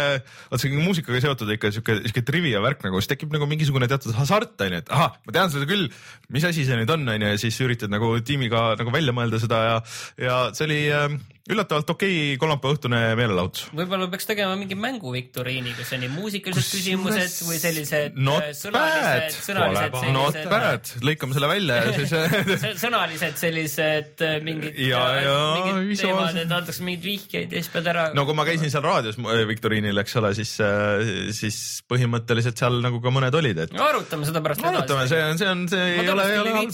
[0.52, 4.14] vaat see muusikaga seotud ikka sihuke, sihuke trivia värk nagu, siis tekib nagu mingisugune teatud
[4.20, 5.88] hasart onju, et ahah, ma tean seda küll,
[6.30, 9.64] mis asi see nüüd on onju ja siis üritad nagu tiimiga nagu välja mõelda seda
[9.66, 9.78] ja,
[10.22, 11.18] ja see oli äh,
[11.50, 13.64] üllatavalt okei okay, kolmapäeva õhtune meelelahutus.
[13.74, 19.08] võib-olla peaks tegema mingi mänguviktoriini, kus on nii muusikalised küsimused või sellised Not äh, sõnalised,
[19.08, 19.38] bad.
[19.48, 22.14] sõnalised Pole Not sellised bad, lõikame selle välja ja siis
[22.66, 27.64] sõ- sõnalised sellised äh, mingid Ja, ja, mingid visuaalsed- teemad, et antakse mingeid vihjeid ja
[27.64, 30.54] siis pead ära no kui ma käisin seal raadios äh, viktoriinil, eks ole, siis,
[31.42, 31.60] siis
[31.90, 35.66] põhimõtteliselt seal nagu ka mõned olid, et arutame seda pärast arutame, see on, see on,
[35.74, 36.70] see ei Ma ole, ei ole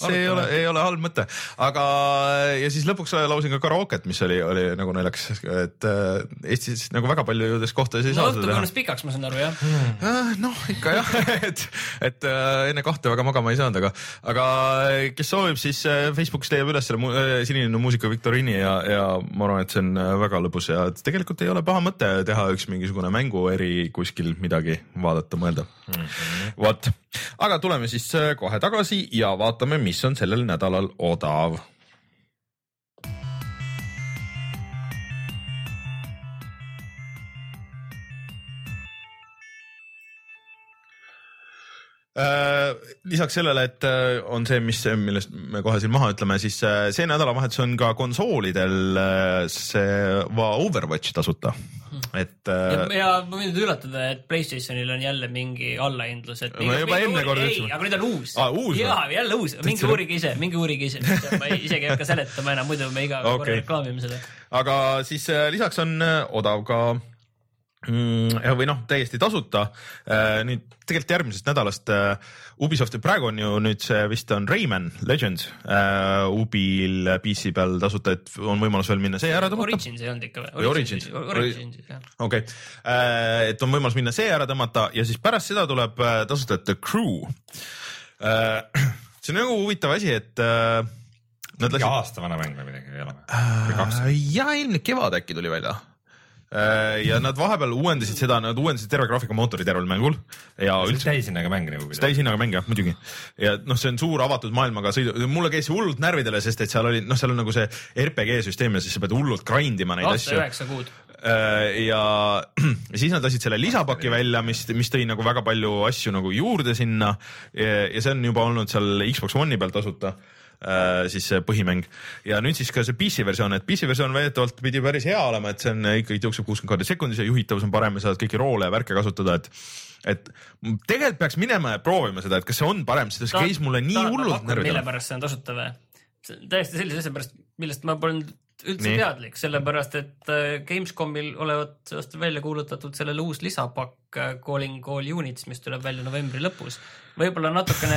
[0.00, 1.28] see ei ole ei ole halb mõte,
[1.68, 1.84] aga
[2.62, 7.08] ja siis lõpuks laulsin ka karooket, mis oli, oli nagu naljakas, et äh, Eestis nagu
[7.10, 9.60] väga paljudes kohtades ei no saa õhtu seda teha kujunes pikaks, ma saan aru jah.
[10.06, 11.12] Äh, noh, ikka jah,
[11.48, 11.64] et,
[12.08, 13.92] et äh, enne kahte väga magama ei saanud, aga,
[14.32, 14.46] aga
[15.18, 19.04] kes soovib, siis äh, Facebookis leiab üles selle mu- äh, sinine muusika viktoriini ja, ja
[19.26, 22.48] ma arvan, et see on äh, väga lõbus ja tegelikult ei ole paha mõte teha
[22.54, 25.66] üks mingisugune mängueri kuskil midagi vaadata, mõelda.
[26.58, 26.90] Vot,
[27.42, 31.58] aga tuleme siis äh, kohe tagasi ja vaatame, mis on sellel nädalal odav
[43.12, 46.86] lisaks sellele, et äh, on see, mis, millest me kohe siin maha ütleme, siis äh,
[46.96, 51.52] see nädalavahetus on ka konsoolidel äh, see va- Overwatch tasuta,
[52.16, 52.56] et ja,
[52.86, 56.56] äh, ja ma võin teid üllatada, et Playstationil on jälle mingi allahindlus, et.
[56.60, 59.90] Ma juba enne kord ei ütlesin., aga nüüd on uus jaa või?, jälle uus, minge
[59.90, 61.02] uurige ise, minge uurige ise,
[61.36, 63.36] ma isegi ei hakka seletama enam, muidu me iga okay.
[63.42, 64.22] Korra reklaamime seda.
[64.62, 64.78] aga
[65.08, 66.96] siis äh, lisaks on äh, odav ka ja-
[67.86, 69.68] või noh, täiesti tasuta.
[70.46, 75.48] nüüd tegelikult järgmisest nädalast äh, Ubisofti, praegu on ju nüüd see vist on Rayman Legends
[75.66, 79.74] äh, Ubil PC peal tasuta, et on võimalus veel minna see ära tõmmata.
[79.74, 80.52] Origins ei olnud ikka või?
[80.60, 81.08] Või Origins?
[81.10, 82.04] Origins, jah.
[82.22, 86.20] okei okay., et on võimalus minna see ära tõmmata ja siis pärast seda tuleb äh,
[86.30, 87.26] tasuta The Crew.
[89.22, 90.86] see on nagu huvitav asi, et äh,
[91.58, 94.16] nad mingi lasid, aasta vana mäng või midagi ei ole või?
[94.36, 95.74] ja eelmine kevad äkki tuli välja.
[97.04, 100.14] Ja nad vahepeal uuendasid seda, nad uuendasid terve graafikamootori tervel mängul
[100.62, 101.88] ja üldse täishinnaga mäng nagu.
[102.00, 102.94] täishinnaga mäng jah, muidugi.
[103.42, 106.72] ja noh, see on suur avatud maailmaga sõidu, mulle käis see hullult närvidele, sest et
[106.72, 107.66] seal oli, noh, seal on nagu see
[108.06, 110.38] RPG süsteem ja siis sa pead hullult grind ima neid asju.
[110.38, 110.92] üheksa kuud.
[111.26, 112.00] Äh, ja,
[113.00, 116.76] siis nad lasid selle lisapaki välja, mis, mis tõi nagu väga palju asju nagu juurde
[116.78, 117.14] sinna
[117.52, 120.34] ja, ja see on juba olnud seal Xbox One'i peal tasuta äh,
[121.12, 121.84] siis see põhimäng
[122.24, 125.52] ja nüüd siis ka see PC versioon, et PC versioon väidetavalt pidi päris hea olema,
[125.52, 128.40] et see on ikkagi tõuseb kuuskümmend kaardi sekundis ja juhitavus on parem ja saad kõiki
[128.40, 129.50] roole ja värke kasutada, et
[130.06, 130.28] et
[130.86, 133.82] tegelikult peaks minema ja proovima seda, et kas see on parem, sest see käis mulle
[133.84, 134.84] nii hullult mille närvidele.
[134.86, 135.70] pärast see on tasuta või?
[136.26, 138.32] täiesti sellise asja pärast, millest ma polnud
[138.64, 138.98] üldse Nii.
[138.98, 145.46] teadlik, sellepärast et äh, Gamescomil olevat välja kuulutatud sellele uus lisapakk äh, Calling All Units,
[145.50, 146.78] mis tuleb välja novembri lõpus.
[147.16, 147.96] võib-olla natukene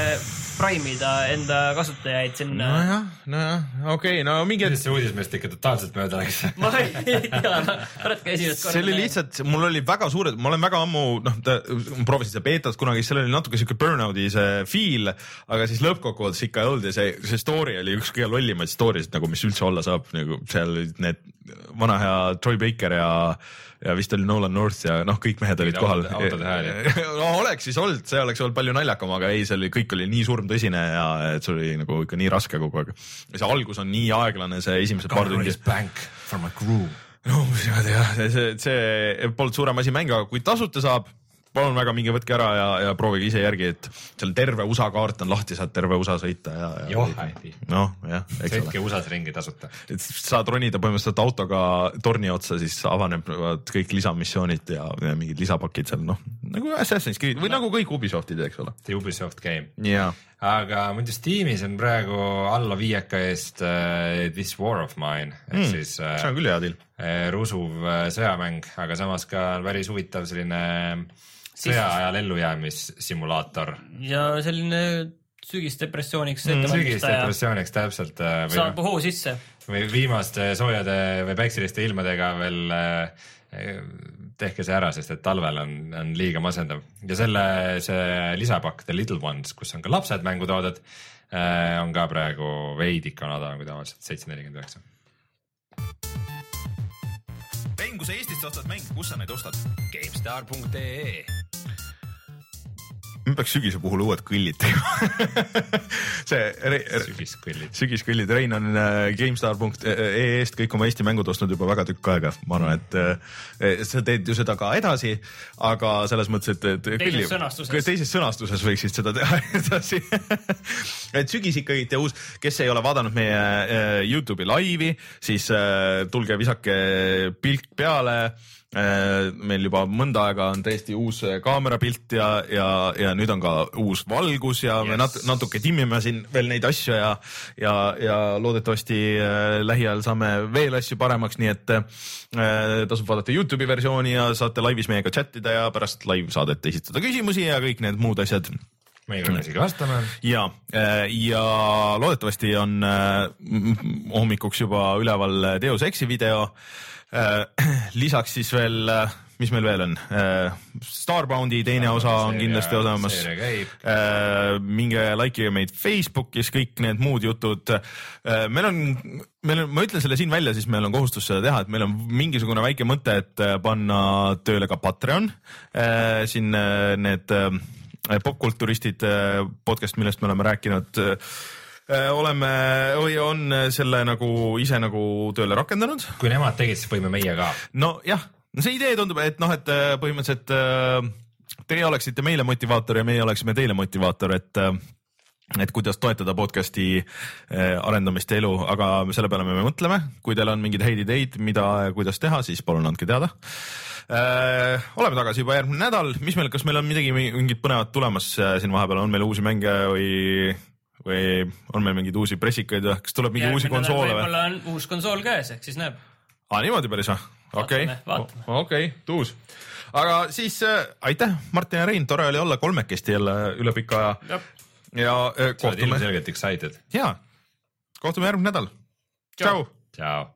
[0.56, 2.76] prime ida enda kasutajaid sinna no,.
[2.78, 3.02] nojah,
[3.34, 3.64] nojah,
[3.94, 6.38] okei okay,, no mingi hetk see uudis meist ikka totaalselt mööda läks?
[6.62, 7.76] ma ei tea,
[8.06, 8.76] oletegi esimest korda.
[8.78, 12.46] see oli lihtsalt, mul oli väga suured, ma olen väga ammu noh, ma proovisin seda
[12.48, 15.12] beetat kunagi, seal oli natuke siuke burnout'i see feel,
[15.52, 19.04] aga siis lõppkokkuvõttes ikka ei olnud ja see, see story oli üks kõige lollimaid story
[19.04, 21.20] sid nagu, mis üldse olla saab, nagu seal olid need
[21.80, 23.10] vana hea Troy Baker ja
[23.86, 26.04] ja vist oli Nolan North ja noh, kõik mehed olid kohal.
[26.08, 26.94] autode- autode hääli.
[27.22, 30.08] no oleks siis olnud, see oleks olnud palju naljakam, aga ei, see oli, kõik oli
[30.12, 32.92] nii surmtõsine ja et see oli nagu ikka nii raske kogu aeg.
[33.36, 35.56] see algus on nii aeglane, see esimesed paar tundi.
[35.66, 36.84] bank for my crew.
[37.30, 41.08] no niimoodi jah, see, see polnud suurem asi mäng, aga kui tasuta saab,
[41.56, 45.24] palun väga, minge võtke ära ja, ja proovige ise järgi, et seal terve USA kaart
[45.26, 46.88] on lahti, saad terve USA sõita ja, ja.
[46.94, 47.54] joh, hästi.
[47.72, 49.72] noh, jah, sõitke USA-s ringi tasuta.
[49.90, 51.62] et saad ronida põhimõtteliselt autoga
[52.06, 57.40] torni otsa, siis avanevad kõik lisamissioonid ja, ja mingid lisapakid seal, noh nagu Assassin's Creed
[57.42, 58.74] või nagu kõik Ubisoftid, eks ole.
[58.86, 59.70] see Ubisoft game.
[59.86, 60.12] jaa.
[60.42, 62.16] Aga muidu Steamis on praegu
[62.48, 66.48] alla viieka eest uh, This War of Mine ehk Mm, siis uh, see on küll
[66.52, 66.78] hea deal.
[67.36, 70.62] rusuv uh, sõjamäng, aga samas ka päris huvitav selline
[71.60, 73.74] sõjaajal ellujäämissimulaator.
[74.00, 74.82] ja selline
[75.50, 79.36] sügisdepressiooniks Mm, sügisdepressiooniks täpselt uh, saab hoo sisse.
[79.68, 83.28] või viimaste soojade või päikseliste ilmadega veel uh,
[84.40, 87.44] tehke see ära, sest et talvel on, on liiga masendav ja selle,
[87.84, 88.04] see
[88.40, 90.80] lisapakk The Little Ones, kus on ka lapsed mängutooded,
[91.84, 94.82] on ka praegu veidike madalam kui tavaliselt, seitse nelikümmend üheksa.
[97.80, 99.56] Rein, kui sa Eestist ostad mänge, kus sa neid ostad?
[99.94, 101.39] GameStar.ee
[103.30, 105.10] me peaks sügise puhul uued kõllid tegema.
[106.30, 106.42] See
[106.74, 107.72] re, sügiskõllid.
[107.78, 112.60] sügiskõllid, Rein on äh, GameStar.ee-st kõik oma Eesti mängud ostnud juba väga tükk aega, ma
[112.60, 115.16] arvan, et äh, sa teed ju seda ka edasi,
[115.70, 117.86] aga selles mõttes, et, et Teises sõnastuses.
[117.86, 120.02] teises sõnastuses võiksid seda teha edasi.
[121.18, 124.94] Et sügis ikkagi ja uus, kes ei ole vaadanud meie äh, Youtube'i laivi,
[125.24, 126.80] siis äh, tulge visake
[127.42, 128.18] pilk peale.
[128.30, 133.42] äh, meil juba mõnda aega on täiesti uus äh, kaamerapilt ja, ja, ja nüüd on
[133.42, 134.90] ka uus valgus ja yes.
[134.92, 137.16] me nat natuke timmime siin veel neid asju ja,
[137.58, 142.04] ja, ja loodetavasti äh, lähiajal saame veel asju paremaks, nii et äh,
[142.92, 147.48] tasub vaadata Youtube'i versiooni ja saate laivis meiega chat ida ja pärast laivsaadet esitada küsimusi
[147.48, 148.52] ja kõik need muud asjad
[149.10, 150.04] meie peame isegi vastama.
[150.22, 150.44] ja,
[151.10, 151.42] ja
[151.98, 153.26] loodetavasti on äh,
[154.14, 156.86] hommikuks juba üleval Deus Exi video äh,.
[158.02, 158.92] lisaks siis veel,
[159.42, 160.58] mis meil veel on äh,?
[160.86, 163.18] Starboundi teine osa on kindlasti olemas.
[163.26, 168.46] Äh, minge likeige meid Facebookis, kõik need muud jutud äh,.
[168.52, 168.80] meil on,
[169.42, 171.88] meil on, ma ütlen selle siin välja, siis meil on kohustus seda teha, et meil
[171.88, 174.02] on mingisugune väike mõte, et panna
[174.46, 175.32] tööle ka Patreon
[175.74, 176.26] äh,.
[176.30, 177.50] siin äh, need äh,
[178.26, 179.04] popkulturistid
[179.68, 180.98] podcast, millest me oleme rääkinud
[181.90, 182.50] oleme
[183.00, 184.28] või on selle nagu
[184.62, 185.02] ise nagu
[185.38, 186.04] tööle rakendanud.
[186.22, 187.50] kui nemad tegid, siis võime meie ka.
[187.82, 190.54] nojah, no see idee tundub, et noh, et põhimõtteliselt
[191.70, 194.64] teie oleksite meile motivaator ja meie oleksime teile motivaator, et
[195.58, 197.00] et kuidas toetada podcast'i
[197.50, 200.02] arendamist ja elu, aga selle peale me mõtleme.
[200.22, 203.32] kui teil on mingeid häid ideid, mida ja kuidas teha, siis palun andke teada
[204.14, 204.78] äh,.
[204.96, 208.74] oleme tagasi juba järgmine nädal, mis meil, kas meil on midagi, mingit põnevat tulemas siin
[208.74, 210.10] vahepeal, on meil uusi mänge või,
[211.06, 214.16] või on meil mingeid uusi pressikaid või kas tuleb mingi uusi konsoole või?
[214.18, 216.00] võib-olla on uus konsool käes, ehk siis näeb.
[216.50, 217.20] aa, niimoodi päris või?
[217.64, 217.88] okei,
[218.48, 219.34] okei, tuus.
[219.94, 224.42] aga siis äh, aitäh, Martin ja Rein, tore oli olla kolmekesti jälle üle pika aja.
[224.96, 226.82] ja äh, sa oled kohtume, ilmselgelt excited.
[226.94, 227.16] ja
[228.00, 228.68] kohtume järgmine nädal.
[229.38, 229.66] tšau.
[229.96, 230.28] tšau.